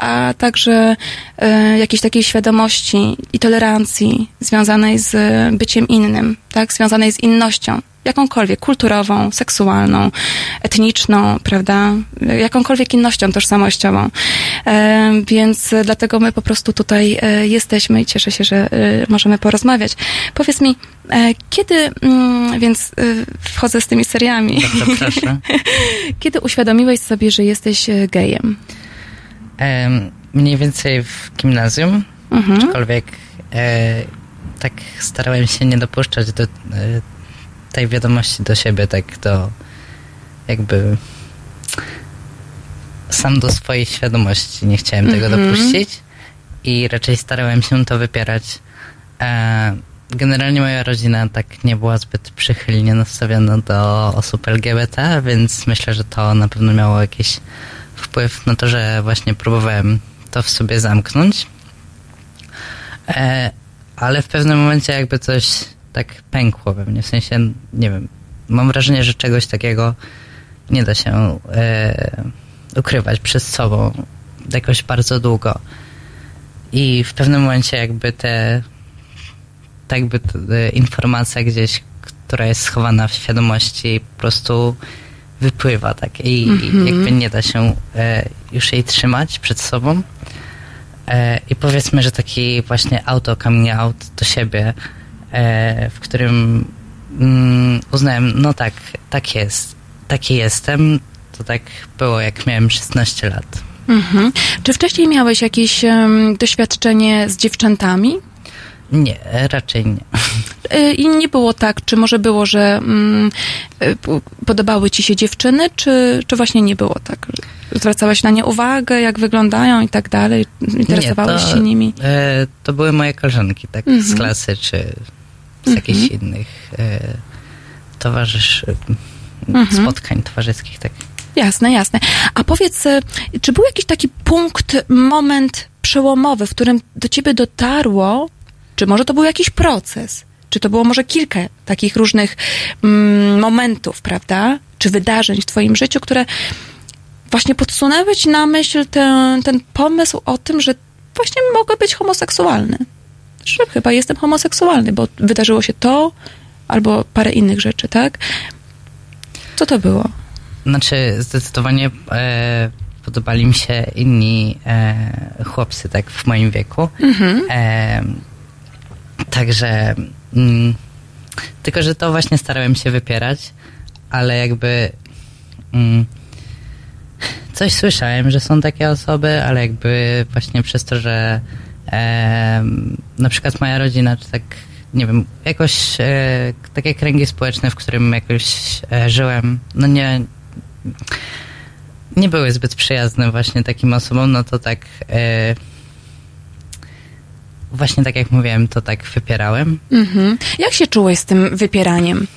[0.01, 0.95] a także
[1.37, 5.15] e, jakiejś takiej świadomości i tolerancji związanej z
[5.57, 10.11] byciem innym, tak, związanej z innością, jakąkolwiek kulturową, seksualną,
[10.61, 11.93] etniczną, prawda,
[12.39, 14.09] jakąkolwiek innością tożsamościową.
[14.67, 18.69] E, więc dlatego my po prostu tutaj e, jesteśmy i cieszę się, że e,
[19.09, 19.95] możemy porozmawiać.
[20.33, 20.75] Powiedz mi,
[21.09, 23.03] e, kiedy, mm, więc e,
[23.39, 24.61] wchodzę z tymi seriami,
[24.99, 25.37] proszę.
[26.21, 28.55] kiedy uświadomiłeś sobie, że jesteś e, gejem?
[30.33, 32.63] Mniej więcej w gimnazjum, Mhm.
[32.63, 33.05] aczkolwiek
[33.53, 34.01] e,
[34.59, 36.47] tak starałem się nie dopuszczać do e,
[37.71, 39.49] tej wiadomości do siebie, tak do
[40.47, 40.97] jakby
[43.09, 45.45] sam do swojej świadomości nie chciałem tego Mhm.
[45.51, 45.99] dopuścić
[46.63, 48.59] i raczej starałem się to wypierać.
[49.21, 49.75] E,
[50.09, 56.03] generalnie moja rodzina tak nie była zbyt przychylnie nastawiona do osób LGBT, więc myślę, że
[56.03, 57.39] to na pewno miało jakiś
[58.09, 59.99] wpływ na to, że właśnie próbowałem
[60.31, 61.47] to w sobie zamknąć.
[63.07, 63.51] E,
[63.95, 67.01] ale w pewnym momencie jakby coś tak pękło we mnie.
[67.01, 67.39] W sensie,
[67.73, 68.07] nie wiem,
[68.47, 69.95] mam wrażenie, że czegoś takiego
[70.69, 72.23] nie da się e,
[72.75, 74.03] ukrywać przed sobą
[74.53, 75.59] jakoś bardzo długo.
[76.71, 78.63] I w pewnym momencie jakby te
[79.87, 81.83] tak jakby te, informacja gdzieś,
[82.27, 84.75] która jest schowana w świadomości po prostu
[85.41, 86.87] wypływa tak i Mhm.
[86.87, 90.01] jakby nie da się e, już jej trzymać przed sobą.
[91.07, 94.73] E, I powiedzmy, że taki właśnie auto coming out do siebie,
[95.31, 96.65] e, w którym
[97.19, 98.73] mm, uznałem, no tak,
[99.09, 99.75] tak jest,
[100.07, 100.99] taki jestem,
[101.37, 101.61] to tak
[101.97, 103.45] było jak miałem 16 lat.
[103.87, 104.31] Mhm.
[104.63, 108.15] Czy wcześniej miałeś jakieś em, doświadczenie z dziewczętami?
[108.91, 109.97] Nie, e, raczej nie.
[110.79, 113.31] Y, I nie było tak, czy może było, że mm,
[113.83, 113.97] y,
[114.45, 117.27] podobały ci się dziewczyny, czy, czy właśnie nie było tak?
[117.33, 120.45] że Zwracałeś na nie uwagę, jak wyglądają i tak dalej?
[120.77, 121.93] Interesowałeś Nie, to, się nimi?
[122.01, 124.17] E, to były moje koleżanki, tak, z Mhm.
[124.17, 124.93] klasy, czy
[125.65, 126.47] z jakichś innych
[126.79, 126.99] e,
[127.99, 128.65] towarzysz,
[129.47, 129.83] Mhm.
[129.83, 130.91] spotkań towarzyskich, tak.
[131.35, 131.99] Jasne, jasne.
[132.33, 132.99] A powiedz, y,
[133.41, 138.29] czy był jakiś taki punkt, moment przełomowy, w którym do ciebie dotarło,
[138.79, 140.25] czy może to był jakiś proces?
[140.49, 142.37] Czy to było może kilka takich różnych
[142.83, 144.59] mm, momentów, prawda?
[144.77, 146.25] Czy wydarzeń w twoim życiu, które
[147.31, 150.75] właśnie podsunęły ci na myśl ten, ten pomysł o tym, że
[151.15, 152.77] właśnie mogę być homoseksualny.
[153.45, 156.11] Że chyba jestem homoseksualny, bo wydarzyło się to
[156.67, 158.17] albo parę innych rzeczy, tak?
[159.55, 160.09] Co to było?
[160.65, 162.69] Znaczy, zdecydowanie e,
[163.05, 166.89] podobali mi się inni e, chłopcy, tak w moim wieku.
[166.99, 167.43] Mhm.
[167.49, 168.28] E,
[169.29, 169.95] także.
[170.33, 170.73] Mm,
[171.63, 173.53] tylko, że to właśnie starałem się wypierać,
[174.09, 174.91] ale jakby.
[175.73, 176.05] Mm,
[177.53, 181.41] coś słyszałem, że są takie osoby, ale jakby właśnie przez to, że
[181.91, 182.63] e,
[183.17, 184.41] na przykład moja rodzina, czy tak,
[184.93, 188.45] nie wiem, jakoś e, takie kręgi społeczne, w którym jakoś
[188.91, 190.21] e, żyłem, no nie,
[192.15, 195.55] nie były zbyt przyjazne właśnie takim osobom, no to tak e,
[197.71, 199.79] właśnie tak jak mówiłem, to tak wypierałem.
[199.91, 200.37] Mhm.
[200.59, 202.27] Jak się czułeś z tym wypieraniem?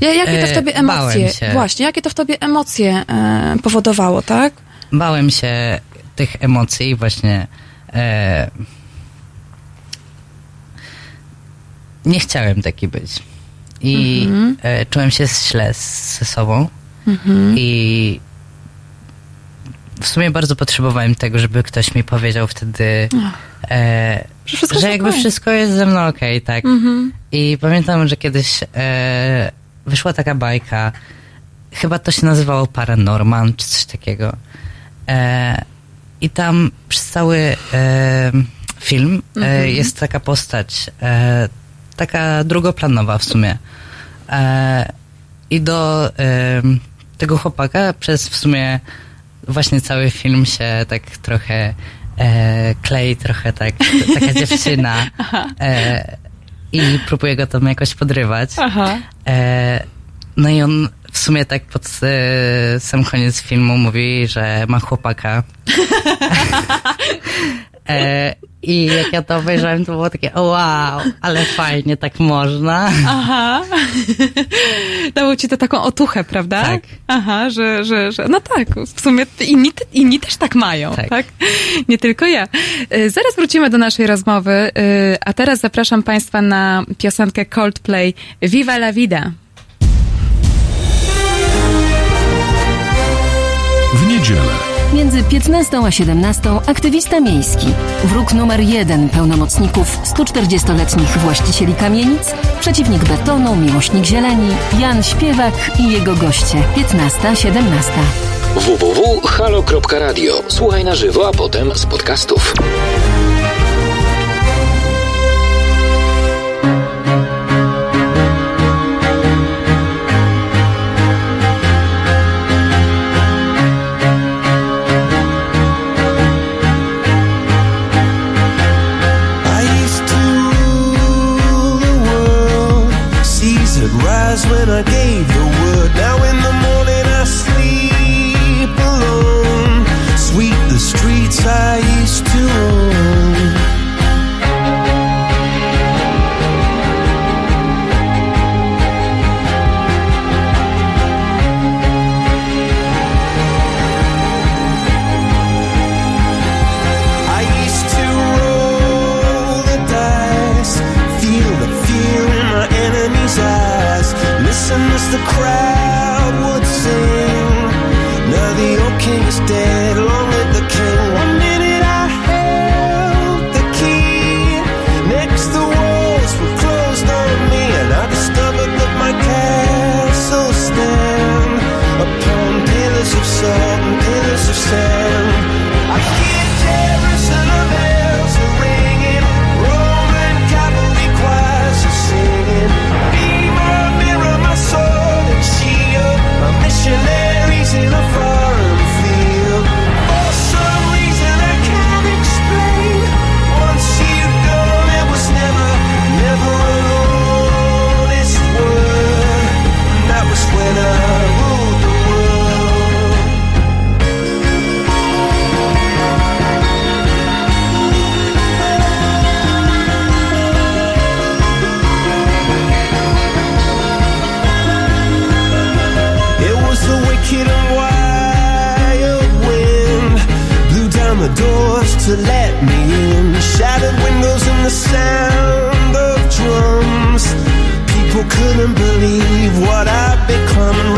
[0.00, 1.28] Ja- Jakie to w E, tobie bałem emocje?
[1.32, 1.50] się.
[1.52, 4.52] Właśnie, jakie to w tobie emocje e, powodowało, tak?
[4.92, 5.80] Bałem się
[6.16, 7.46] tych emocji właśnie
[7.92, 8.50] e,
[12.06, 13.10] nie chciałem taki być.
[13.80, 14.56] I Mhm.
[14.62, 16.68] e, czułem się źle z- ze sobą
[17.06, 17.54] Mhm.
[17.58, 18.20] i
[20.00, 23.08] w sumie bardzo potrzebowałem tego, żeby ktoś mi powiedział wtedy,
[23.70, 26.64] e, Że że jakby wszystko jest ze mną okej, tak.
[26.64, 27.12] Mhm.
[27.32, 29.52] I pamiętam, że kiedyś e,
[29.86, 30.92] wyszła taka bajka,
[31.72, 34.36] chyba to się nazywało Paranorman, czy coś takiego.
[35.08, 35.64] E,
[36.20, 38.32] I tam przez cały e,
[38.80, 39.68] film e, Mhm.
[39.68, 41.48] jest taka postać, e,
[41.96, 43.58] taka drugoplanowa w sumie.
[45.50, 46.10] I do
[47.18, 48.80] tego chłopaka przez w sumie
[49.48, 51.74] właśnie cały film się tak trochę
[52.18, 53.74] e, klei, trochę tak,
[54.14, 55.06] taka dziewczyna.
[55.60, 56.16] E,
[56.72, 58.50] I próbuje go tam jakoś podrywać.
[59.26, 59.84] E,
[60.36, 65.42] no i on w sumie tak pod e, sam koniec filmu mówi, że ma chłopaka.
[67.88, 72.90] e, I jak ja to obejrzałem, to było takie, wow, ale fajnie, tak można.
[73.08, 73.62] Aha.
[75.14, 76.62] Dało ci to taką otuchę, prawda?
[76.62, 76.82] Tak.
[77.06, 81.08] Aha, że, że, że no tak, w sumie inni, inni też tak mają, tak.
[81.08, 81.26] Tak.
[81.88, 82.48] Nie tylko ja.
[82.94, 88.74] Y, Zaraz wrócimy do naszej rozmowy, y, a teraz zapraszam Państwa na piosenkę Coldplay Viva
[88.76, 89.30] la Vida.
[93.94, 94.63] W niedzielę.
[94.94, 97.66] Między 15 a 17 aktywista miejski.
[98.04, 104.48] Wróg numer jeden pełnomocników 140-letnich właścicieli kamienic, przeciwnik betonu, miłośnik zieleni,
[104.78, 106.58] Jan Śpiewak i jego goście.
[106.76, 107.52] 15-17.
[108.54, 110.42] www.halo.radio.
[110.48, 112.54] Słuchaj na żywo, a potem z podcastów.
[134.74, 135.94] I gave the word.
[135.94, 136.33] Now
[231.24, 232.80] the doors to let me
[233.16, 233.34] in.
[233.56, 237.24] Shattered windows and the sound of drums.
[237.94, 240.76] People couldn't believe what I'd become.
[240.82, 240.94] And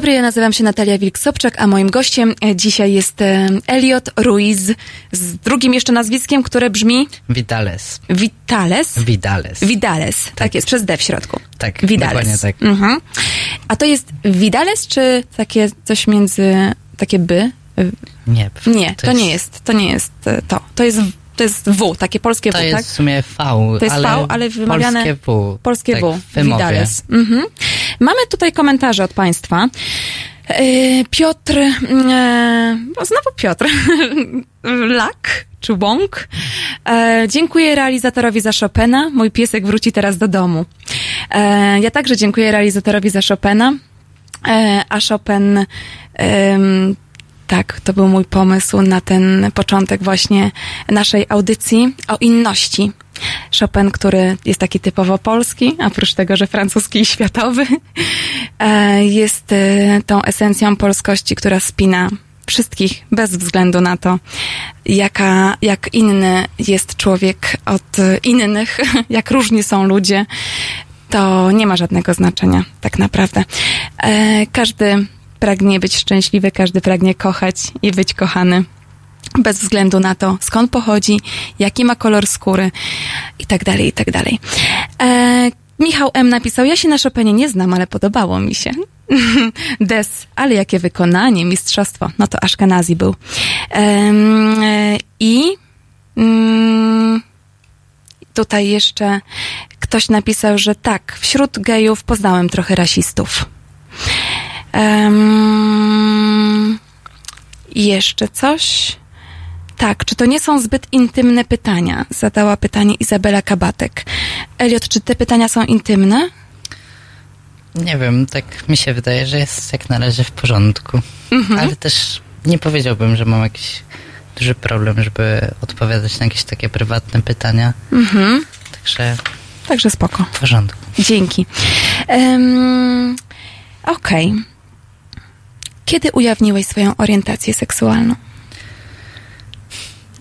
[0.00, 4.60] dobry, ja nazywam się Natalia Wilk-Sobczak, a moim gościem e, dzisiaj jest e, Elliot Ruiz
[5.12, 8.00] z drugim jeszcze nazwiskiem, które brzmi Vidales.
[8.10, 8.98] Vitales.
[8.98, 9.64] Vidales.
[9.64, 11.40] Vidales, tak, jest, przez D w środku.
[11.58, 12.12] Tak, Vidales.
[12.12, 12.62] dokładnie tak.
[12.62, 13.00] Mhm.
[13.68, 16.54] A to jest Vidales, czy takie coś między,
[16.96, 17.50] takie by?
[18.26, 18.50] Nie.
[18.66, 20.60] Nie, to, nie jest, to nie jest e, to.
[20.74, 21.00] To jest,
[21.36, 22.86] to jest W, takie polskie To W, jest tak?
[22.86, 23.34] w sumie V,
[23.78, 25.58] To jest ale, V, ale wymawiane polskie W.
[25.62, 26.44] Polskie tak, W.
[26.44, 27.02] Vidales.
[27.10, 27.44] Mhm.
[28.00, 29.68] Mamy tutaj komentarze od Państwa.
[30.48, 33.66] E, Piotr, e, znowu Piotr,
[34.98, 36.28] Lak czy Łąk.
[36.88, 39.10] E, dziękuję realizatorowi za Chopina.
[39.10, 40.64] Mój piesek wróci teraz do domu.
[41.80, 43.72] Ja także dziękuję realizatorowi za Chopina.
[44.88, 45.66] A Chopin,
[47.46, 50.50] tak, to był mój pomysł na ten początek właśnie
[50.88, 52.92] naszej audycji o inności.
[53.60, 57.66] Chopin, który jest taki typowo polski, oprócz tego, że francuski i światowy,
[58.58, 62.08] e, jest e, tą esencją polskości, która spina
[62.46, 64.18] wszystkich bez względu na to,
[64.86, 68.80] jaka, jak inny jest człowiek od innych,
[69.10, 70.26] jak różni są ludzie,
[71.10, 73.44] to nie ma żadnego znaczenia, tak naprawdę.
[74.02, 75.06] E, każdy
[75.38, 78.64] pragnie być szczęśliwy, każdy pragnie kochać i być kochany.
[79.38, 81.20] Bez względu na to, skąd pochodzi,
[81.58, 82.70] jaki ma kolor skóry
[83.38, 84.38] i tak dalej, i tak dalej.
[85.02, 86.28] E, Michał M.
[86.28, 88.70] napisał, ja się na Chopinie nie znam, ale podobało mi się.
[89.80, 92.10] Des, ale jakie wykonanie, mistrzostwo.
[92.18, 93.14] No to Ashkenazi był.
[93.70, 95.56] Em, e, I
[96.16, 97.22] mm,
[98.34, 99.20] tutaj jeszcze
[99.78, 103.46] ktoś napisał, że tak, wśród gejów poznałem trochę rasistów.
[104.74, 106.78] Um,
[107.74, 108.96] jeszcze coś.
[109.80, 112.06] Tak, czy to nie są zbyt intymne pytania?
[112.10, 114.04] Zadała pytanie Izabela Kabatek.
[114.58, 116.30] Eliot, czy te pytania są intymne?
[117.74, 121.00] Nie wiem, tak mi się wydaje, że jest jak na razie w porządku.
[121.30, 121.60] Mhm.
[121.60, 123.82] Ale też nie powiedziałbym, że mam jakiś
[124.38, 127.72] duży problem, żeby odpowiadać na jakieś takie prywatne pytania.
[127.92, 128.44] Mhm.
[128.72, 129.16] Także
[129.68, 130.24] Także spoko.
[130.32, 130.78] w porządku.
[130.98, 131.46] Dzięki.
[132.08, 133.16] Um,
[133.82, 134.34] Okej.
[135.84, 138.14] Kiedy ujawniłeś swoją orientację seksualną?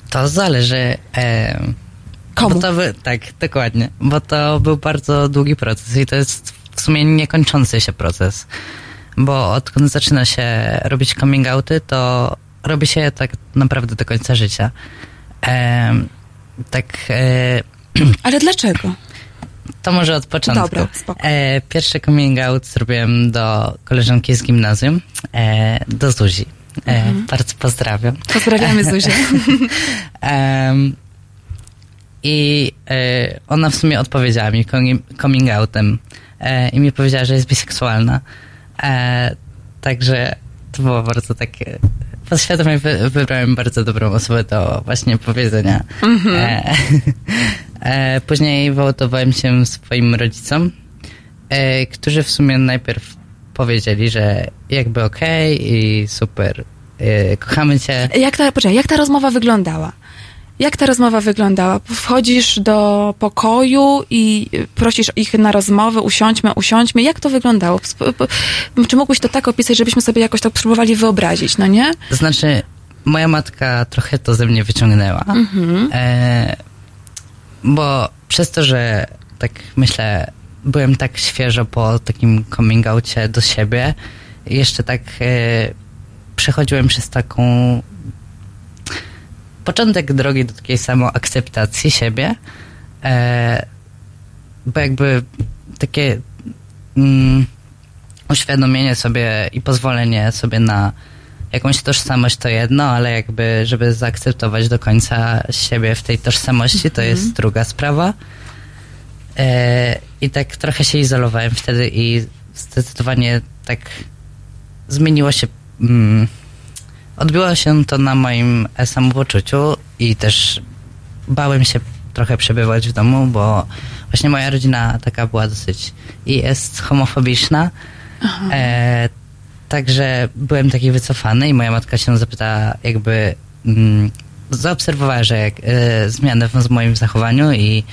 [0.09, 0.97] To zależy.
[1.17, 1.59] E,
[2.35, 2.59] Komu?
[2.59, 3.89] To by, tak, dokładnie.
[4.01, 8.47] Bo to był bardzo długi proces i to jest w sumie niekończący się proces.
[9.17, 10.43] Bo odkąd zaczyna się
[10.83, 14.71] robić coming outy, to robi się je tak naprawdę do końca życia.
[15.47, 15.93] E,
[16.71, 16.85] tak.
[17.09, 17.63] E,
[18.23, 18.93] Ale dlaczego?
[19.81, 20.63] to może od początku.
[20.63, 21.21] Dobra, spoko.
[21.23, 25.01] E, pierwszy coming out zrobiłem do koleżanki z gimnazjum,
[25.33, 26.45] e, do Zuzi.
[26.85, 27.25] E, Mhm.
[27.25, 28.15] Bardzo pozdrawiam.
[28.33, 29.11] Pozdrawiamy Zuzię.
[32.23, 35.99] I e, ona w sumie odpowiedziała mi coming- outem
[36.39, 38.21] e, i mi powiedziała, że jest biseksualna.
[39.81, 40.35] Także
[40.71, 41.79] to było bardzo takie...
[42.29, 45.83] Podświadomie wy, wybrałem bardzo dobrą osobę do właśnie powiedzenia.
[46.01, 46.35] Mhm.
[46.35, 46.73] E,
[47.81, 50.71] e, później wołtowałem się swoim rodzicom,
[51.49, 53.18] e, którzy w sumie najpierw
[53.53, 56.63] powiedzieli, że jakby okej i super,
[56.97, 58.09] e, kochamy cię.
[58.15, 59.91] Jak ta, poczekaj, jak ta rozmowa wyglądała?
[60.59, 61.79] Jak ta rozmowa wyglądała?
[61.79, 67.01] Wchodzisz do pokoju i prosisz ich na rozmowę, usiądźmy, usiądźmy.
[67.01, 67.79] Jak to wyglądało?
[68.87, 71.91] Czy mógłbyś to tak opisać, żebyśmy sobie jakoś tak spróbowali wyobrazić, no nie?
[72.09, 72.61] To znaczy,
[73.05, 75.25] moja matka trochę to ze mnie wyciągnęła.
[75.27, 75.89] Mhm.
[75.93, 76.55] E,
[77.63, 79.07] bo przez to, że
[79.39, 80.31] tak myślę,
[80.69, 83.93] byłem tak świeżo po takim coming outie do siebie,
[84.45, 85.73] jeszcze tak e,
[86.35, 87.43] przechodziłem przez taką
[89.65, 92.35] początek drogi do takiej samoakceptacji siebie,
[93.03, 93.65] e,
[94.65, 95.23] bo jakby
[95.79, 96.21] takie
[96.97, 97.45] mm,
[98.29, 100.91] uświadomienie sobie i pozwolenie sobie na
[101.51, 107.01] jakąś tożsamość to jedno, ale jakby, żeby zaakceptować do końca siebie w tej tożsamości, to
[107.01, 108.13] jest druga sprawa.
[109.37, 112.25] E, I tak trochę się izolowałem wtedy i
[112.55, 113.79] zdecydowanie tak
[114.87, 115.47] zmieniło się.
[115.81, 116.27] Mm,
[117.17, 120.61] odbiło się to na moim samopoczuciu i też
[121.27, 121.79] bałem się
[122.13, 123.65] trochę przebywać w domu, bo
[124.11, 125.93] właśnie moja rodzina taka była dosyć
[126.25, 127.71] i jest homofobiczna.
[128.51, 129.09] E,
[129.69, 133.35] także byłem taki wycofany i moja matka się zapytała jakby
[133.65, 134.11] mm,
[134.49, 137.83] zaobserwowała, że jak, e, zmianę w, moim zachowaniu i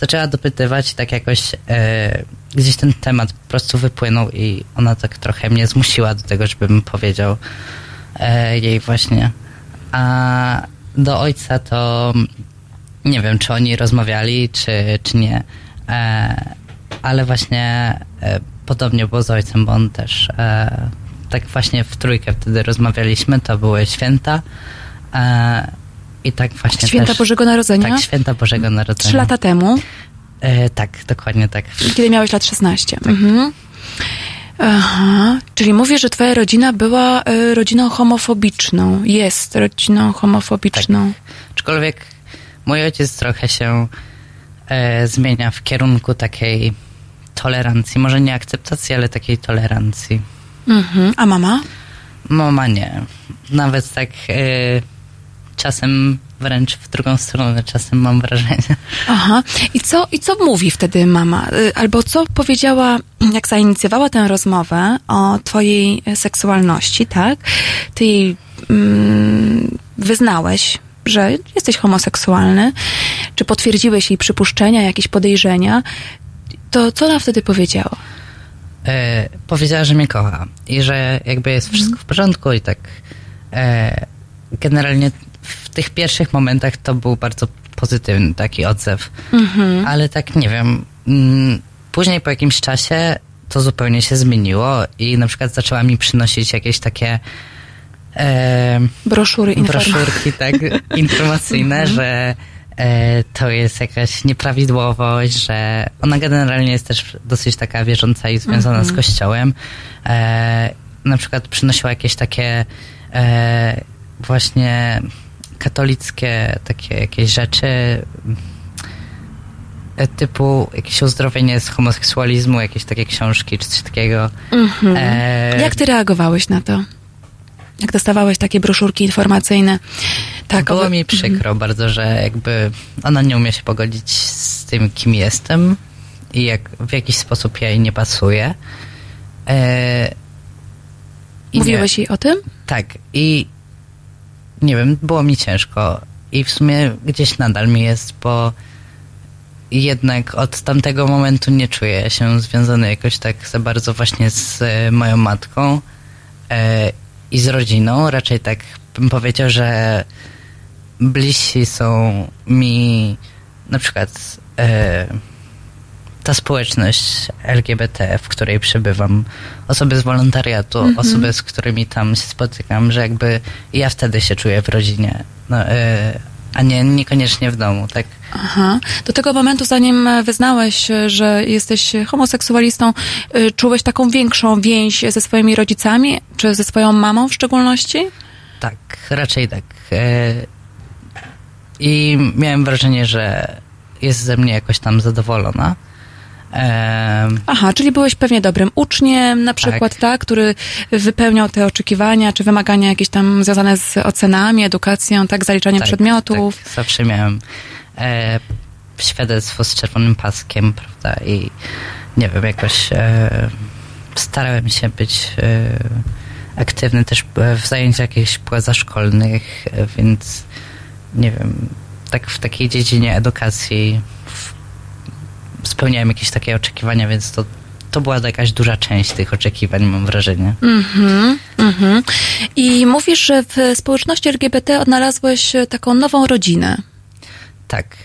[0.00, 2.22] zaczęła dopytywać, tak jakoś e,
[2.54, 6.82] gdzieś ten temat po prostu wypłynął i ona tak trochę mnie zmusiła do tego, żebym
[6.82, 7.36] powiedział
[8.16, 9.30] e, jej właśnie.
[9.92, 10.62] A
[10.96, 12.12] do ojca to
[13.04, 15.42] nie wiem, czy oni rozmawiali, czy, czy nie.
[15.88, 16.54] E,
[17.02, 20.90] ale właśnie e, podobnie było z ojcem, bo on też e,
[21.30, 24.42] tak właśnie w trójkę wtedy rozmawialiśmy, to były święta.
[26.26, 27.88] I tak właśnie Święta też, Bożego Narodzenia?
[27.88, 29.08] Tak, święta Bożego Narodzenia.
[29.08, 29.78] Trzy lata temu,
[30.40, 31.64] E, tak, dokładnie tak.
[31.94, 32.98] kiedy miałeś lat 16.
[33.06, 33.52] Mhm.
[34.58, 39.04] Aha, czyli mówisz, że twoja rodzina była e, rodziną homofobiczną.
[39.04, 41.12] Jest rodziną homofobiczną.
[41.54, 42.06] Aczkolwiek
[42.66, 43.88] mój ojciec trochę się
[44.68, 46.72] e, zmienia w kierunku takiej
[47.34, 50.20] tolerancji, może nie akceptacji, ale takiej tolerancji.
[50.68, 51.12] Mhm.
[51.16, 51.60] A mama?
[52.28, 53.02] Mama nie.
[53.50, 54.32] Nawet tak e,
[55.56, 58.76] czasem wręcz w drugą stronę, czasem mam wrażenie.
[59.08, 59.42] Aha.
[59.74, 61.48] I co, I co mówi wtedy mama?
[61.52, 62.98] Y, Albo co powiedziała,
[63.32, 67.38] jak zainicjowała tę rozmowę o twojej seksualności, tak?
[67.94, 68.36] Ty jej
[68.70, 72.72] mm, wyznałeś, że jesteś homoseksualny,
[73.34, 75.82] czy potwierdziłeś jej przypuszczenia, jakieś podejrzenia,
[76.70, 77.96] to co ona wtedy powiedziała?
[78.86, 82.78] E, powiedziała, że mnie kocha i że jakby jest wszystko w porządku i tak
[83.52, 84.06] e,
[84.60, 85.10] generalnie
[85.46, 89.10] w tych pierwszych momentach to był bardzo pozytywny taki odzew.
[89.32, 89.86] Mhm.
[89.86, 91.62] Ale tak nie wiem, mm,
[91.92, 93.16] później po jakimś czasie
[93.48, 97.18] to zupełnie się zmieniło i na przykład zaczęła mi przynosić jakieś takie
[98.16, 100.54] e, Broszury, broszurki tak
[100.96, 102.34] informacyjne, że
[102.76, 108.78] e, to jest jakaś nieprawidłowość, że ona generalnie jest też dosyć taka wierząca i związana
[108.78, 108.94] Mhm.
[108.94, 109.54] z kościołem.
[110.06, 110.74] E,
[111.04, 112.64] na przykład przynosiła jakieś takie
[113.12, 113.80] e,
[114.20, 115.02] właśnie
[115.58, 117.66] katolickie takie jakieś rzeczy
[119.96, 124.30] e, typu jakieś uzdrowienie z homoseksualizmu, jakieś takie książki czy coś takiego.
[124.50, 124.96] Mhm.
[124.96, 126.84] E, Jak ty reagowałeś na to?
[127.80, 129.78] Jak dostawałeś takie broszurki informacyjne?
[130.48, 132.70] Tak, Było oby- mi przykro bardzo, że jakby
[133.02, 135.76] ona nie umie się pogodzić z tym, kim jestem
[136.34, 138.54] i jak, w jakiś sposób ja jej nie pasuję.
[139.48, 140.14] E,
[141.54, 142.36] Mówiłeś nie, jej o tym?
[142.66, 142.86] Tak.
[143.12, 143.46] I
[144.62, 146.00] nie wiem, było mi ciężko.
[146.32, 148.52] I w sumie gdzieś nadal mi jest, bo
[149.70, 154.90] jednak od tamtego momentu nie czuję się związany jakoś tak za bardzo właśnie z e,
[154.90, 155.80] moją matką
[156.50, 156.92] e,
[157.30, 158.10] i z rodziną.
[158.10, 158.58] Raczej tak
[158.94, 160.04] bym powiedział, że
[161.00, 162.12] bliżsi są
[162.46, 163.16] mi
[163.70, 165.06] na przykład e,
[166.26, 169.24] ta społeczność LGBT, w której przebywam,
[169.68, 170.98] osoby z wolontariatu, Mhm.
[170.98, 173.40] osoby, z którymi tam się spotykam, że jakby
[173.72, 176.18] ja wtedy się czuję w rodzinie, no, e,
[176.54, 178.06] a nie niekoniecznie w domu, tak?
[178.34, 178.78] Aha.
[179.04, 181.92] Do tego momentu, zanim wyznałeś, że jesteś
[182.26, 182.92] seksualistą,
[183.32, 188.06] e, czułeś taką większą więź ze swoimi rodzicami, czy ze swoją mamą w szczególności?
[188.60, 188.76] Tak,
[189.10, 189.64] raczej tak.
[189.92, 190.34] E,
[191.80, 193.56] I miałem wrażenie, że
[194.02, 195.76] jest ze mnie jakoś tam zadowolona.
[196.56, 200.54] E, Aha, czyli byłeś pewnie dobrym uczniem, na przykład, tak, który
[200.92, 206.62] wypełniał te oczekiwania, czy wymagania jakieś tam związane z ocenami, edukacją, tak, zaliczaniem Tak, przedmiotów.
[206.64, 207.38] Tak, zawsze miałem
[207.98, 208.40] e,
[208.98, 211.24] świadectwo z czerwonym paskiem, prawda?
[211.24, 211.50] I
[212.16, 213.50] nie wiem, jakoś e,
[214.14, 215.78] starałem się być e,
[216.56, 217.24] aktywny też
[217.62, 220.42] w zajęciach jakichś pozaszkolnych, e, więc
[221.14, 221.68] nie wiem,
[222.10, 224.00] tak w takiej dziedzinie edukacji
[225.66, 227.44] spełniałem jakieś takie oczekiwania, więc to,
[227.90, 230.54] to była jakaś duża część tych oczekiwań, mam wrażenie.
[230.62, 232.02] Mhm, mhm.
[232.56, 236.76] I mówisz, że w społeczności LGBT odnalazłeś e, taką nową rodzinę.
[237.68, 237.96] Tak.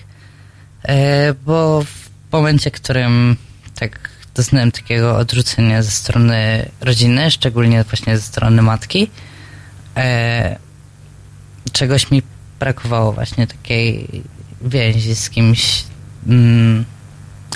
[0.83, 3.35] E, bo w momencie, w którym
[3.75, 9.09] tak doznałem takiego odrzucenia ze strony rodziny, szczególnie właśnie ze strony matki,
[9.97, 10.59] e,
[11.71, 12.21] czegoś mi
[12.59, 14.07] brakowało właśnie takiej
[14.61, 15.83] więzi z kimś.
[16.27, 16.85] Mm,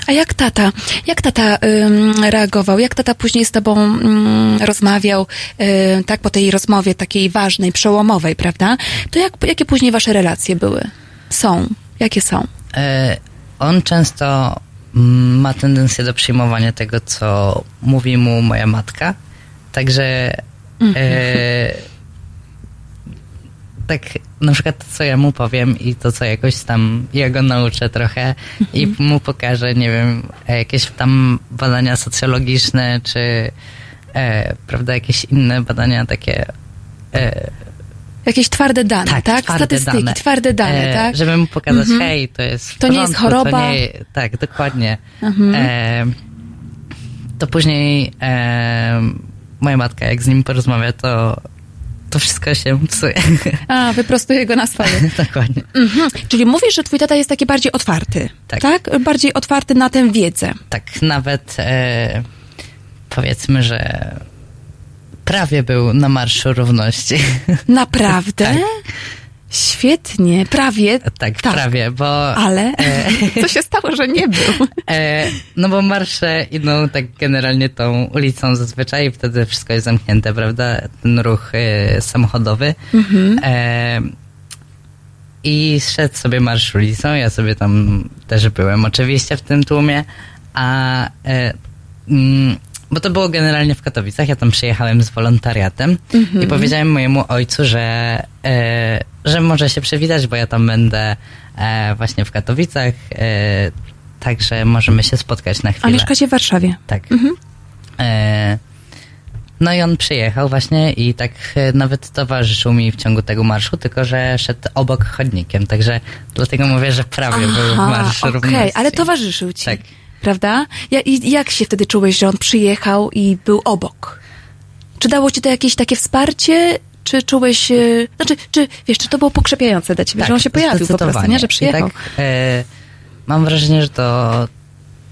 [0.08, 0.72] A jak tata,
[1.08, 2.80] jak tata ym, reagował?
[2.80, 5.28] Jak tata później z tobą ym, rozmawiał,
[5.62, 8.78] y, tak, po tej rozmowie takiej ważnej, przełomowej, prawda?
[9.12, 10.82] To jak, jakie później wasze relacje były?
[11.30, 11.68] Są.
[12.00, 12.48] Jakie są?
[12.78, 13.18] E,
[13.60, 14.56] on często
[14.96, 19.14] mm, ma tendencję do przyjmowania tego, co mówi mu moja matka.
[19.72, 20.34] Także
[20.96, 21.74] e,
[23.88, 24.02] tak
[24.42, 27.90] na przykład to, co ja mu powiem i to, co jakoś tam ja go nauczę
[27.90, 28.36] trochę
[28.74, 33.20] i mu pokażę, nie wiem, e, jakieś tam badania socjologiczne, czy
[34.16, 36.46] e, prawda, jakieś inne badania takie
[37.14, 37.50] e,
[38.26, 39.24] Jakieś twarde dane, tak?
[39.24, 40.14] Tak, twarde Statystyki, dane.
[40.14, 41.16] twarde dane, E, tak?
[41.16, 42.00] Żeby mu pokazać, Mhm.
[42.02, 43.72] hej, to jest To nie jest choroba.
[43.72, 44.98] Nie, tak, dokładnie.
[45.22, 45.56] Mhm.
[45.56, 46.06] E,
[47.40, 49.02] to później e,
[49.60, 51.42] moja matka, jak z nim porozmawia, to,
[52.16, 53.14] to wszystko się psuje.
[53.68, 54.90] A, wyprostuje go na swoje.
[55.26, 55.64] dokładnie.
[55.74, 56.10] Mhm.
[56.28, 59.00] Czyli mówisz, że twój tata jest taki bardziej otwarty, tak?
[59.00, 60.54] Bardziej otwarty na tę wiedzę.
[60.70, 62.24] Tak, nawet e,
[63.10, 64.12] powiedzmy, że
[65.26, 67.16] prawie był na Marszu Równości.
[67.68, 68.46] Naprawdę?
[68.56, 68.94] Tak.
[69.56, 71.00] Świetnie, prawie.
[71.00, 72.36] Tak, prawie, bo...
[72.36, 72.62] Ale?
[72.78, 73.06] E,
[73.42, 74.68] Co się stało, że nie był?
[74.92, 75.28] E,
[75.58, 80.82] no bo marsze idą tak generalnie tą ulicą zazwyczaj i wtedy wszystko jest zamknięte, prawda?
[81.04, 82.76] Ten ruch e, samochodowy.
[82.94, 83.40] Mhm.
[83.44, 84.02] E,
[85.44, 90.04] I szedł sobie marsz ulicą, ja sobie tam też byłem oczywiście w tym tłumie,
[90.54, 91.54] a e,
[92.10, 92.56] mm,
[92.96, 96.44] bo to było generalnie w Katowicach, ja tam przyjechałem z wolontariatem Mhm.
[96.44, 101.16] i powiedziałem mojemu ojcu, że, e, że może się przywitać, bo ja tam będę
[101.58, 103.72] e, właśnie w Katowicach, e,
[104.20, 105.94] także możemy się spotkać na A chwilę.
[105.94, 106.76] mieszkacie w Warszawie?
[106.88, 107.12] Tak.
[107.12, 107.34] Mhm.
[108.00, 108.58] E,
[109.60, 113.78] no i on przyjechał właśnie i tak e, nawet towarzyszył mi w ciągu tego marszu,
[113.78, 116.00] tylko że szedł obok chodnikiem, także
[116.36, 118.72] dlatego mówię, że prawie był marsz okej, równości.
[118.76, 119.66] ale towarzyszył ci.
[119.66, 119.80] Tak.
[120.26, 120.66] Prawda?
[120.92, 124.20] Ja, I jak się wtedy czułeś, że on przyjechał i był obok?
[125.00, 126.80] Czy dało ci to jakieś takie wsparcie?
[127.04, 127.76] Czy czułeś, e,
[128.16, 131.22] znaczy, czy wiesz, czy to było pokrzepiające dla ciebie, że on się pojawił po prostu,
[131.22, 131.90] nie, Tak, że przyjechał?
[131.90, 132.64] Tak, e,
[133.28, 134.48] mam wrażenie, że to,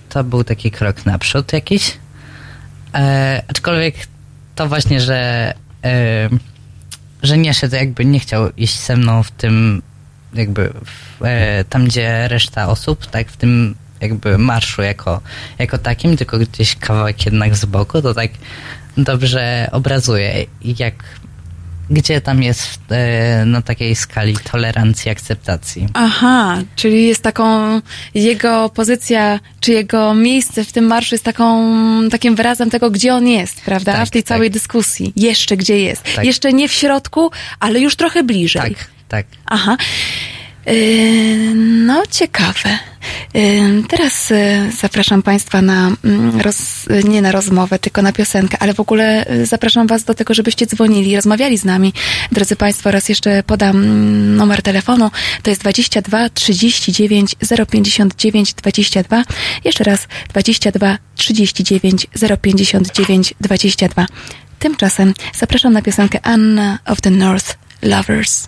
[0.09, 1.97] to był taki krok naprzód jakiś.
[2.95, 3.95] E, aczkolwiek
[4.55, 5.53] to właśnie, że,
[7.23, 9.81] że nie szedł, jakby nie chciał iść ze mną w tym,
[10.33, 15.21] jakby w, e, tam, gdzie reszta osób, tak, w tym jakby marszu jako,
[15.59, 18.31] jako takim, tylko gdzieś kawałek jednak z boku, to tak
[18.97, 20.93] dobrze obrazuje, jak
[21.89, 25.87] gdzie tam jest e, na takiej skali tolerancji, akceptacji.
[25.93, 27.81] Aha, czyli jest taką,
[28.13, 31.73] jego pozycja, czy jego miejsce w tym marszu jest taką,
[32.09, 33.93] takim wyrazem tego, gdzie on jest, prawda?
[33.93, 34.27] Tak, w tej tak.
[34.27, 35.13] całej dyskusji.
[35.15, 36.03] Jeszcze gdzie jest.
[36.15, 36.25] Tak.
[36.25, 38.61] Jeszcze nie w środku, ale już trochę bliżej.
[38.61, 39.25] Tak, tak.
[39.45, 39.77] Aha.
[40.65, 41.53] Yy,
[41.85, 42.79] No, ciekawe.
[43.89, 44.37] Teraz yy,
[44.81, 49.45] zapraszam Państwa na, mm, roz, nie na rozmowę, tylko na piosenkę, ale w ogóle yy,
[49.45, 51.93] zapraszam Was do tego, żebyście dzwonili rozmawiali z nami.
[52.31, 55.11] Drodzy Państwo, raz jeszcze podam mm, numer telefonu.
[55.43, 57.35] To jest 22 39
[57.69, 59.23] 059 22.
[59.63, 62.07] Jeszcze raz 22 39
[62.41, 64.05] 059 22.
[64.59, 68.47] Tymczasem zapraszam na piosenkę Anna of the North Lovers.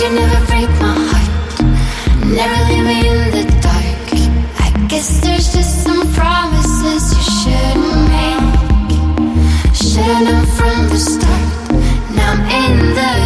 [0.00, 1.30] you never break my heart.
[2.24, 4.06] Never leave me in the dark.
[4.66, 8.94] I guess there's just some promises you shouldn't make.
[9.76, 11.48] Should've known from the start.
[12.16, 13.19] Now I'm in the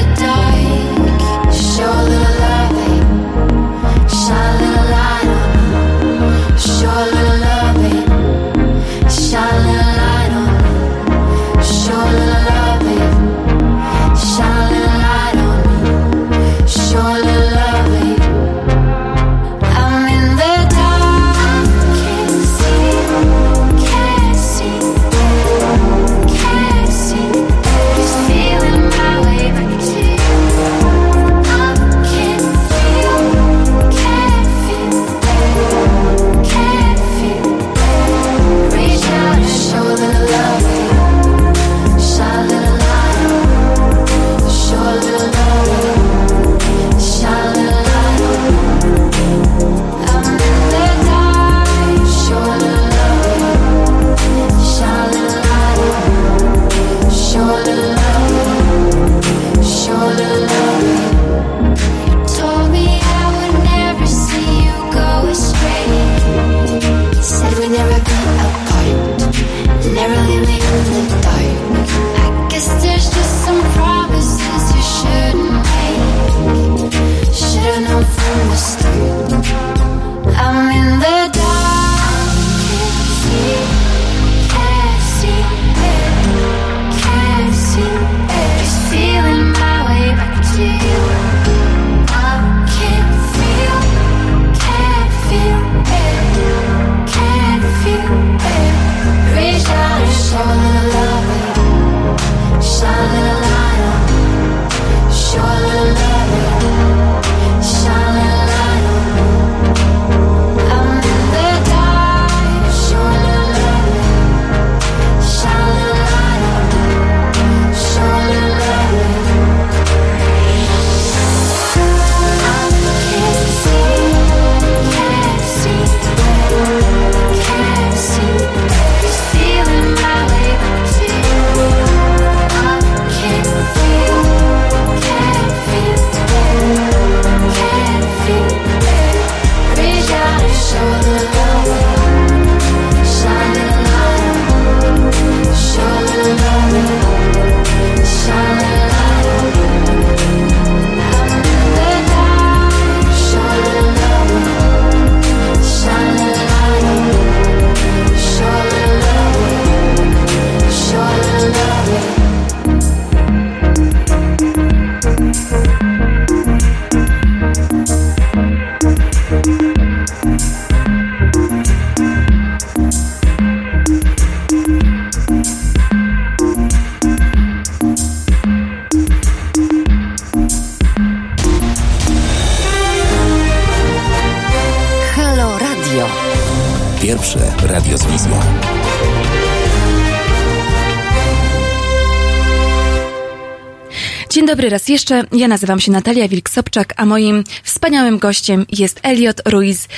[194.65, 195.25] dobry raz jeszcze.
[195.33, 199.89] Ja nazywam się Natalia Wilk-Sobczak, a moim wspaniałym gościem jest Elliot Ruiz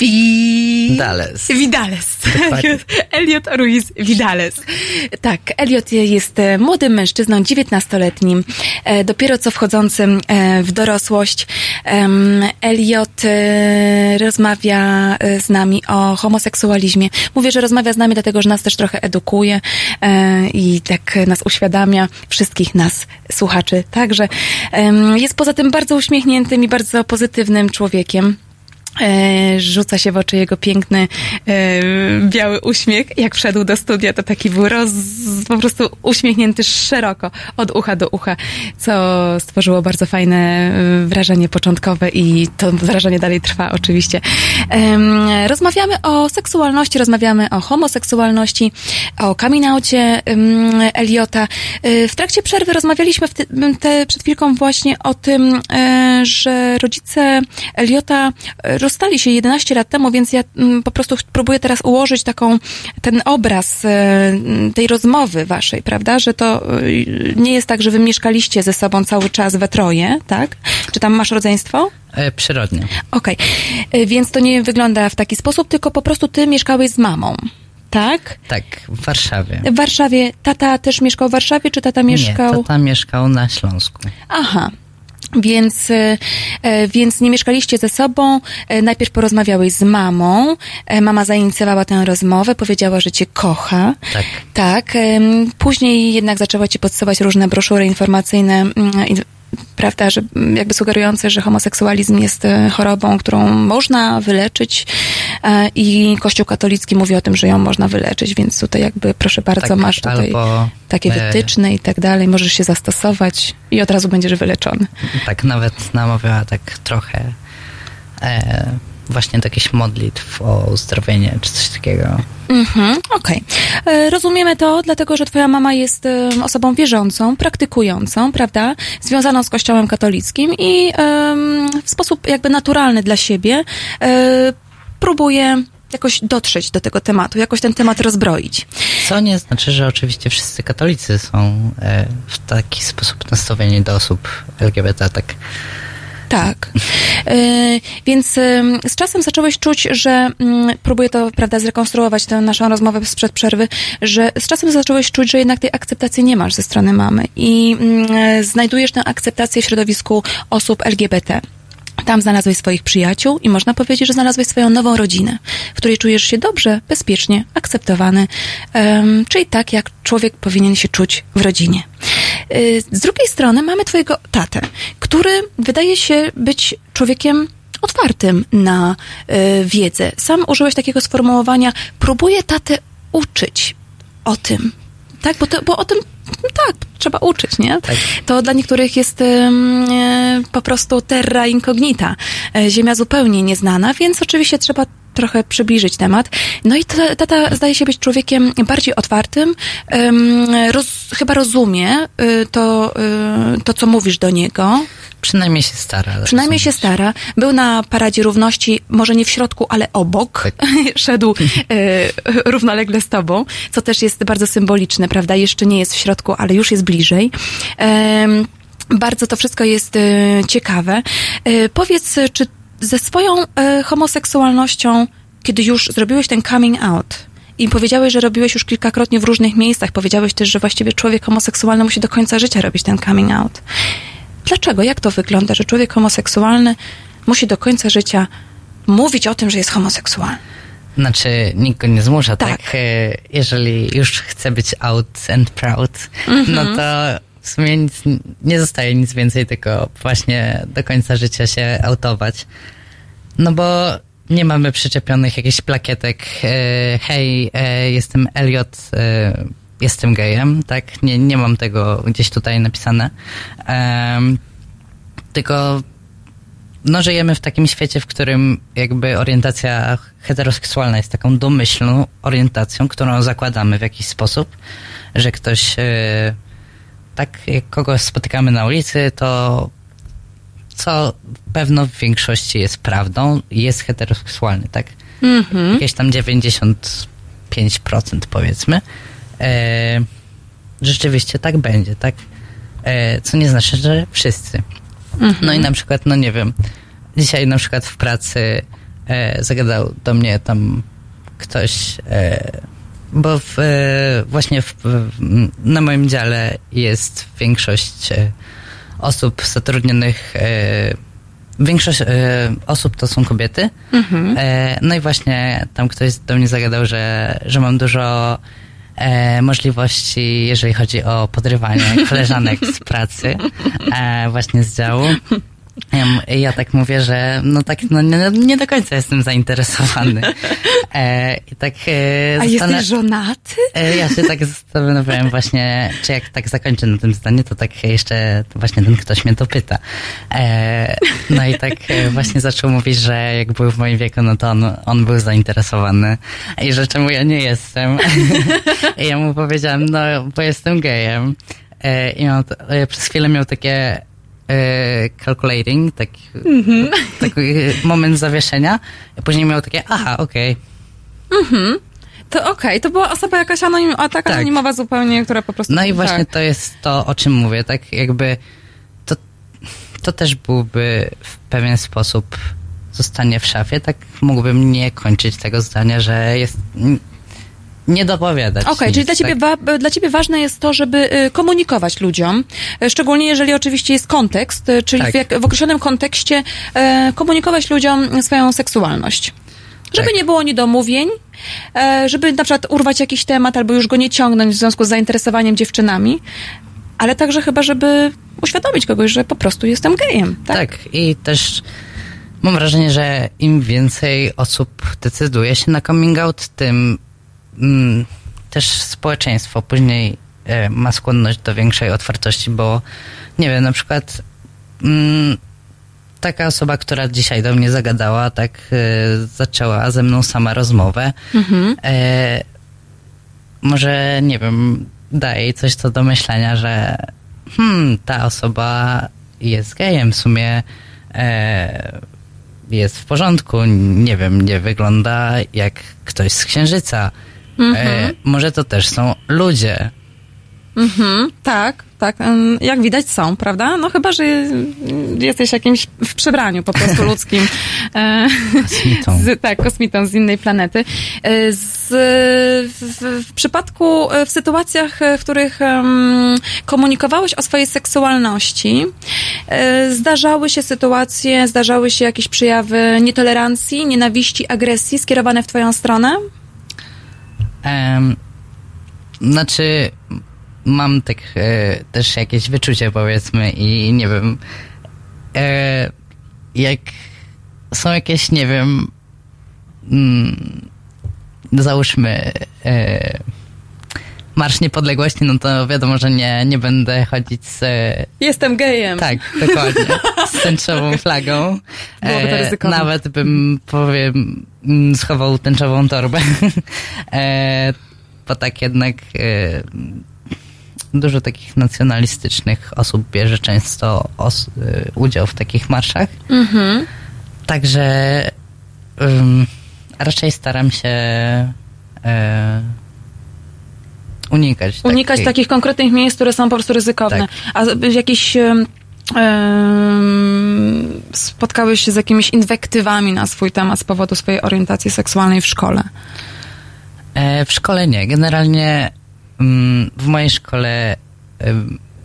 [0.00, 1.48] Vidales.
[1.48, 2.18] Vidales.
[3.10, 4.54] Elliot Ruiz Vidales.
[5.20, 8.42] Tak, Elliot jest e, młodym mężczyzną, 19-letnim,
[8.84, 11.46] e, dopiero co wchodzącym e, w dorosłość.
[11.88, 17.08] Em, Elliot e, rozmawia e, z nami o homoseksualizmie.
[17.34, 19.60] Mówię, że rozmawia z nami, dlatego że nas też trochę edukuje
[20.00, 24.28] e, i tak nas uświadamia, wszystkich nas słuchaczy także.
[25.16, 28.36] Jest poza tym bardzo uśmiechniętym i bardzo pozytywnym człowiekiem.
[29.00, 31.08] E, Rzuca się w oczy jego piękny,
[31.48, 31.80] e,
[32.20, 33.18] biały uśmiech.
[33.18, 34.90] Jak wszedł do studia, to taki był roz,
[35.48, 38.36] po prostu uśmiechnięty szeroko, od ucha do ucha,
[38.78, 38.92] co
[39.40, 44.20] stworzyło bardzo fajne e, wrażenie początkowe i to wrażenie dalej trwa oczywiście.
[45.46, 48.72] Rozmawiamy o seksualności, rozmawiamy o homoseksualności,
[49.18, 51.48] o coming outie em, Eliota.
[52.08, 53.46] W trakcie przerwy rozmawialiśmy ty,
[53.80, 55.60] te, przed chwilką właśnie o tym,
[56.22, 57.40] że rodzice
[57.74, 58.32] Eliota
[58.78, 62.58] rozstali się 11 lat temu, więc ja mm, po prostu próbuję teraz ułożyć taką,
[63.02, 64.32] ten obraz e,
[64.74, 66.82] tej rozmowy waszej, prawda, że to e,
[67.36, 70.56] nie jest tak, że wy mieszkaliście ze sobą cały czas we troje, tak?
[70.92, 71.90] Czy tam masz rodzeństwo?
[72.12, 72.86] E, przyrodnie.
[73.10, 73.36] Okej,
[73.92, 77.36] E, więc to nie wygląda w taki sposób, tylko po prostu ty mieszkałeś z mamą,
[77.90, 78.38] tak?
[78.48, 79.62] Tak, w Warszawie.
[79.72, 80.32] W Warszawie.
[80.42, 82.52] Tata też mieszkał w Warszawie, czy tata mieszkał?
[82.52, 84.02] Nie, tata mieszkał na Śląsku.
[84.28, 84.70] Aha.
[85.36, 86.18] Więc, e,
[86.62, 90.56] e, więc nie mieszkaliście ze sobą, e, najpierw porozmawiałeś z mamą,
[91.02, 93.94] mama zainicjowała tę rozmowę, powiedziała, że cię kocha.
[94.12, 94.24] Tak.
[94.54, 94.92] Tak,
[95.58, 98.92] później jednak zaczęła ci podsyłać różne broszury informacyjne, mm,
[99.76, 104.86] prawda, że mm, jakby sugerujące, że homoseksualizm jest e, chorobą, którą można wyleczyć
[105.44, 109.42] e, i Kościół katolicki mówi o tym, że ją można wyleczyć, więc tutaj jakby proszę
[109.42, 110.32] bardzo, Tak, masz tutaj
[110.88, 114.86] takie wytyczne i tak dalej, możesz się zastosować i od razu będziesz wyleczony.
[115.26, 117.32] Tak nawet namawiała tak trochę
[118.22, 118.78] e,
[119.10, 122.04] właśnie do jakichś modlitw o uzdrowienie czy coś takiego.
[122.48, 123.44] Mhm, okej.
[123.86, 126.04] E, Rozumiemy to, dlatego że twoja mama jest
[126.42, 128.74] osobą wierzącą, praktykującą, prawda?
[129.00, 130.92] Związaną z Kościołem katolickim i
[131.84, 133.64] w sposób jakby naturalny dla siebie
[134.02, 134.52] e,
[135.00, 135.62] próbuje
[135.92, 138.66] jakoś dotrzeć do tego tematu, jakoś ten temat rozbroić.
[139.08, 141.38] Co nie znaczy, że oczywiście wszyscy katolicy są
[141.82, 144.28] e, w taki sposób nastawieni do osób
[144.60, 145.24] LGBT, tak.
[146.28, 146.72] Tak.
[147.26, 152.68] E, więc e, z czasem zacząłeś czuć, że mm, próbuję to, prawda, zrekonstruować tę naszą
[152.68, 153.68] rozmowę sprzed przerwy,
[154.02, 157.76] że z czasem zacząłeś czuć, że jednak tej akceptacji nie masz ze strony mamy i
[157.80, 161.40] mm, e, znajdujesz tę akceptację w środowisku osób LGBT.
[162.04, 165.38] Tam znalazłeś swoich przyjaciół i można powiedzieć, że znalazłeś swoją nową rodzinę,
[165.74, 168.28] w której czujesz się dobrze, bezpiecznie, akceptowany,
[169.28, 171.82] czyli tak, jak człowiek powinien się czuć w rodzinie.
[172.56, 174.60] Y, Z drugiej strony mamy twojego tatę,
[175.00, 177.48] który wydaje się być człowiekiem
[177.82, 178.96] otwartym na
[179.30, 180.12] y, wiedzę.
[180.16, 182.78] Sam użyłeś takiego sformułowania, próbuję tatę
[183.12, 183.76] uczyć
[184.24, 184.72] o tym.
[185.22, 185.98] Tak, bo, to, bo o tym
[186.42, 187.78] tak, trzeba uczyć, nie?
[188.26, 189.50] To dla niektórych jest e,
[190.52, 192.16] po prostu terra incognita,
[192.68, 194.86] ziemia zupełnie nieznana, więc oczywiście trzeba
[195.18, 196.28] trochę przybliżyć temat.
[196.64, 196.84] No i
[197.16, 199.54] tata, zdaje się być człowiekiem bardziej otwartym,
[199.94, 202.94] ym, roz, chyba rozumie y, to,
[203.56, 204.80] y, to, co mówisz do niego.
[205.20, 206.12] Przynajmniej się stara.
[206.24, 207.14] Przynajmniej się stara.
[207.36, 210.50] Był na Paradzie Równości, może nie w środku, ale obok.
[210.96, 211.34] Szedł
[211.70, 215.34] e, równolegle z tobą, co też jest bardzo symboliczne, prawda?
[215.34, 217.30] Jeszcze nie jest w środku, ale już jest bliżej.
[217.76, 218.46] Em,
[218.90, 220.00] bardzo to wszystko jest e,
[220.48, 221.02] ciekawe.
[221.44, 222.46] E, powiedz, czy
[222.80, 225.06] ze swoją e, homoseksualnością,
[225.42, 227.18] kiedy już zrobiłeś ten coming out,
[227.58, 229.92] i powiedziałeś, że robiłeś już kilkakrotnie w różnych miejscach.
[229.92, 233.62] Powiedziałeś też, że właściwie człowiek homoseksualny musi do końca życia robić ten coming out.
[234.44, 234.82] Dlaczego?
[234.82, 236.74] Jak to wygląda, że człowiek homoseksualny
[237.26, 238.26] musi do końca życia
[238.86, 240.38] mówić o tym, że jest homoseksualny?
[240.98, 242.62] Znaczy, nikt go nie zmusza, tak?
[242.62, 242.74] Tak.
[242.74, 242.78] E,
[243.32, 245.90] Jeżeli już chce być out and proud,
[246.28, 246.54] Mhm.
[246.54, 246.82] no to
[247.48, 248.02] w sumie nic,
[248.42, 252.46] nie zostaje nic więcej, tylko właśnie do końca życia się autować.
[253.38, 253.90] No bo
[254.30, 259.44] nie mamy przyczepionych jakichś plakietek, e, hej, e, jestem Elliot, e,
[259.80, 261.02] jestem gejem, tak?
[261.02, 263.10] Nie, nie mam tego gdzieś tutaj napisane.
[265.32, 265.82] Tylko
[266.84, 273.22] no, żyjemy w takim świecie, w którym jakby orientacja heteroseksualna jest taką domyślną orientacją, którą
[273.22, 274.56] zakładamy w jakiś sposób,
[275.14, 276.34] że ktoś, e,
[277.18, 279.70] tak jak kogoś spotykamy na ulicy, to
[280.74, 281.12] co
[281.52, 284.86] pewno w większości jest prawdą, jest heteroseksualny, tak?
[285.22, 285.72] Mhm.
[285.72, 287.06] Jakieś tam 95%
[288.30, 288.80] powiedzmy.
[289.40, 290.00] E,
[290.82, 292.14] rzeczywiście tak będzie, tak?
[292.82, 294.62] E, co nie znaczy, że wszyscy.
[295.12, 295.36] Mhm.
[295.42, 296.52] No i na przykład, no nie wiem,
[297.16, 298.62] dzisiaj na przykład w pracy
[299.06, 300.82] e, zagadał do mnie tam
[301.38, 302.60] ktoś, e,
[303.12, 304.74] bo w, e, właśnie w,
[305.64, 308.30] na moim dziale jest większość e,
[308.98, 310.94] osób zatrudnionych, e,
[311.60, 312.02] większość
[312.66, 313.70] osób to są kobiety.
[313.92, 314.36] Mhm.
[314.82, 318.38] No i właśnie tam ktoś do mnie zagadał, że, że mam dużo
[319.42, 323.36] możliwości, jeżeli chodzi o podrywanie koleżanek z pracy,
[324.30, 325.06] właśnie z działu.
[326.28, 330.20] Ja tak mówię, że no tak no nie, nie do końca jestem zainteresowany.
[330.94, 333.54] E, I tak e, A jesteś żonaty?
[333.74, 337.84] E, Ja się tak zastanawiałem właśnie, czy jak tak zakończę na tym zdaniu, to tak
[337.84, 339.78] jeszcze właśnie ten ktoś mnie to pyta.
[340.34, 340.96] E,
[341.30, 344.50] no i tak e, właśnie zaczął mówić, że jak był w moim wieku, no to
[344.50, 346.18] on, on był zainteresowany
[346.62, 347.98] i że czemu ja nie jestem.
[349.04, 349.98] I ja mu powiedziałem, no
[350.36, 351.34] bo jestem gejem.
[351.84, 354.02] E, I on e, przez chwilę miał takie
[355.24, 356.88] calculating, taki, Mhm.
[357.20, 357.40] taki
[357.84, 358.80] moment zawieszenia,
[359.18, 360.56] a później miał takie, aha, okej.
[361.40, 361.78] Mhm.
[362.30, 364.32] To okej, to była osoba jakaś anonim, a taka Tak.
[364.34, 365.74] anonimowa zupełnie, która po prostu...
[365.74, 366.30] No i właśnie tak.
[366.30, 368.36] to jest to, o czym mówię, tak jakby
[369.06, 369.14] to,
[370.02, 372.36] to też byłby w pewien sposób
[372.92, 376.56] zostanie w szafie, tak mógłbym nie kończyć tego zdania, że jest
[377.88, 378.66] nie dopowiadać.
[378.66, 379.60] Okej, nic, czyli dla ciebie, tak?
[379.64, 382.44] wa- dla ciebie ważne jest to, żeby y, komunikować ludziom,
[382.82, 385.12] y, szczególnie jeżeli oczywiście jest kontekst, czyli Tak.
[385.12, 386.38] w, jak, w określonym kontekście
[387.08, 389.32] y, komunikować ludziom swoją seksualność.
[389.94, 390.16] Żeby Tak.
[390.16, 391.08] nie było niedomówień,
[391.76, 394.88] e, żeby na przykład urwać jakiś temat albo już go nie ciągnąć w związku z
[394.88, 396.18] zainteresowaniem dziewczynami,
[396.98, 398.12] ale także chyba, żeby
[398.42, 400.36] uświadomić kogoś, że po prostu jestem gejem.
[400.46, 400.56] Tak?
[400.56, 401.62] Tak, i też
[402.42, 406.98] mam wrażenie, że im więcej osób decyduje się na coming out, tym
[407.60, 408.04] mm,
[408.50, 412.82] też społeczeństwo później e, ma skłonność do większej otwartości, bo
[413.38, 414.22] nie wiem, na przykład
[414.82, 415.36] mm,
[416.20, 421.12] taka osoba, która dzisiaj do mnie zagadała, tak e, zaczęła ze mną sama rozmowę.
[421.34, 421.76] Mhm.
[421.84, 422.44] E,
[423.62, 426.96] może, nie wiem, daje jej coś co do myślenia, że
[427.56, 429.08] hmm, ta osoba
[429.40, 430.62] jest gejem, w sumie
[432.70, 435.74] jest w porządku, nie wiem, nie wygląda jak
[436.04, 437.10] ktoś z księżyca.
[437.58, 438.14] E, Mhm.
[438.24, 439.90] może to też są ludzie.
[440.76, 442.16] Mhm, tak, tak.
[442.60, 443.76] Jak widać są, prawda?
[443.76, 444.24] No chyba, że
[445.18, 447.48] jesteś jakimś w przebraniu po prostu ludzkim.
[447.94, 448.28] E,
[448.62, 449.18] Kosmitą.
[449.22, 450.84] Z, tak, kosmitą z innej planety.
[451.22, 451.88] E, Z,
[452.72, 456.36] w, w przypadku, e, w sytuacjach, e, w których em,
[456.66, 458.86] komunikowałeś o swojej seksualności,
[459.48, 466.16] e, zdarzały się sytuacje, zdarzały się jakieś przejawy nietolerancji, nienawiści, agresji skierowane w twoją stronę?
[467.62, 468.16] Em,
[469.20, 469.90] znaczy,
[470.64, 474.38] mam tak e, też jakieś wyczucie, powiedzmy, i nie wiem,
[475.36, 475.90] e,
[476.54, 476.80] jak
[477.74, 478.90] są jakieś, nie wiem,
[479.90, 480.68] mm,
[481.52, 482.32] załóżmy,
[482.64, 483.18] e,
[484.38, 487.62] Marsz Niepodległości, no to wiadomo, że nie, nie będę chodzić z...
[487.62, 488.98] E, Jestem gejem.
[488.98, 489.86] tak, dokładnie.
[490.32, 491.58] Z tęczową flagą.
[492.02, 492.78] Byłoby to ryzykowne.
[492.78, 496.18] Nawet bym, powiem, mm, schował tęczową torbę.
[497.12, 497.74] e,
[498.28, 499.62] bo tak jednak e,
[500.94, 504.30] dużo takich nacjonalistycznych osób bierze często e,
[504.94, 506.08] udział w takich marszach.
[506.30, 506.86] Mhm.
[507.46, 508.30] Także
[509.00, 509.46] ym,
[509.98, 510.88] raczej staram się
[512.04, 512.62] e,
[514.30, 514.80] unikać.
[514.84, 517.28] Unikać takich- takich konkretnych miejsc, które są po prostu ryzykowne.
[517.54, 517.66] Tak.
[517.82, 518.36] A jakieś
[521.12, 525.82] spotkałeś się z jakimiś inwektywami na swój temat z powodu swojej orientacji seksualnej w szkole?
[527.14, 528.06] E, w szkole nie.
[528.06, 528.90] Generalnie
[529.40, 530.96] mm, w mojej szkole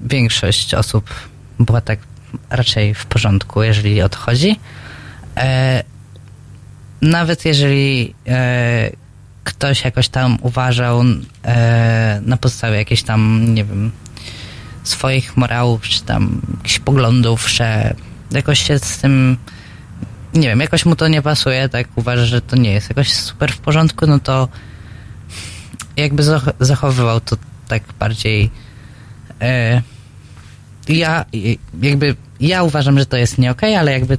[0.01, 1.09] większość osób
[1.59, 1.99] była tak
[2.49, 4.59] raczej w porządku, jeżeli o to chodzi.
[5.37, 5.83] E,
[7.01, 8.91] nawet jeżeli e,
[9.43, 11.03] ktoś jakoś tam uważał
[11.45, 13.91] e, na podstawie jakichś tam, nie wiem,
[14.83, 17.93] swoich morałów, czy tam jakichś poglądów, że
[18.31, 19.37] jakoś się z tym,
[20.33, 23.51] nie wiem, jakoś mu to nie pasuje, tak uważa, że to nie jest jakoś super
[23.51, 24.47] w porządku, no to
[25.97, 27.35] jakby zach- zachowywał to
[27.67, 28.51] tak bardziej
[29.41, 29.81] e,
[30.87, 31.25] ja
[31.81, 34.17] jakby ja uważam, że to jest nie okej, ale jakby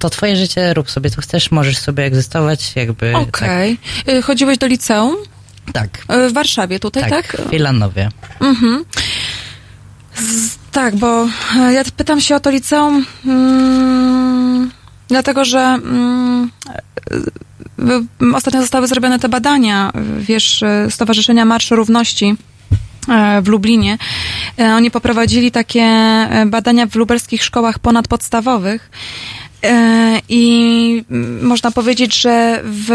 [0.00, 3.78] to twoje życie, rób sobie co chcesz, możesz sobie egzystować, jakby Okej.
[4.08, 5.16] Y, Chodziłeś do liceum?
[5.72, 7.36] tak, Y, W Warszawie tutaj, tak, tak?
[7.36, 8.08] tak w Wilanowie.
[8.40, 8.84] Mhm.
[10.16, 14.70] Z, Tak, bo e, ja pytam się o to liceum, mm,
[15.08, 16.50] dlatego że mm,
[18.34, 22.36] ostatnio zostały zrobione te badania, wiesz, Stowarzyszenia Marsz Równości
[23.42, 23.98] w Lublinie.
[24.58, 25.86] Oni poprowadzili takie
[26.46, 28.90] badania w lubelskich szkołach ponadpodstawowych.
[29.64, 32.90] E, I mm, można powiedzieć, że w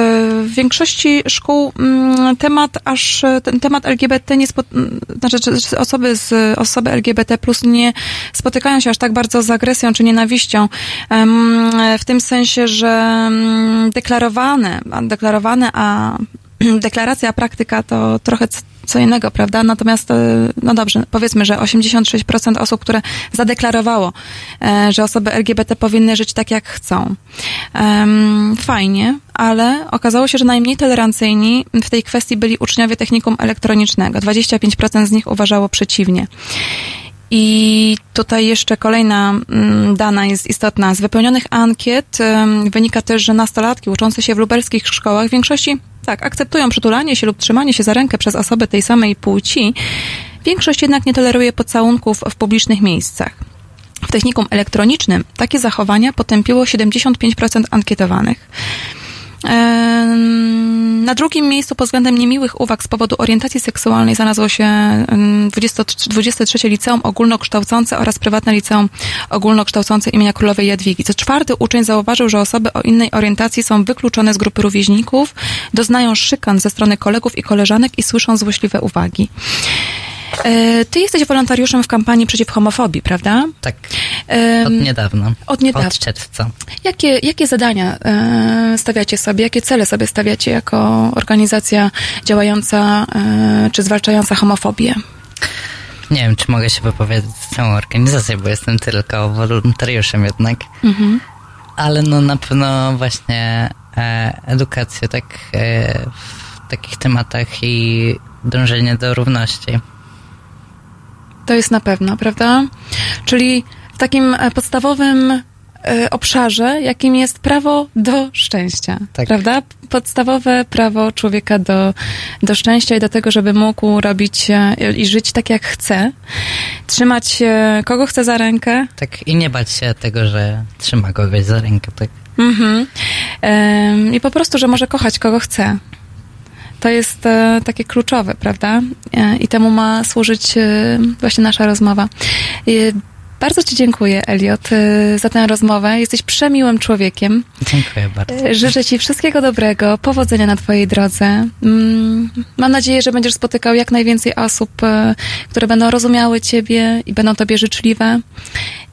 [0.55, 6.57] większości szkół mm, temat aż ten temat LGBT nie mm, znaczy czy- czy osoby z
[6.57, 7.93] osoby LGBT plus nie
[8.33, 10.69] spotykają się aż tak bardzo z agresją czy nienawiścią.
[11.99, 12.87] W tym sensie, że
[13.27, 16.17] mm, deklarowane, a deklarowane, a
[16.79, 18.47] deklaracja, praktyka to trochę
[18.85, 19.63] co innego, prawda?
[19.63, 20.15] Natomiast, e,
[20.63, 23.01] no dobrze, powiedzmy, że 86% osób, które
[23.31, 24.13] zadeklarowało,
[24.61, 27.15] e, że osoby LGBT powinny żyć tak, jak chcą.
[28.57, 34.19] Fajnie, ale okazało się, że najmniej tolerancyjni w tej kwestii byli uczniowie technikum elektronicznego.
[34.19, 36.27] 25% z nich uważało przeciwnie.
[37.31, 40.95] I tutaj jeszcze kolejna mm, dana jest istotna.
[40.95, 42.17] Z wypełnionych ankiet
[42.69, 47.27] wynika też, że nastolatki uczące się w lubelskich szkołach w większości tak, akceptują przytulanie się
[47.27, 49.73] lub trzymanie się za rękę przez osoby tej samej płci.
[50.45, 53.31] Większość jednak nie toleruje pocałunków w publicznych miejscach.
[54.01, 58.49] W technikum elektronicznym takie zachowania potępiło 75% ankietowanych.
[61.05, 65.83] Na drugim miejscu pod względem niemiłych uwag z powodu orientacji seksualnej znalazło się em, 20
[66.07, 68.89] 23 Liceum Ogólnokształcące oraz prywatne Liceum
[69.29, 71.03] Ogólnokształcące imienia Królowej Jadwigi.
[71.03, 75.35] Co czwarty uczeń zauważył, że osoby o innej orientacji są wykluczone z grupy rówieśników,
[75.73, 79.29] doznają szykan ze strony kolegów i koleżanek i słyszą złośliwe uwagi.
[80.43, 83.45] E, Ty jesteś wolontariuszem w kampanii przeciw homofobii, prawda?
[83.61, 83.75] Tak,
[84.65, 85.33] od niedawna.
[85.47, 85.87] Od niedawna.
[85.87, 86.49] Od czerwca.
[86.83, 91.91] Jakie, jakie zadania e, stawiacie sobie, jakie cele sobie stawiacie jako organizacja
[92.25, 94.95] działająca e, czy zwalczająca homofobię?
[96.11, 100.59] Nie wiem, czy mogę się wypowiedzieć za całą organizację, bo jestem tylko wolontariuszem jednak.
[100.83, 101.19] Mhm.
[101.75, 103.69] Ale no na pewno właśnie
[104.45, 105.25] edukację tak
[106.13, 109.79] w takich tematach i dążenie do równości.
[111.45, 112.63] To jest na pewno, prawda?
[113.25, 113.63] Czyli
[113.93, 119.27] w takim e, podstawowym e, obszarze, jakim jest prawo do szczęścia, Tak.
[119.27, 119.61] prawda?
[119.89, 121.93] Podstawowe prawo człowieka do,
[122.43, 126.11] do szczęścia i do tego, żeby mógł robić e, i żyć tak, jak chce,
[126.87, 127.43] trzymać
[127.85, 131.91] kogo chce za rękę, Tak i nie bać się tego, że trzyma kogoś za rękę.
[131.95, 132.09] Tak.
[132.37, 132.87] Mhm.
[134.13, 135.77] I po prostu, że może kochać kogo chce.
[136.79, 138.81] To jest e, takie kluczowe, prawda?
[139.13, 142.09] E, I temu ma służyć e, właśnie nasza rozmowa.
[143.39, 144.69] Bardzo Ci dziękuję, Eliot,
[145.15, 145.99] za tę rozmowę.
[145.99, 147.43] Jesteś przemiłym człowiekiem.
[147.61, 148.33] Dziękuję bardzo.
[148.51, 151.47] Życzę Ci wszystkiego dobrego, powodzenia na Twojej drodze.
[151.63, 154.69] Mm, Mam nadzieję, że będziesz spotykał jak najwięcej osób,
[155.49, 158.19] które będą rozumiały Ciebie i będą Tobie życzliwe.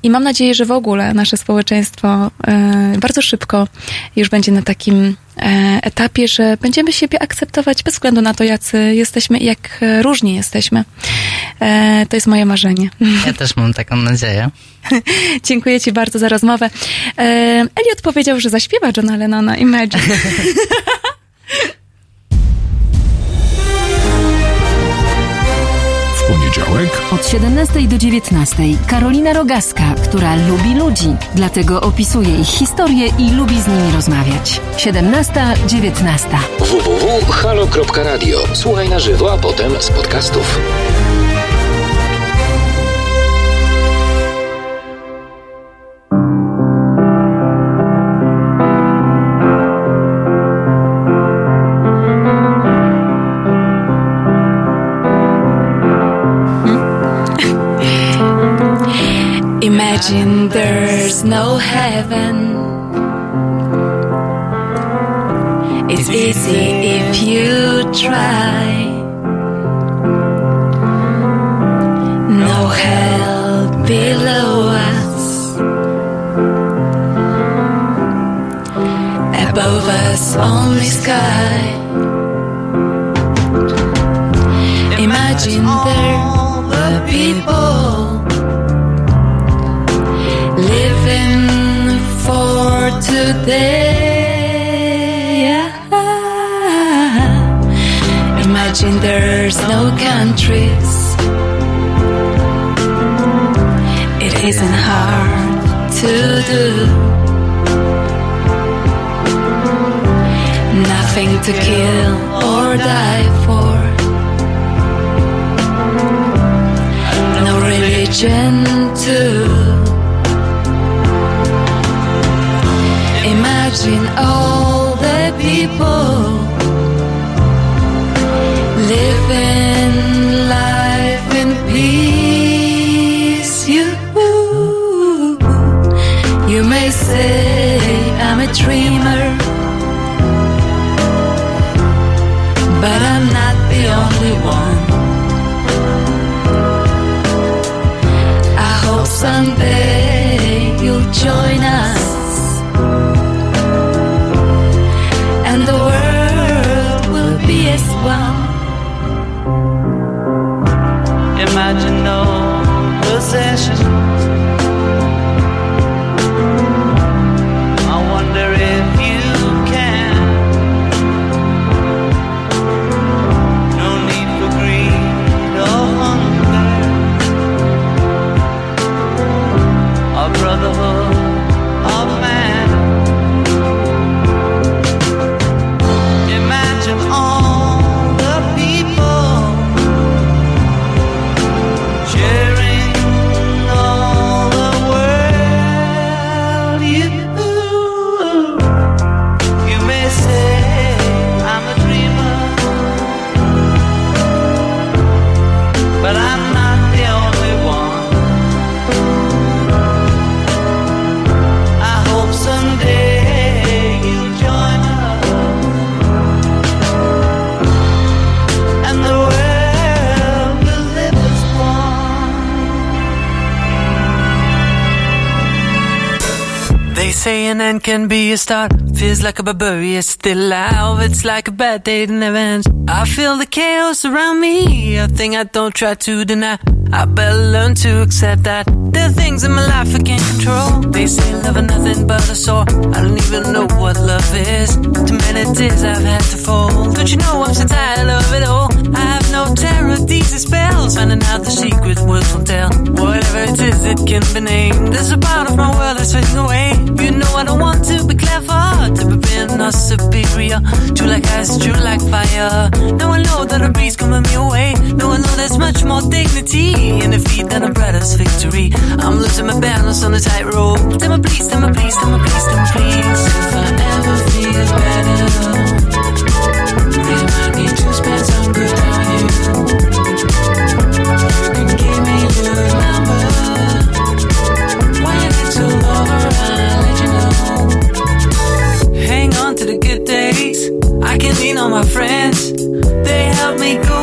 [0.03, 2.31] I mam nadzieję, że w ogóle nasze społeczeństwo
[2.99, 3.69] bardzo szybko
[4.17, 5.17] już będzie na takim
[5.83, 10.35] etapie, że będziemy siebie akceptować bez względu na to, jacy jesteśmy i jak e, różni
[10.35, 10.85] jesteśmy.
[11.61, 12.91] E, To jest moje marzenie.
[13.27, 14.51] Ja też mam taką nadzieję.
[15.49, 16.71] Dziękuję Ci bardzo za rozmowę.
[17.19, 17.23] E,
[17.77, 20.03] Elliot powiedział, że zaśpiewa Johna Lennona Imagine.
[26.23, 33.07] W poniedziałek Od 17 do 19 Karolina Rogaska, która lubi ludzi, dlatego opisuje ich historię
[33.19, 34.61] i lubi z nimi rozmawiać.
[34.77, 36.39] 17-19.
[36.59, 38.39] www.halo.radio.
[38.53, 40.59] Słuchaj na żywo, a potem z podcastów.
[60.03, 62.37] Imagine there's no heaven.
[65.89, 66.67] It's easy
[66.99, 68.67] if you try.
[72.47, 75.55] No hell below us.
[79.51, 81.61] Above us, only sky.
[84.99, 86.19] Imagine there
[86.71, 87.62] were people
[98.45, 100.91] Imagine there's no countries.
[104.23, 106.13] It isn't hard to
[106.53, 106.69] do.
[110.95, 112.15] Nothing to kill
[112.47, 113.75] or die for.
[117.45, 119.62] No religion gentle.
[123.73, 126.13] Imagine all the people
[128.93, 129.95] living
[130.47, 133.55] life in peace.
[133.67, 133.87] You,
[136.53, 137.81] you may say
[138.21, 139.25] I'm a dreamer,
[142.83, 144.81] but I'm not the only one.
[148.59, 152.02] I hope someday you'll join us.
[227.93, 228.73] Can be a start.
[228.97, 231.03] Feels like a barbarian still alive.
[231.03, 232.67] It's like a bad day that never ends.
[232.89, 234.97] I feel the chaos around me.
[234.97, 236.59] A thing I don't try to deny.
[236.91, 238.65] I better learn to accept that
[238.95, 240.91] there are things in my life I can't control.
[240.91, 242.65] They say love is nothing but a sore.
[242.95, 244.71] I don't even know what love is.
[245.09, 246.95] Too many tears I've had to fold.
[246.97, 248.72] Don't you know I'm so tired of it all?
[249.33, 250.95] No terror, these spells.
[250.97, 252.69] Finding out the secret words won't tell.
[252.69, 254.93] Whatever it is, it can be named.
[254.93, 256.77] There's a part of my world that's fading away.
[257.03, 260.61] You know I don't want to be clever, to be being or superior.
[260.95, 262.69] True like ice, true like fire.
[263.01, 264.75] Now I know that a breeze coming me away.
[265.01, 268.71] Now I know there's much more dignity in defeat than a brother's victory.
[269.01, 271.01] I'm losing my balance on the tightrope.
[271.01, 273.21] Tell me please, tell me please, tell me please, tell me please.
[273.33, 273.65] If I
[273.97, 276.12] ever feel better,
[291.93, 292.53] friends.
[293.05, 294.02] They help me going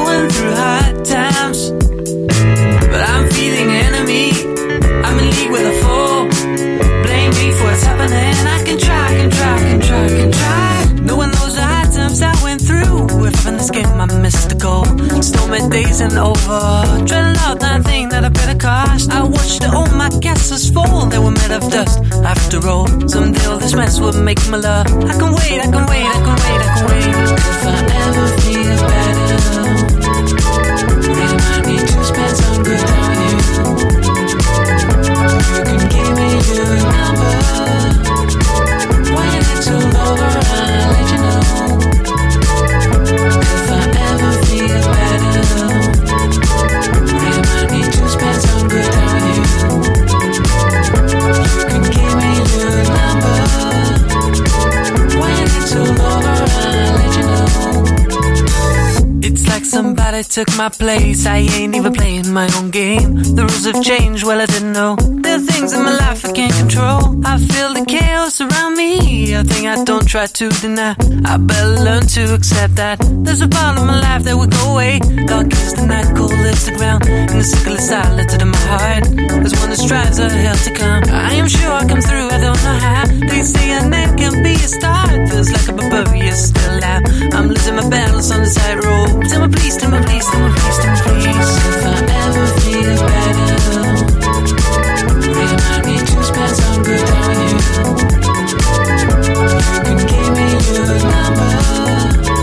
[15.30, 16.60] Stormy days and over.
[17.06, 19.12] Dreading out that thing that I better cost.
[19.12, 21.06] I watched all my castles fall.
[21.06, 22.00] They were made of dust.
[22.34, 24.88] After all, someday all this mess will make me love.
[24.88, 27.14] I can wait, I can wait, I can wait, I can wait.
[27.54, 29.40] If I ever feel better.
[31.20, 33.09] Remind me to spend some good on
[59.70, 61.26] somebody took my place.
[61.26, 63.16] I ain't even playing my own game.
[63.16, 65.19] The rules have changed, well, I didn't know.
[65.30, 67.02] There are things in my life I can't control.
[67.24, 70.96] I feel the chaos around me, a thing I don't try to deny.
[71.24, 72.98] I better learn to accept that.
[73.22, 74.98] There's a part of my life that will go away.
[75.30, 78.64] Dark is the night, cold lifts the ground, and the sickle is silent in my
[78.74, 79.04] heart.
[79.06, 81.04] There's one that strives a hell to come.
[81.14, 83.06] I am sure I'll come through, I don't know how.
[83.30, 87.06] They say a man can be a star, it feels like a you still out.
[87.38, 89.30] I'm losing my battles on the side road.
[89.30, 91.52] Tell me please, tell me please, tell me please, tell me please.
[91.70, 93.89] If I ever feel better.